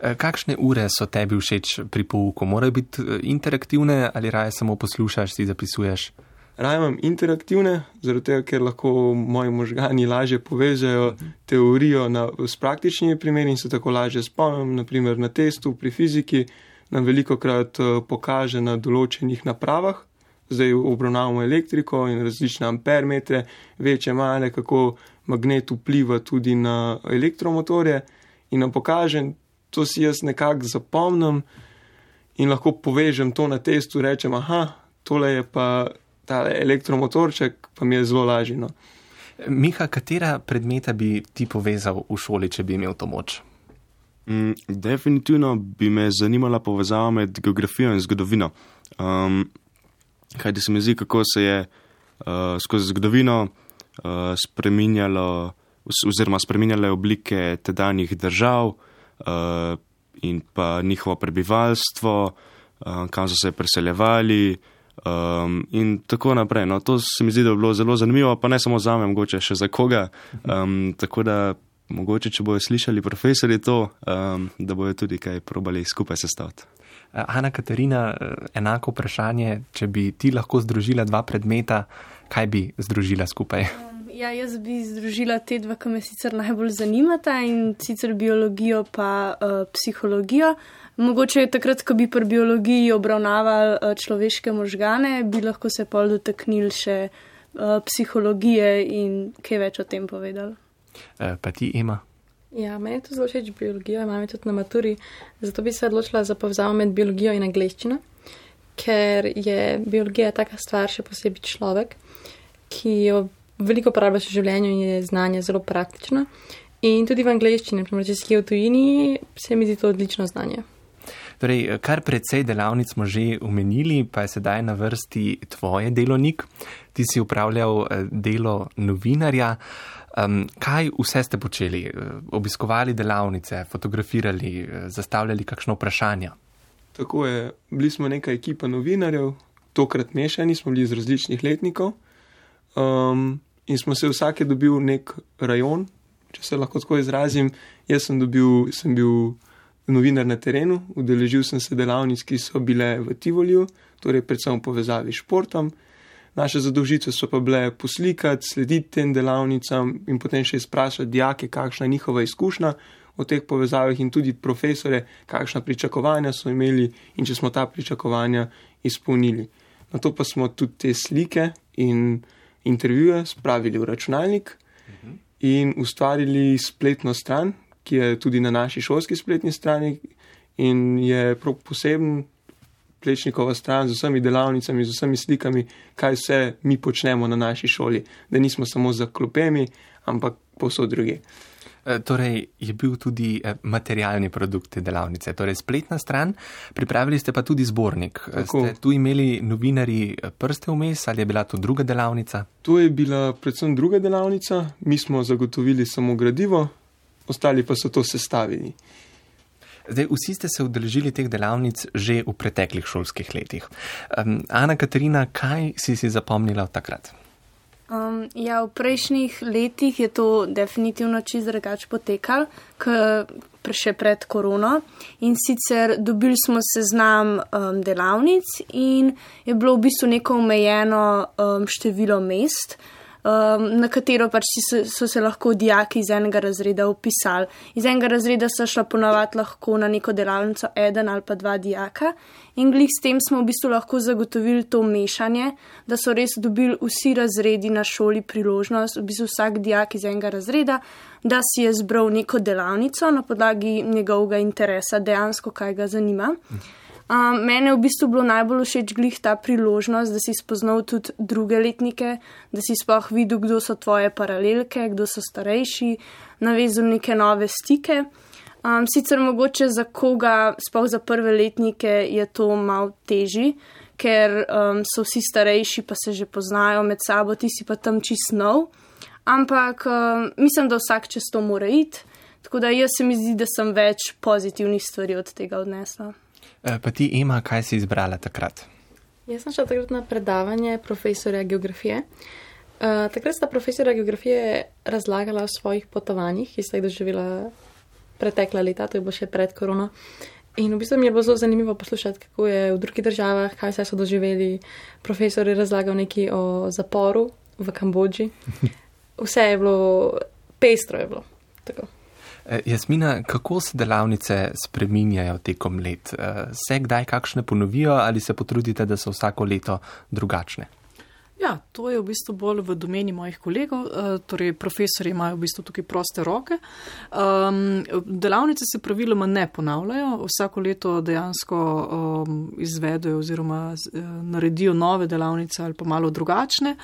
Eh, 0.00 0.14
kakšne 0.14 0.54
ure 0.58 0.86
so 0.86 1.06
tebi 1.10 1.34
všeč 1.34 1.90
pri 1.90 2.04
pouku? 2.06 2.46
Morajo 2.46 2.70
biti 2.70 3.02
eh, 3.02 3.18
interaktivne 3.22 4.10
ali 4.14 4.30
raje 4.30 4.52
samo 4.52 4.76
poslušaš, 4.76 5.34
si 5.34 5.46
zapisuješ? 5.46 6.12
Raje 6.56 6.76
imam 6.76 6.98
interaktivne, 7.02 7.82
zato 8.02 8.20
tega, 8.20 8.42
ker 8.42 8.62
lahko 8.62 9.14
moji 9.14 9.50
možgani 9.50 10.06
lažje 10.06 10.38
povežejo 10.38 11.14
teorijo 11.46 12.08
na, 12.08 12.28
s 12.46 12.56
praktičnimi 12.56 13.18
primeri 13.18 13.50
in 13.50 13.56
se 13.56 13.68
tako 13.68 13.90
lažje 13.90 14.22
spomnim. 14.22 14.76
Naprimer 14.76 15.18
na 15.18 15.28
testu 15.28 15.74
pri 15.74 15.90
fiziki 15.90 16.44
nam 16.90 17.04
veliko 17.04 17.36
krat 17.36 17.80
eh, 17.80 17.98
pokaže 18.08 18.62
na 18.62 18.76
določenih 18.76 19.42
napravah. 19.50 20.04
Zdaj 20.50 20.72
obravnavamo 20.72 21.42
elektriko 21.42 22.06
in 22.08 22.22
različne 22.24 22.66
ampermetre, 22.66 23.42
večje, 23.78 24.14
male, 24.14 24.52
kako 24.54 24.94
magnet 25.26 25.70
vpliva 25.70 26.22
tudi 26.22 26.54
na 26.54 27.00
elektromotorje 27.04 28.00
in 28.50 28.60
nam 28.60 28.72
pokaže 28.72 29.26
to 29.70 29.86
si 29.86 30.02
jaz 30.02 30.22
nekako 30.22 30.66
zapomnim 30.66 31.42
in 32.38 32.48
lahko 32.48 32.72
povežem 32.72 33.32
to 33.32 33.48
na 33.48 33.58
testu, 33.58 34.02
rečem, 34.02 34.34
aha, 34.34 34.78
tole 35.02 35.30
je 35.32 35.42
pa 35.42 35.88
ta 36.24 36.44
elektromotorček, 36.52 37.68
pa 37.74 37.84
mi 37.84 37.96
je 37.96 38.04
zelo 38.04 38.24
lažje. 38.24 38.56
No. 38.56 38.68
Miha, 39.48 39.86
katera 39.86 40.38
predmeta 40.38 40.92
bi 40.92 41.22
ti 41.34 41.46
povezal 41.46 42.04
v 42.08 42.16
šoli, 42.18 42.50
če 42.50 42.64
bi 42.66 42.76
imel 42.78 42.94
to 42.98 43.06
moč? 43.06 43.40
Mm, 44.28 44.54
definitivno 44.68 45.54
bi 45.56 45.90
me 45.90 46.08
zanimala 46.12 46.60
povezava 46.60 47.10
med 47.10 47.40
geografijo 47.40 47.94
in 47.94 48.02
zgodovino. 48.04 48.50
Um, 48.98 49.46
kaj 50.38 50.60
se 50.60 50.72
mi 50.72 50.82
zdi, 50.84 50.94
kako 50.94 51.22
se 51.24 51.42
je 51.42 51.58
uh, 51.64 52.58
skozi 52.60 52.92
zgodovino 52.92 53.46
uh, 53.46 54.34
spreminjalo, 54.36 55.54
oziroma 56.06 56.38
spreminjale 56.38 56.90
oblike 56.92 57.56
tedanjih 57.62 58.12
držav, 58.18 58.68
uh, 58.68 58.87
in 60.22 60.40
pa 60.52 60.82
njihovo 60.82 61.16
prebivalstvo, 61.16 62.24
uh, 62.80 63.06
kam 63.10 63.28
so 63.28 63.34
se 63.42 63.52
preseljevali. 63.52 64.56
Um, 65.06 65.66
in 65.70 65.98
tako 66.06 66.34
naprej. 66.34 66.66
No, 66.66 66.80
to 66.80 66.98
se 66.98 67.24
mi 67.24 67.30
zdi, 67.30 67.42
da 67.42 67.50
je 67.50 67.56
bilo 67.56 67.74
zelo 67.74 67.96
zanimivo, 67.96 68.36
pa 68.36 68.48
ne 68.48 68.58
samo 68.58 68.78
za 68.78 68.96
me, 68.98 69.06
mogoče 69.06 69.40
še 69.40 69.54
za 69.54 69.68
koga. 69.68 70.08
Um, 70.44 70.94
tako 70.98 71.22
da, 71.22 71.54
mogoče, 71.88 72.30
če 72.30 72.42
bojo 72.42 72.60
slišali 72.60 73.02
profesori 73.02 73.60
to, 73.62 73.88
um, 74.06 74.50
da 74.58 74.74
bojo 74.74 74.94
tudi 74.94 75.18
kaj 75.18 75.40
probali 75.40 75.84
skupaj 75.84 76.16
sestaviti. 76.16 76.66
Ana 77.12 77.50
Katarina, 77.50 78.10
enako 78.54 78.92
vprašanje, 78.92 79.60
če 79.72 79.86
bi 79.86 80.10
ti 80.12 80.32
lahko 80.34 80.60
združila 80.60 81.06
dva 81.08 81.22
predmeta, 81.22 81.84
kaj 82.28 82.46
bi 82.46 82.66
združila 82.78 83.26
skupaj? 83.26 83.87
Ja, 84.18 84.32
jaz 84.34 84.56
bi 84.58 84.80
združila 84.82 85.36
te 85.46 85.60
dva, 85.62 85.76
ki 85.78 85.92
me 85.92 86.00
sicer 86.02 86.34
najbolj 86.34 86.72
zanimata 86.74 87.36
in 87.46 87.76
sicer 87.78 88.16
biologijo 88.18 88.80
pa 88.90 89.10
uh, 89.30 89.60
psihologijo. 89.70 90.56
Mogoče 90.96 91.44
je 91.44 91.50
takrat, 91.54 91.84
ko 91.86 91.94
bi 91.94 92.08
pri 92.10 92.26
biologiji 92.26 92.88
obravnavali 92.96 93.76
uh, 93.76 93.94
človeške 93.94 94.52
možgane, 94.52 95.22
bi 95.22 95.44
lahko 95.44 95.70
se 95.70 95.86
pol 95.86 96.10
dotaknili 96.16 96.72
še 96.74 96.96
uh, 97.12 97.78
psihologije 97.86 98.72
in 98.98 99.14
kaj 99.38 99.62
več 99.62 99.78
o 99.78 99.86
tem 99.86 100.10
povedali. 100.10 100.56
Uh, 101.20 101.38
pa 101.38 101.54
ti 101.54 101.70
ima. 101.78 102.00
Ja, 102.58 102.74
meni 102.82 102.98
je 102.98 103.06
to 103.06 103.20
zelo 103.20 103.30
všeč 103.30 103.54
biologija, 103.54 104.02
imam 104.02 104.26
tudi 104.26 104.50
na 104.50 104.58
maturi, 104.58 104.96
zato 105.46 105.62
bi 105.62 105.70
se 105.70 105.86
odločila 105.86 106.26
za 106.26 106.34
povezavo 106.34 106.74
med 106.74 106.90
biologijo 106.90 107.38
in 107.38 107.46
angliščino, 107.46 108.02
ker 108.82 109.30
je 109.30 109.78
biologija 109.86 110.34
taka 110.34 110.58
stvar, 110.58 110.90
še 110.90 111.06
posebej 111.06 111.46
človek, 111.54 112.00
ki 112.66 113.00
jo 113.06 113.28
veliko 113.58 113.90
uporabljaš 113.90 114.28
v 114.30 114.38
življenju 114.38 114.70
in 114.70 114.80
je 114.80 115.02
znanje 115.08 115.42
zelo 115.42 115.60
praktično. 115.60 116.24
In 116.86 117.06
tudi 117.10 117.24
v 117.26 117.32
angleščini, 117.34 117.84
če 117.90 118.14
si 118.14 118.36
v 118.36 118.42
tujini, 118.46 119.18
se 119.34 119.56
mi 119.56 119.66
zdi 119.66 119.78
to 119.80 119.90
odlično 119.90 120.28
znanje. 120.30 120.62
Torej, 121.38 121.78
kar 121.82 122.02
precej 122.02 122.44
delavnic 122.46 122.92
smo 122.92 123.06
že 123.06 123.38
omenili, 123.42 124.02
pa 124.04 124.26
je 124.26 124.38
sedaj 124.38 124.62
na 124.62 124.74
vrsti 124.78 125.38
tvoje 125.54 125.90
delovnik. 125.94 126.44
Ti 126.92 127.04
si 127.06 127.22
upravljal 127.22 127.86
eh, 127.86 128.06
delo 128.10 128.68
novinarja. 128.76 129.56
Um, 130.18 130.48
kaj 130.58 130.90
vse 130.98 131.22
ste 131.22 131.38
počeli? 131.38 131.84
Obiskovali 132.34 132.94
delavnice, 132.94 133.64
fotografirali, 133.70 134.66
zastavljali 134.90 135.44
kakšno 135.46 135.76
vprašanje? 135.76 136.30
Tako 136.96 137.26
je, 137.26 137.52
bili 137.70 137.90
smo 137.90 138.08
neka 138.08 138.32
ekipa 138.32 138.66
novinarjev, 138.66 139.32
tokrat 139.72 140.14
mešani, 140.14 140.54
smo 140.54 140.72
bili 140.72 140.88
iz 140.88 140.92
različnih 140.92 141.44
letnikov 141.44 141.92
um, 142.74 143.40
in 143.68 143.78
smo 143.78 143.94
se 143.94 144.08
vsake 144.08 144.44
dobil 144.48 144.80
nek 144.80 145.12
rajon, 145.40 145.86
če 146.32 146.42
se 146.42 146.56
lahko 146.56 146.80
tako 146.80 146.98
izrazim. 146.98 147.50
Jaz 147.88 148.08
sem, 148.08 148.18
dobil, 148.20 148.72
sem 148.72 148.94
bil 148.96 149.34
novinar 149.88 150.26
na 150.28 150.36
terenu, 150.36 150.82
udeležil 150.96 151.44
sem 151.44 151.60
se 151.60 151.76
delavnic, 151.76 152.24
ki 152.24 152.38
so 152.40 152.60
bile 152.60 152.96
v 153.04 153.16
Tivoliju, 153.16 153.66
torej 154.04 154.24
predvsem 154.28 154.58
v 154.58 154.64
povezavi 154.64 155.12
s 155.12 155.22
športom. 155.22 155.70
Naše 156.38 156.60
zadolžitve 156.62 157.12
so 157.12 157.26
pa 157.26 157.40
bile 157.40 157.72
poslikati, 157.74 158.46
slediti 158.46 159.00
tem 159.00 159.12
delavnicam 159.12 159.96
in 160.06 160.20
potem 160.22 160.44
še 160.46 160.60
izprašati 160.60 161.10
dijake, 161.10 161.48
kakšna 161.48 161.88
je 161.88 161.94
njihova 161.96 162.22
izkušnja 162.22 162.72
o 163.18 163.24
teh 163.26 163.42
povezavah 163.42 163.98
in 163.98 164.12
tudi 164.14 164.32
profesore, 164.32 165.02
kakšna 165.26 165.64
pričakovanja 165.66 166.32
so 166.32 166.52
imeli 166.52 166.86
in 167.16 167.26
če 167.26 167.34
smo 167.34 167.50
ta 167.50 167.66
pričakovanja 167.66 168.46
izpolnili. 168.86 169.48
Na 169.92 169.98
to 169.98 170.12
pa 170.14 170.24
smo 170.24 170.48
tudi 170.48 170.78
te 170.78 170.94
slike 170.94 171.50
in 171.82 172.20
intervjuje 172.64 173.26
spravili 173.26 173.78
v 173.78 173.84
računalnik 173.84 174.56
in 175.40 175.74
ustvarili 175.76 176.58
spletno 176.58 177.14
stran, 177.14 177.52
ki 177.84 177.96
je 177.96 178.20
tudi 178.20 178.40
na 178.40 178.50
naši 178.50 178.80
šolski 178.80 179.16
spletni 179.16 179.52
strani 179.52 179.98
in 180.56 180.98
je 180.98 181.36
poseben 181.64 182.24
plečnikova 183.00 183.54
stran 183.54 183.88
z 183.88 183.92
vsemi 183.92 184.20
delavnicami, 184.20 184.84
z 184.84 184.90
vsemi 184.90 185.16
slikami, 185.16 185.66
kaj 185.94 186.14
vse 186.14 186.56
mi 186.62 186.78
počnemo 186.80 187.28
na 187.28 187.36
naši 187.36 187.68
šoli, 187.68 188.04
da 188.30 188.38
nismo 188.38 188.66
samo 188.66 188.92
za 188.92 189.06
klopemi, 189.06 189.66
ampak 190.04 190.34
posod 190.58 190.90
druge. 190.90 191.12
E, 191.12 191.20
torej, 192.04 192.46
je 192.58 192.72
bil 192.72 192.96
tudi 192.96 193.40
e, 193.44 193.54
materialni 193.62 194.28
produkt 194.30 194.70
te 194.76 194.80
delavnice, 194.84 195.32
torej 195.32 195.56
spletna 195.58 195.98
stran, 195.98 196.34
pripravili 196.74 197.18
ste 197.18 197.32
pa 197.32 197.42
tudi 197.42 197.64
zbornik. 197.64 198.20
E, 198.28 198.32
Tako. 198.42 198.64
Ste 198.66 198.80
tu 198.80 198.92
imeli 198.92 199.40
novinari 199.42 200.16
prste 200.38 200.70
vmes 200.70 201.08
ali 201.08 201.24
je 201.24 201.26
bila 201.26 201.44
to 201.44 201.56
druga 201.56 201.82
delavnica? 201.82 202.44
To 202.62 202.78
je 202.78 202.90
bila 202.90 203.32
predvsem 203.32 203.74
druga 203.76 203.98
delavnica, 203.98 204.66
mi 204.80 204.98
smo 204.98 205.22
zagotovili 205.22 205.86
samo 205.86 206.14
gradivo, 206.14 206.68
ostali 207.28 207.66
pa 207.66 207.74
so 207.76 207.88
to 207.88 208.04
sestavili. 208.04 208.72
Zdaj, 209.88 210.06
vsi 210.10 210.34
ste 210.34 210.48
se 210.48 210.64
udeležili 210.64 211.12
teh 211.12 211.28
delavnic 211.32 211.86
že 211.94 212.20
v 212.26 212.34
preteklih 212.36 212.84
šolskih 212.84 213.32
letih. 213.34 213.64
Um, 214.12 214.42
Ana 214.48 214.76
Katarina, 214.76 215.24
kaj 215.32 215.72
si 215.80 215.96
si 215.96 216.10
zapomnila 216.12 216.68
od 216.68 216.72
takrat? 216.72 217.12
Um, 217.88 218.28
ja, 218.36 218.60
v 218.64 218.68
prejšnjih 218.68 219.42
letih 219.42 220.00
je 220.00 220.08
to 220.08 220.46
definitivno 220.46 221.22
čist 221.24 221.48
drugače 221.48 221.88
potekalo, 221.88 222.44
kot 222.76 223.70
še 223.72 223.94
pred 223.96 224.26
korono. 224.28 224.74
In 225.24 225.32
sicer 225.40 225.96
dobili 225.96 226.36
smo 226.36 226.60
seznam 226.60 227.38
um, 227.40 227.80
delavnic 227.80 228.44
in 228.76 229.14
je 229.48 229.56
bilo 229.56 229.78
v 229.78 229.86
bistvu 229.88 230.10
neko 230.12 230.36
omejeno 230.36 231.02
um, 231.24 231.64
število 231.64 232.20
mest 232.20 232.76
um, 233.28 233.64
na 233.80 233.88
katero 233.88 234.28
pač 234.32 234.46
so, 234.68 234.82
so 234.88 235.08
se 235.08 235.20
lahko 235.20 235.52
dijaki 235.54 236.00
iz 236.00 236.10
enega 236.10 236.40
razreda 236.40 236.88
upisali. 236.88 237.46
Iz 237.74 237.84
enega 237.84 238.08
razreda 238.14 238.48
so 238.48 238.66
šla 238.66 238.84
ponavadi 238.84 239.38
lahko 239.38 239.78
na 239.78 239.88
neko 239.88 240.12
delavnico 240.12 240.72
eden 240.76 241.08
ali 241.08 241.22
pa 241.22 241.34
dva 241.34 241.58
dijaka. 241.58 242.12
In 242.56 242.72
glih 242.72 242.88
s 242.90 243.02
tem 243.02 243.20
smo 243.20 243.42
v 243.42 243.50
bistvu 243.50 243.70
lahko 243.70 244.00
zagotovili 244.00 244.64
to 244.64 244.82
mešanje, 244.82 245.52
da 245.86 245.96
so 245.96 246.14
res 246.16 246.34
dobili 246.36 246.78
vsi 246.80 247.14
razredi 247.14 247.70
na 247.70 247.84
šoli 247.84 248.22
priložnost, 248.22 248.98
v 248.98 249.04
bistvu 249.06 249.28
vsak 249.28 249.60
dijak 249.62 249.94
iz 249.94 250.04
enega 250.04 250.32
razreda, 250.34 250.80
da 251.22 251.40
si 251.42 251.62
je 251.66 251.72
zbral 251.72 252.10
neko 252.10 252.38
delavnico 252.38 253.10
na 253.10 253.22
podlagi 253.22 253.82
njegovega 253.82 254.42
interesa, 254.42 254.98
dejansko 254.98 255.50
kaj 255.50 255.74
ga 255.74 255.86
zanima. 255.86 256.34
Um, 257.08 257.40
mene 257.40 257.70
je 257.70 257.74
v 257.74 257.80
bistvu 257.80 258.06
bilo 258.12 258.22
najbolj 258.28 258.66
všeč 258.68 258.92
glih 258.92 259.16
ta 259.24 259.32
priložnost, 259.40 260.12
da 260.12 260.20
si 260.20 260.34
spoznal 260.36 260.82
tudi 260.84 261.14
druge 261.16 261.56
letnike, 261.56 262.18
da 262.52 262.60
si 262.60 262.76
sploh 262.76 263.08
videl, 263.16 263.40
kdo 263.40 263.62
so 263.64 263.78
tvoje 263.80 264.10
paralelke, 264.12 264.90
kdo 264.92 265.06
so 265.08 265.24
starejši, 265.24 265.96
navezal 266.44 266.84
neke 266.84 267.16
nove 267.16 267.48
stike. 267.48 268.04
Um, 268.60 268.84
sicer 268.84 269.24
mogoče 269.24 269.70
za 269.72 269.86
koga, 269.88 270.52
sploh 270.60 270.90
za 270.92 271.00
prve 271.00 271.32
letnike, 271.32 272.04
je 272.12 272.28
to 272.28 272.52
mal 272.60 272.92
teži, 273.08 273.54
ker 273.96 274.44
um, 274.44 274.84
so 274.84 275.06
vsi 275.06 275.24
starejši, 275.24 275.86
pa 275.88 275.96
se 275.96 276.12
že 276.12 276.28
poznajo 276.28 276.84
med 276.84 277.00
sabo, 277.00 277.40
ti 277.40 277.48
si 277.48 277.64
pa 277.64 277.80
tam 277.80 278.04
čist 278.04 278.36
nov. 278.36 278.68
Ampak 279.24 279.88
um, 279.88 280.28
mislim, 280.36 280.68
da 280.68 280.76
vsak 280.76 281.08
čez 281.08 281.32
to 281.32 281.40
mora 281.40 281.72
iti. 281.72 282.04
Tako 282.44 282.60
da 282.60 282.68
jaz 282.68 282.92
se 282.98 283.04
mi 283.04 283.16
zdi, 283.16 283.32
da 283.32 283.48
sem 283.48 283.72
več 283.72 284.12
pozitivnih 284.20 284.82
stvari 284.84 285.16
od 285.16 285.32
tega 285.32 285.58
odnesla. 285.64 286.12
Eh, 286.68 286.78
pa 286.82 286.90
ti, 286.90 287.08
Ema, 287.20 287.40
kaj 287.40 287.62
si 287.62 287.76
izbrala 287.80 288.18
takrat? 288.20 288.66
Jaz 289.28 289.44
sem 289.44 289.52
šla 289.52 289.64
takrat 289.68 289.92
na 289.92 290.02
predavanje 290.04 290.78
profesorja 290.84 291.42
geografije. 291.42 292.02
Uh, 292.78 293.08
takrat 293.10 293.34
sta 293.34 293.48
profesora 293.50 293.92
geografije 293.92 294.64
razlagala 294.84 295.42
o 295.42 295.50
svojih 295.50 295.86
potovanjih, 295.86 296.50
ki 296.54 296.62
sta 296.62 296.76
jih 296.76 296.84
doživela 296.84 297.50
pretekla 298.18 298.62
leta, 298.62 298.86
to 298.86 298.98
je 298.98 299.02
bilo 299.02 299.14
še 299.14 299.26
pred 299.26 299.54
korono. 299.56 299.88
In 300.58 300.74
v 300.74 300.78
bistvu 300.82 300.98
mi 300.98 301.08
je 301.08 301.14
bilo 301.14 301.24
zelo 301.26 301.36
zanimivo 301.40 301.74
poslušati, 301.74 302.20
kako 302.26 302.46
je 302.46 302.62
v 302.74 302.78
drugih 302.78 303.04
državah, 303.04 303.56
kaj 303.58 303.74
vse 303.74 303.84
so 303.88 303.98
doživeli. 303.98 304.58
Profesor 305.02 305.48
je 305.48 305.58
razlagal 305.58 305.96
nekaj 305.98 306.30
o 306.34 306.42
zaporu 306.74 307.28
v 307.58 307.74
Kambodži. 307.74 308.30
Vse 309.24 309.50
je 309.50 309.58
bilo, 309.58 310.18
pestro 310.62 310.98
je 311.00 311.06
bilo. 311.06 311.24
Tako. 311.64 311.97
Eh, 312.48 312.60
Jasmina, 312.66 313.22
kako 313.22 313.60
se 313.60 313.78
delavnice 313.78 314.50
spreminjajo 314.64 315.38
tekom 315.38 315.78
let? 315.78 316.14
Eh, 316.18 316.44
se 316.52 316.78
kdaj 316.78 317.04
kakšne 317.04 317.42
ponovijo 317.42 317.92
ali 317.92 318.20
se 318.20 318.34
potrudite, 318.34 318.84
da 318.84 318.96
so 318.96 319.10
vsako 319.10 319.44
leto 319.44 319.78
drugačne? 320.10 320.66
Ja, 321.38 321.60
to 321.72 321.86
je 321.90 322.00
v 322.00 322.02
bistvu 322.10 322.34
bolj 322.34 322.64
v 322.66 322.74
domeni 322.74 323.12
mojih 323.14 323.38
kolegov, 323.38 323.86
eh, 323.86 324.18
torej 324.26 324.52
profesori 324.58 325.10
imajo 325.14 325.36
v 325.36 325.40
bistvu 325.46 325.62
tukaj 325.62 325.84
proste 325.86 326.24
roke. 326.26 326.58
Um, 327.14 327.84
delavnice 328.04 328.66
se 328.66 328.80
praviloma 328.82 329.26
ne 329.26 329.46
ponavljajo, 329.46 330.26
vsako 330.26 330.60
leto 330.60 331.00
dejansko 331.00 331.58
um, 332.26 332.54
izvedejo 332.58 333.18
oziroma 333.18 333.70
uh, 333.70 334.00
naredijo 334.22 334.74
nove 334.74 335.06
delavnice 335.06 335.62
ali 335.62 335.74
pa 335.74 335.84
malo 335.84 336.10
drugačne. 336.10 336.74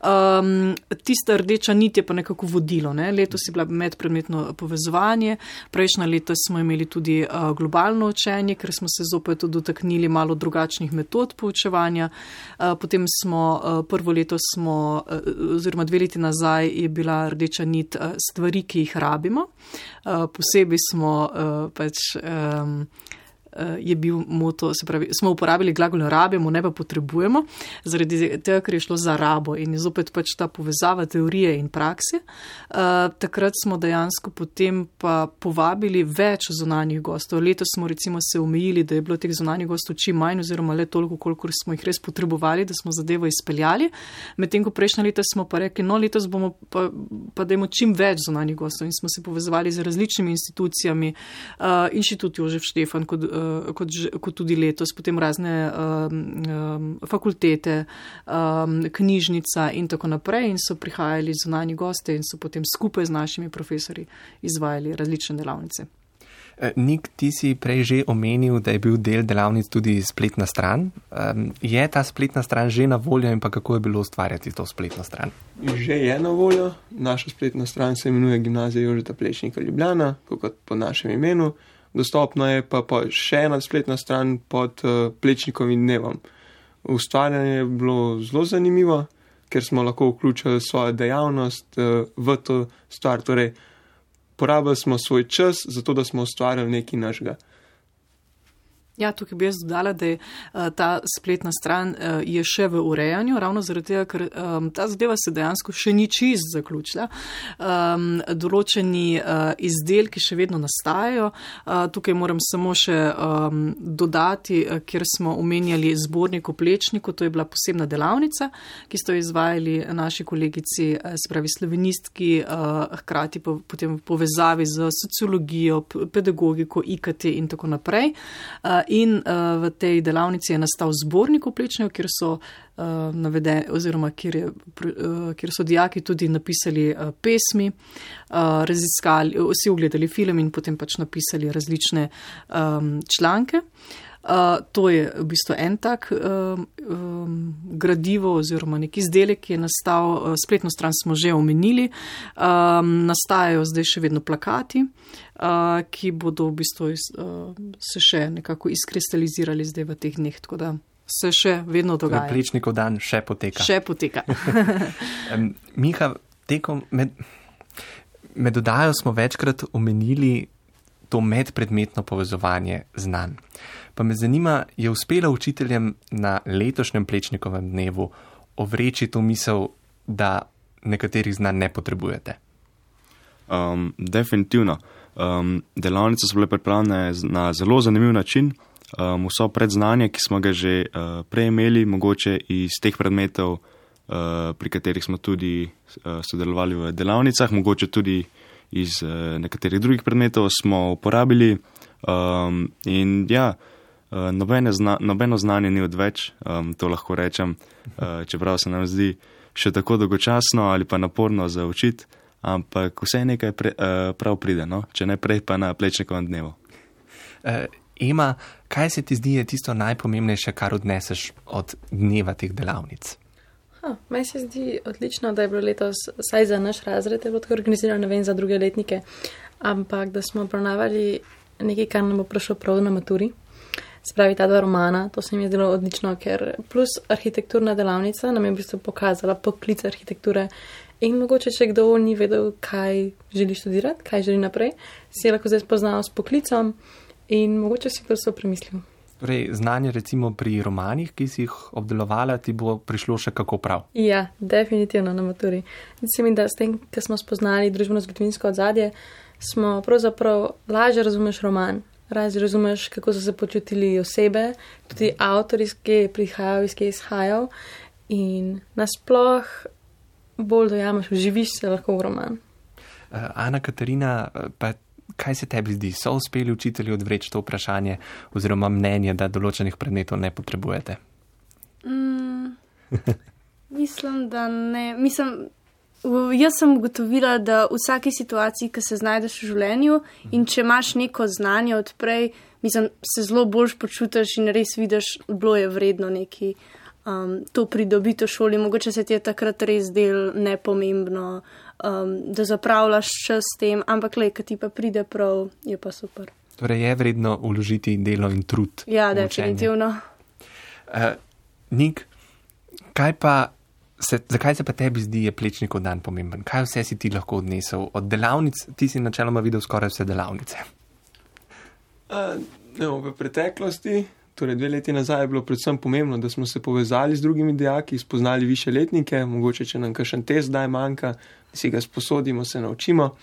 Um, 0.00 0.74
tista 1.04 1.36
rdeča 1.36 1.74
nit 1.74 1.96
je 1.96 2.06
pa 2.06 2.14
nekako 2.14 2.46
vodilo, 2.46 2.92
ne? 2.92 3.12
letos 3.12 3.44
je 3.48 3.52
bila 3.52 3.64
medpredmetno 3.64 4.54
povezovanje, 4.56 5.36
prejšnja 5.70 6.06
leta 6.06 6.32
smo 6.46 6.58
imeli 6.58 6.86
tudi 6.86 7.26
uh, 7.28 7.52
globalno 7.56 8.08
učenje, 8.08 8.54
ker 8.54 8.72
smo 8.72 8.88
se 8.88 9.04
zopet 9.12 9.44
dotaknili 9.44 10.08
malo 10.08 10.34
drugačnih 10.34 10.92
metod 10.92 11.34
poučevanja, 11.36 12.08
uh, 12.08 12.72
potem 12.80 13.04
smo 13.20 13.60
uh, 13.60 13.84
prvo 13.98 14.12
leto 14.12 14.36
smo, 14.54 15.02
eh, 15.10 15.20
oziroma 15.54 15.84
dve 15.84 15.98
leti 15.98 16.18
nazaj, 16.18 16.68
je 16.68 16.88
bila 16.88 17.28
rdeča 17.28 17.64
nit 17.64 17.96
eh, 17.96 18.14
stvari, 18.30 18.62
ki 18.62 18.84
jih 18.84 18.96
rabimo. 18.96 19.46
Eh, 20.04 20.26
posebej 20.32 20.78
smo 20.90 21.14
pač. 21.74 21.96
Um, 22.22 22.86
je 23.78 23.96
bil 23.96 24.22
moto, 24.26 24.72
se 24.74 24.86
pravi, 24.86 25.08
smo 25.18 25.30
uporabili 25.30 25.72
glagol 25.72 26.00
rabimo, 26.08 26.50
ne 26.50 26.62
pa 26.62 26.70
potrebujemo, 26.70 27.44
zaradi 27.84 28.38
tega, 28.44 28.60
ker 28.60 28.74
je 28.74 28.80
šlo 28.80 28.96
za 28.96 29.16
rabo 29.16 29.56
in 29.56 29.72
je 29.72 29.82
zopet 29.82 30.12
pač 30.12 30.34
ta 30.38 30.48
povezava 30.48 31.06
teorije 31.06 31.56
in 31.58 31.68
prakse. 31.68 32.20
Uh, 32.68 33.08
takrat 33.18 33.56
smo 33.62 33.76
dejansko 33.76 34.30
potem 34.30 34.84
pa 34.98 35.26
povabili 35.40 36.02
več 36.04 36.50
zunanjih 36.58 37.00
gostov. 37.02 37.42
Letos 37.42 37.72
smo 37.74 37.88
recimo 37.88 38.18
se 38.22 38.40
omejili, 38.40 38.84
da 38.84 38.94
je 38.94 39.02
bilo 39.02 39.16
teh 39.16 39.32
zunanjih 39.34 39.68
gostov 39.68 39.96
čim 39.96 40.16
manj 40.16 40.44
oziroma 40.44 40.74
le 40.74 40.86
toliko, 40.86 41.16
koliko 41.16 41.48
smo 41.62 41.74
jih 41.74 41.84
res 41.88 42.00
potrebovali, 42.02 42.66
da 42.68 42.74
smo 42.74 42.92
zadevo 42.92 43.26
izpeljali. 43.26 43.90
Medtem 44.36 44.64
ko 44.64 44.70
prejšnja 44.70 45.04
leta 45.04 45.22
smo 45.24 45.46
pa 45.48 45.62
rekli, 45.64 45.84
no 45.84 45.98
letos 45.98 46.28
bomo 46.28 46.52
pa, 46.70 46.88
pa 47.34 47.44
dajmo 47.48 47.66
čim 47.66 47.94
več 47.96 48.26
zunanjih 48.26 48.56
gostov 48.56 48.88
in 48.88 48.94
smo 48.94 49.08
se 49.08 49.22
povezovali 49.22 49.72
z 49.72 49.86
različnimi 49.86 50.34
institucijami, 50.36 51.14
uh, 51.14 51.88
inštitut 51.92 52.38
Jožef 52.38 52.66
Štefan 52.68 53.06
kot 53.08 53.24
kot, 53.74 53.88
kot 54.20 54.34
tudi 54.34 54.56
letos, 54.56 54.94
potem 54.96 55.18
razne 55.18 55.54
um, 55.68 56.22
um, 56.48 56.88
fakultete, 57.06 57.84
um, 58.26 58.80
knjižnica 58.92 59.70
in 59.72 59.88
tako 59.88 60.14
naprej. 60.14 60.50
In 60.50 60.58
so 60.58 60.76
prihajali 60.76 61.34
zunani 61.44 61.74
goste 61.74 62.16
in 62.16 62.24
so 62.24 62.38
potem 62.38 62.64
skupaj 62.64 63.06
z 63.06 63.10
našimi 63.10 63.50
profesori 63.50 64.06
izvajali 64.42 64.96
različne 64.96 65.36
delavnice. 65.36 65.86
E, 66.58 66.72
Nik, 66.76 67.14
ti 67.14 67.30
si 67.30 67.54
prej 67.54 67.82
že 67.86 67.96
omenil, 68.10 68.58
da 68.58 68.74
je 68.74 68.82
bil 68.82 68.98
del 68.98 69.22
delavnic 69.22 69.70
tudi 69.70 70.02
spletna 70.02 70.46
stran. 70.46 70.90
Um, 71.10 71.54
je 71.62 71.78
ta 71.86 72.02
spletna 72.02 72.42
stran 72.42 72.70
že 72.70 72.86
na 72.86 72.98
voljo 72.98 73.30
in 73.30 73.40
pa 73.40 73.50
kako 73.50 73.74
je 73.74 73.80
bilo 73.80 74.00
ustvarjati 74.00 74.50
to 74.50 74.66
spletno 74.66 75.04
stran? 75.04 75.30
Že 75.62 75.94
je 75.94 76.18
na 76.18 76.30
voljo. 76.30 76.74
Naša 76.90 77.30
spletna 77.30 77.66
stran 77.66 77.96
se 77.96 78.08
imenuje 78.08 78.38
Gimnazija 78.38 78.82
Jožeta 78.82 79.14
Plečnika 79.14 79.60
Ljubljana, 79.60 80.14
kot 80.26 80.54
po 80.64 80.74
našem 80.74 81.10
imenu 81.10 81.52
dostopna 81.94 82.50
je 82.50 82.64
pa, 82.68 82.82
pa 82.82 83.04
še 83.10 83.44
ena 83.48 83.60
spletna 83.60 83.96
stran 83.96 84.38
pod 84.38 84.84
uh, 84.84 85.12
Plečnikovim 85.20 85.86
dnevom. 85.86 86.20
Ustvarjanje 86.88 87.54
je 87.54 87.64
bilo 87.64 88.20
zelo 88.22 88.44
zanimivo, 88.44 89.04
ker 89.48 89.64
smo 89.64 89.82
lahko 89.82 90.12
vključili 90.12 90.60
svojo 90.60 90.92
dejavnost 90.92 91.78
uh, 91.78 92.06
v 92.16 92.36
to 92.36 92.58
stvar. 92.88 93.22
Torej, 93.22 93.52
porabili 94.36 94.76
smo 94.76 94.98
svoj 94.98 95.28
čas, 95.28 95.64
zato 95.66 95.94
da 95.94 96.04
smo 96.04 96.22
ustvarjali 96.22 96.70
nekaj 96.70 97.00
našega. 97.00 97.36
Ja, 98.98 99.12
tukaj 99.12 99.38
bi 99.38 99.46
jaz 99.46 99.60
dodala, 99.62 99.92
da 99.92 100.06
je 100.06 100.18
uh, 100.18 100.68
ta 100.74 100.98
spletna 101.18 101.52
stran 101.54 101.92
uh, 101.94 102.18
je 102.26 102.42
še 102.42 102.66
v 102.66 102.80
urejanju, 102.82 103.38
ravno 103.38 103.62
zaradi 103.62 103.92
tega, 103.92 104.04
ker 104.10 104.24
um, 104.26 104.70
ta 104.74 104.88
zadeva 104.90 105.14
se 105.14 105.30
dejansko 105.30 105.70
še 105.70 105.92
ni 105.94 106.08
čist 106.10 106.50
zaključila. 106.50 107.06
Um, 107.62 108.08
določeni 108.34 109.20
uh, 109.20 109.52
izdelki 109.54 110.18
še 110.22 110.38
vedno 110.40 110.58
nastajajo. 110.58 111.28
Uh, 111.30 111.84
tukaj 111.94 112.16
moram 112.18 112.40
samo 112.42 112.74
še 112.74 112.96
um, 113.12 113.60
dodati, 113.78 114.64
uh, 114.66 114.82
ker 114.82 115.06
smo 115.06 115.36
omenjali 115.38 115.94
zbornik 115.94 116.50
o 116.50 116.56
plečniku, 116.58 117.14
to 117.14 117.28
je 117.28 117.34
bila 117.36 117.46
posebna 117.46 117.86
delavnica, 117.86 118.50
ki 118.90 118.98
so 118.98 119.14
jo 119.14 119.22
izvajali 119.22 119.76
naši 119.94 120.26
kolegici, 120.26 120.88
uh, 120.96 121.14
spravi 121.22 121.54
slovenistki, 121.54 122.32
uh, 122.42 122.98
hkrati 123.04 123.44
po, 123.46 123.60
potem 123.62 123.94
v 123.94 124.02
povezavi 124.10 124.66
z 124.66 124.90
sociologijo, 124.98 125.84
pedagogiko, 125.86 126.82
IKT 126.82 127.30
in 127.36 127.46
tako 127.54 127.70
naprej. 127.78 128.10
Uh, 128.10 128.87
in 128.88 129.18
uh, 129.18 129.58
v 129.62 129.70
tej 129.78 130.00
delavnici 130.02 130.52
je 130.52 130.58
nastal 130.58 130.92
zbornik 130.92 131.46
oplečnjev, 131.46 131.90
kjer 131.94 132.08
so 132.12 132.30
uh, 132.38 132.84
navedeni, 133.14 133.68
oziroma 133.70 134.10
kjer, 134.10 134.36
je, 134.36 134.50
uh, 134.50 135.30
kjer 135.36 135.54
so 135.56 135.66
dijaki 135.66 136.00
tudi 136.00 136.28
napisali 136.28 136.90
uh, 136.92 137.12
pesmi, 137.20 137.70
uh, 137.70 138.64
raziskali, 138.68 139.38
vsi 139.52 139.70
ogledali 139.70 140.08
film 140.08 140.38
in 140.38 140.50
potem 140.50 140.76
pač 140.76 140.98
napisali 140.98 141.52
različne 141.52 142.08
um, 142.48 142.98
članke. 143.18 143.62
Uh, 143.62 144.07
to 144.72 144.88
je 144.88 145.12
v 145.14 145.24
bistvu 145.24 145.54
en 145.58 145.76
tak 145.78 146.12
um, 146.12 146.66
um, 146.90 147.54
gradivo 147.78 148.34
oziroma 148.34 148.78
nek 148.78 148.96
izdelek, 148.98 149.40
ki 149.40 149.52
je 149.54 149.60
nastal, 149.62 150.10
uh, 150.10 150.34
spletno 150.36 150.70
stran 150.70 150.92
smo 150.92 151.14
že 151.14 151.32
omenili, 151.32 151.88
um, 152.34 153.06
nastajajo 153.08 153.64
zdaj 153.64 153.86
še 153.86 154.02
vedno 154.04 154.20
plakati, 154.20 154.84
uh, 154.84 155.80
ki 155.90 156.12
bodo 156.12 156.50
v 156.50 156.58
bistvu 156.60 156.90
iz, 156.92 157.08
uh, 157.16 157.54
se 157.78 158.02
še 158.02 158.26
nekako 158.34 158.72
izkristalizirali 158.74 159.64
zdaj 159.64 159.88
v 159.88 159.96
teh 159.96 160.18
dneh, 160.18 160.36
tako 160.42 160.60
da 160.60 160.74
se 161.08 161.32
še 161.32 161.62
vedno 161.64 161.96
dogaja. 161.96 162.28
Plečnikov 162.28 162.76
dan 162.76 163.00
še 163.00 163.22
poteka. 163.24 163.64
Še 163.64 163.80
poteka. 163.80 164.26
um, 165.32 165.54
Miha, 165.80 166.12
tekom 166.50 166.84
med, 166.90 167.16
med 168.34 168.58
dodajo 168.58 168.92
smo 168.98 169.14
večkrat 169.16 169.64
omenili 169.72 170.48
to 171.08 171.20
medpredmetno 171.20 172.02
povezovanje 172.02 172.82
znanj. 172.94 173.38
Pa 173.98 174.04
me 174.04 174.14
zanima, 174.14 174.62
je 174.76 174.90
uspelo 174.90 175.30
učiteljem 175.30 175.94
na 176.10 176.38
letošnjem 176.46 177.04
plečnikovem 177.04 177.70
dnevu 177.70 178.10
ovreči 178.56 179.06
to 179.06 179.20
misel, 179.20 179.66
da 180.06 180.42
nekaterih 180.82 181.34
znanj 181.34 181.56
ne 181.58 181.68
potrebujete? 181.72 182.34
Um, 183.48 183.94
definitivno. 183.98 184.78
Um, 185.16 185.62
delavnice 185.76 186.28
so 186.30 186.38
bile 186.38 186.46
pripravljene 186.46 187.12
na 187.22 187.52
zelo 187.52 187.80
zanimiv 187.80 188.12
način. 188.12 188.52
Um, 188.98 189.26
vso 189.26 189.48
predznanje, 189.48 190.08
ki 190.08 190.20
smo 190.28 190.40
ga 190.40 190.52
že 190.52 190.84
uh, 190.86 191.26
prej 191.26 191.50
imeli, 191.50 191.82
mogoče 191.84 192.36
iz 192.48 192.78
teh 192.82 192.96
predmetov, 192.96 193.52
uh, 193.52 194.54
pri 194.58 194.70
katerih 194.70 195.04
smo 195.04 195.18
tudi 195.18 195.64
uh, 195.64 196.20
sodelovali 196.30 196.74
v 196.74 196.92
delavnicah, 196.92 197.52
mogoče 197.52 197.86
tudi 197.86 198.22
iz 198.70 199.02
uh, 199.02 199.10
nekaterih 199.42 199.80
drugih 199.80 200.02
predmetov, 200.02 200.46
smo 200.62 200.92
uporabili. 200.92 201.58
Um, 202.06 202.70
in 202.86 203.26
ja, 203.28 203.48
uh, 203.48 203.74
zna, 204.72 204.96
nobeno 205.00 205.36
znanje 205.36 205.70
ni 205.70 205.80
odveč, 205.80 206.32
um, 206.46 206.74
to 206.74 206.88
lahko 206.88 207.14
rečem, 207.14 207.56
uh, 207.96 208.24
čeprav 208.26 208.58
se 208.58 208.70
nam 208.70 208.86
zdi 208.86 209.16
še 209.54 209.72
tako 209.72 209.96
dolgočasno 209.96 210.70
ali 210.70 210.84
pa 210.84 210.98
naporno 210.98 211.48
za 211.48 211.66
učiti, 211.66 212.04
ampak 212.40 213.02
vse 213.02 213.24
nekaj 213.24 213.52
pre, 213.52 213.72
uh, 213.78 214.14
prav 214.16 214.36
pride, 214.36 214.66
no? 214.66 214.84
če 214.92 215.06
ne 215.06 215.16
prej 215.16 215.40
pa 215.40 215.56
na 215.56 215.74
plečnikovem 215.74 216.26
dnevu. 216.26 216.54
Uh, 217.44 217.66
Ema, 218.00 218.34
kaj 218.68 218.90
se 218.90 219.02
ti 219.02 219.16
zdi 219.16 219.32
je 219.34 219.44
tisto 219.44 219.74
najpomembnejše, 219.74 220.52
kar 220.52 220.74
odneseš 220.74 221.32
od 221.46 221.74
dneva 221.90 222.34
teh 222.34 222.52
delavnic? 222.54 223.16
Meni 224.08 224.24
se 224.24 224.38
zdi 224.38 224.78
odlično, 224.84 225.32
da 225.32 225.42
je 225.42 225.48
bilo 225.48 225.60
letos, 225.60 225.96
vsaj 226.18 226.46
za 226.46 226.58
naš 226.58 226.82
razred, 226.84 227.20
bilo 227.24 227.40
tako 227.40 227.54
organizirano, 227.54 228.00
ne 228.00 228.06
vem 228.06 228.24
za 228.24 228.34
druge 228.34 228.58
letnike, 228.58 229.00
ampak 229.58 230.10
da 230.10 230.22
smo 230.22 230.42
obravnavali 230.42 231.18
nekaj, 231.60 231.86
kar 231.86 232.04
nam 232.04 232.16
bo 232.16 232.24
prišlo 232.24 232.54
prav 232.54 232.82
na 232.82 232.90
maturi. 232.90 233.32
Spravi 234.08 234.34
ta 234.34 234.46
dva 234.46 234.60
romana, 234.64 235.08
to 235.12 235.22
se 235.22 235.36
mi 235.36 235.42
je 235.42 235.48
zdelo 235.48 235.68
odlično, 235.74 236.14
ker 236.16 236.54
plus 236.68 236.98
arhitekturna 237.08 237.74
delavnica 237.74 238.32
nam 238.32 238.44
je 238.44 238.50
v 238.50 238.60
bistvu 238.60 238.78
pokazala 238.78 239.34
poklic 239.34 239.84
arhitekture. 239.84 240.48
In 241.00 241.18
mogoče, 241.18 241.50
če 241.54 241.70
kdo 241.70 241.84
ni 242.02 242.16
vedel, 242.18 242.52
kaj 242.60 243.10
želi 243.34 243.54
študirati, 243.54 244.02
kaj 244.02 244.22
želi 244.30 244.40
naprej, 244.42 244.72
si 245.10 245.28
je 245.28 245.32
lahko 245.34 245.50
zdaj 245.52 245.66
spoznal 245.66 246.02
s 246.02 246.10
poklicom 246.10 246.72
in 247.28 247.58
mogoče 247.60 247.90
si 247.90 248.06
to 248.08 248.32
premislil. 248.32 248.80
Torej, 249.20 249.48
znanje 249.52 249.92
recimo 249.92 250.30
pri 250.34 250.62
romanih, 250.62 251.10
ki 251.12 251.26
si 251.28 251.42
jih 251.42 251.54
obdelovala, 251.74 252.38
ti 252.38 252.52
bo 252.54 252.76
prišlo 252.78 253.16
še 253.18 253.32
kako 253.34 253.58
prav. 253.58 253.88
Ja, 253.94 254.28
definitivno 254.38 255.12
na 255.12 255.22
maturi. 255.26 255.62
Zdi 255.98 256.10
se 256.16 256.22
mi, 256.22 256.34
da 256.38 256.46
s 256.46 256.54
tem, 256.58 256.76
ker 256.94 257.02
smo 257.02 257.18
spoznali 257.18 257.72
družbeno-zgodovinsko 257.74 258.52
ozadje, 258.52 258.92
smo 259.42 259.80
pravzaprav 259.82 260.52
lažje 260.70 261.02
razumeš 261.02 261.42
roman. 261.42 261.82
Raz 262.08 262.36
razumeš, 262.36 262.88
kako 262.88 263.12
so 263.12 263.20
se 263.20 263.32
počutili 263.36 263.98
osebe, 263.98 264.52
tudi 264.88 265.10
avtori, 265.18 265.66
ki 265.82 266.08
prihajajo, 266.14 266.64
iz 266.64 266.74
kje 266.74 266.88
izhajajo, 266.88 267.48
in 268.08 268.60
nasploh 268.74 269.44
bolj 270.36 270.68
dojameš, 270.68 271.08
živiš 271.10 271.58
se 271.60 271.70
lahko 271.70 271.98
v 271.98 272.02
roman. 272.02 272.38
Uh, 273.10 273.18
Ana 273.34 273.60
Katarina, 273.60 274.28
eh, 274.34 274.48
pa 274.58 274.72
kaj 275.16 275.34
se 275.34 275.46
tebi 275.46 275.72
zdi, 275.72 275.92
so 275.92 276.12
uspeli 276.12 276.52
učitelji 276.52 276.92
odvreči 276.92 277.30
to 277.32 277.40
vprašanje 277.40 277.96
oziroma 278.34 278.68
mnenje, 278.68 279.14
da 279.14 279.28
določenih 279.28 279.76
predmetov 279.76 280.20
ne 280.20 280.30
potrebujete? 280.30 280.96
Mm, 281.84 282.52
mislim, 283.80 284.28
da 284.28 284.48
ne. 284.48 284.94
Mislim, 284.98 285.48
jaz 286.38 286.58
sem 286.58 286.76
ugotovila, 286.76 287.38
da 287.38 287.66
v 287.66 287.78
vsaki 287.78 288.10
situaciji, 288.12 288.70
ki 288.70 288.82
se 288.82 288.96
znajdeš 288.96 289.42
v 289.42 289.50
življenju 289.52 290.00
in 290.32 290.46
če 290.46 290.60
imaš 290.62 290.94
neko 290.94 291.26
znanje 291.26 291.76
odprej, 291.76 292.32
mislim, 292.62 292.90
se 293.02 293.22
zelo 293.26 293.44
boljš 293.44 293.78
počutiš 293.78 294.38
in 294.38 294.52
res 294.54 294.76
vidiš, 294.78 295.18
bilo 295.28 295.56
je 295.56 295.68
vredno 295.68 296.10
neki. 296.10 296.54
Um, 297.08 297.38
to 297.52 297.64
pridobiti 297.66 298.26
v 298.26 298.28
šoli, 298.28 298.58
mogoče 298.60 298.92
se 298.92 299.04
ti 299.04 299.14
je 299.14 299.22
takrat 299.30 299.62
res 299.64 299.88
del 299.94 300.32
nepomembno, 300.36 301.40
um, 301.40 302.10
da 302.36 302.44
zapravljaš 302.44 303.12
čas 303.26 303.46
s 303.48 303.56
tem, 303.58 303.82
ampak 303.86 304.18
le, 304.20 304.28
ki 304.30 304.44
ti 304.44 304.56
pa 304.60 304.68
pride 304.68 305.06
prav, 305.08 305.48
je 305.64 305.78
pa 305.80 305.92
super. 305.92 306.28
Torej, 306.58 306.82
je 306.84 306.94
vredno 307.00 307.38
uložiti 307.42 307.96
delo 307.96 308.28
in 308.28 308.42
trud. 308.42 308.84
Ja, 308.86 309.14
definitivno. 309.14 309.94
Uh, 310.92 311.14
Nik, 311.70 312.04
kaj 312.92 313.12
pa 313.20 313.34
se, 314.00 314.18
zakaj 314.28 314.54
se 314.54 314.64
pa 314.64 314.72
tebi 314.72 315.00
zdi, 315.00 315.24
je 315.24 315.32
plečnikov 315.32 315.82
dan 315.84 316.00
pomemben? 316.00 316.42
Kaj 316.46 316.66
vse 316.66 316.84
si 316.84 316.98
ti 316.98 317.10
lahko 317.10 317.42
odnesel 317.42 317.88
od 317.92 318.08
delavnic? 318.08 318.66
Ti 318.76 318.88
si 318.88 319.00
načeloma 319.00 319.40
videl 319.40 319.60
skoraj 319.60 319.92
vse 319.92 320.06
delavnice. 320.08 320.62
Uh, 322.08 322.38
no, 322.78 322.98
v 323.04 323.12
preteklosti 323.18 324.06
Torej, 324.38 324.54
dve 324.54 324.68
leti 324.68 324.92
nazaj 324.92 325.22
je 325.22 325.28
bilo 325.28 325.42
predvsem 325.42 325.78
pomembno, 325.78 326.18
da 326.18 326.28
smo 326.30 326.46
se 326.46 326.62
povezali 326.62 327.16
z 327.16 327.20
drugimi 327.20 327.52
dijaki, 327.52 327.98
spoznali 327.98 328.46
više 328.46 328.70
letnike, 328.70 329.24
mogoče 329.24 329.64
če 329.64 329.78
nam 329.78 329.94
kakšen 329.94 330.22
test 330.22 330.48
zdaj 330.48 330.68
manjka, 330.68 331.12
da 331.50 331.58
si 331.58 331.70
ga 331.70 331.80
sposodimo, 331.80 332.44
se 332.44 332.60
naučimo. 332.60 333.16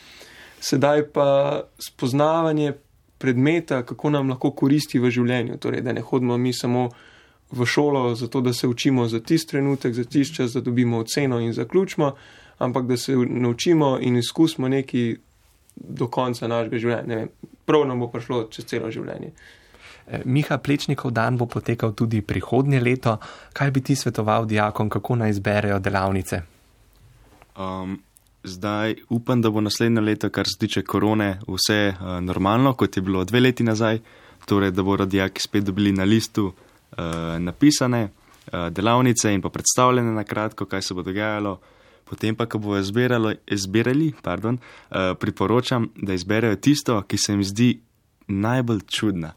Sedaj 0.60 1.06
pa 1.14 1.62
spoznavanje 1.88 2.74
predmeta, 3.18 3.84
kako 3.84 4.10
nam 4.10 4.30
lahko 4.30 4.52
koristi 4.52 5.00
v 5.00 5.10
življenju. 5.10 5.56
Torej, 5.58 5.86
da 5.88 5.94
ne 5.96 6.02
hodimo 6.02 6.38
mi 6.38 6.52
samo 6.54 6.90
v 7.52 7.66
šolo, 7.66 8.16
zato 8.16 8.42
da 8.42 8.54
se 8.54 8.68
učimo 8.68 9.08
za 9.08 9.20
tisti 9.20 9.52
trenutek, 9.52 9.94
za 9.94 10.04
tisti 10.04 10.36
čas, 10.36 10.54
da 10.54 10.62
dobimo 10.62 10.98
oceno 10.98 11.40
in 11.40 11.54
zaključimo, 11.54 12.16
ampak 12.58 12.88
da 12.88 12.98
se 12.98 13.16
naučimo 13.16 13.98
in 14.02 14.18
izkusimo 14.18 14.68
nekaj 14.68 15.16
do 15.76 16.08
konca 16.08 16.48
našega 16.48 16.78
življenja. 16.78 17.28
Prav 17.66 17.86
nam 17.88 18.00
bo 18.00 18.08
prišlo 18.08 18.48
čez 18.52 18.66
celo 18.66 18.92
življenje. 18.92 19.32
Eh, 20.08 20.22
Miha 20.26 20.58
Plečnikov 20.58 21.12
dan 21.12 21.38
bo 21.38 21.46
potekal 21.46 21.94
tudi 21.94 22.22
prihodnje 22.22 22.80
leto. 22.80 23.18
Kaj 23.54 23.72
bi 23.72 23.82
ti 23.82 23.96
svetoval 23.96 24.46
dijakom, 24.46 24.90
kako 24.90 25.16
naj 25.16 25.30
izberejo 25.36 25.80
delavnice? 25.80 26.42
Um, 27.58 28.00
zdaj 28.44 28.96
upam, 29.10 29.42
da 29.42 29.50
bo 29.50 29.62
naslednje 29.62 30.02
leto, 30.02 30.30
kar 30.30 30.48
se 30.48 30.60
tiče 30.60 30.84
korone, 30.84 31.40
vse 31.48 31.80
uh, 31.94 32.20
normalno, 32.22 32.74
kot 32.74 32.98
je 32.98 33.02
bilo 33.02 33.24
dve 33.24 33.40
leti 33.40 33.64
nazaj. 33.64 34.00
Torej, 34.46 34.72
da 34.72 34.84
bodo 34.84 35.06
dijaki 35.06 35.42
spet 35.42 35.64
dobili 35.66 35.92
na 35.92 36.04
listu 36.04 36.46
uh, 36.46 36.65
napisane 37.40 38.04
uh, 38.04 38.68
delavnice 38.72 39.34
in 39.34 39.42
pa 39.42 39.50
predstavljene 39.50 40.12
na 40.12 40.24
kratko, 40.24 40.66
kaj 40.66 40.82
se 40.82 40.94
bo 40.94 41.02
dogajalo. 41.02 41.60
Potem 42.06 42.36
pa, 42.36 42.46
ko 42.46 42.60
bojo 42.60 42.84
izbirali, 43.48 44.14
pardon, 44.22 44.58
uh, 44.58 44.98
priporočam, 45.20 45.90
da 45.96 46.14
izberejo 46.14 46.56
tisto, 46.56 47.02
ki 47.02 47.18
se 47.18 47.34
jim 47.34 47.44
zdi 47.44 47.80
najbolj 48.28 48.80
čudna. 48.88 49.34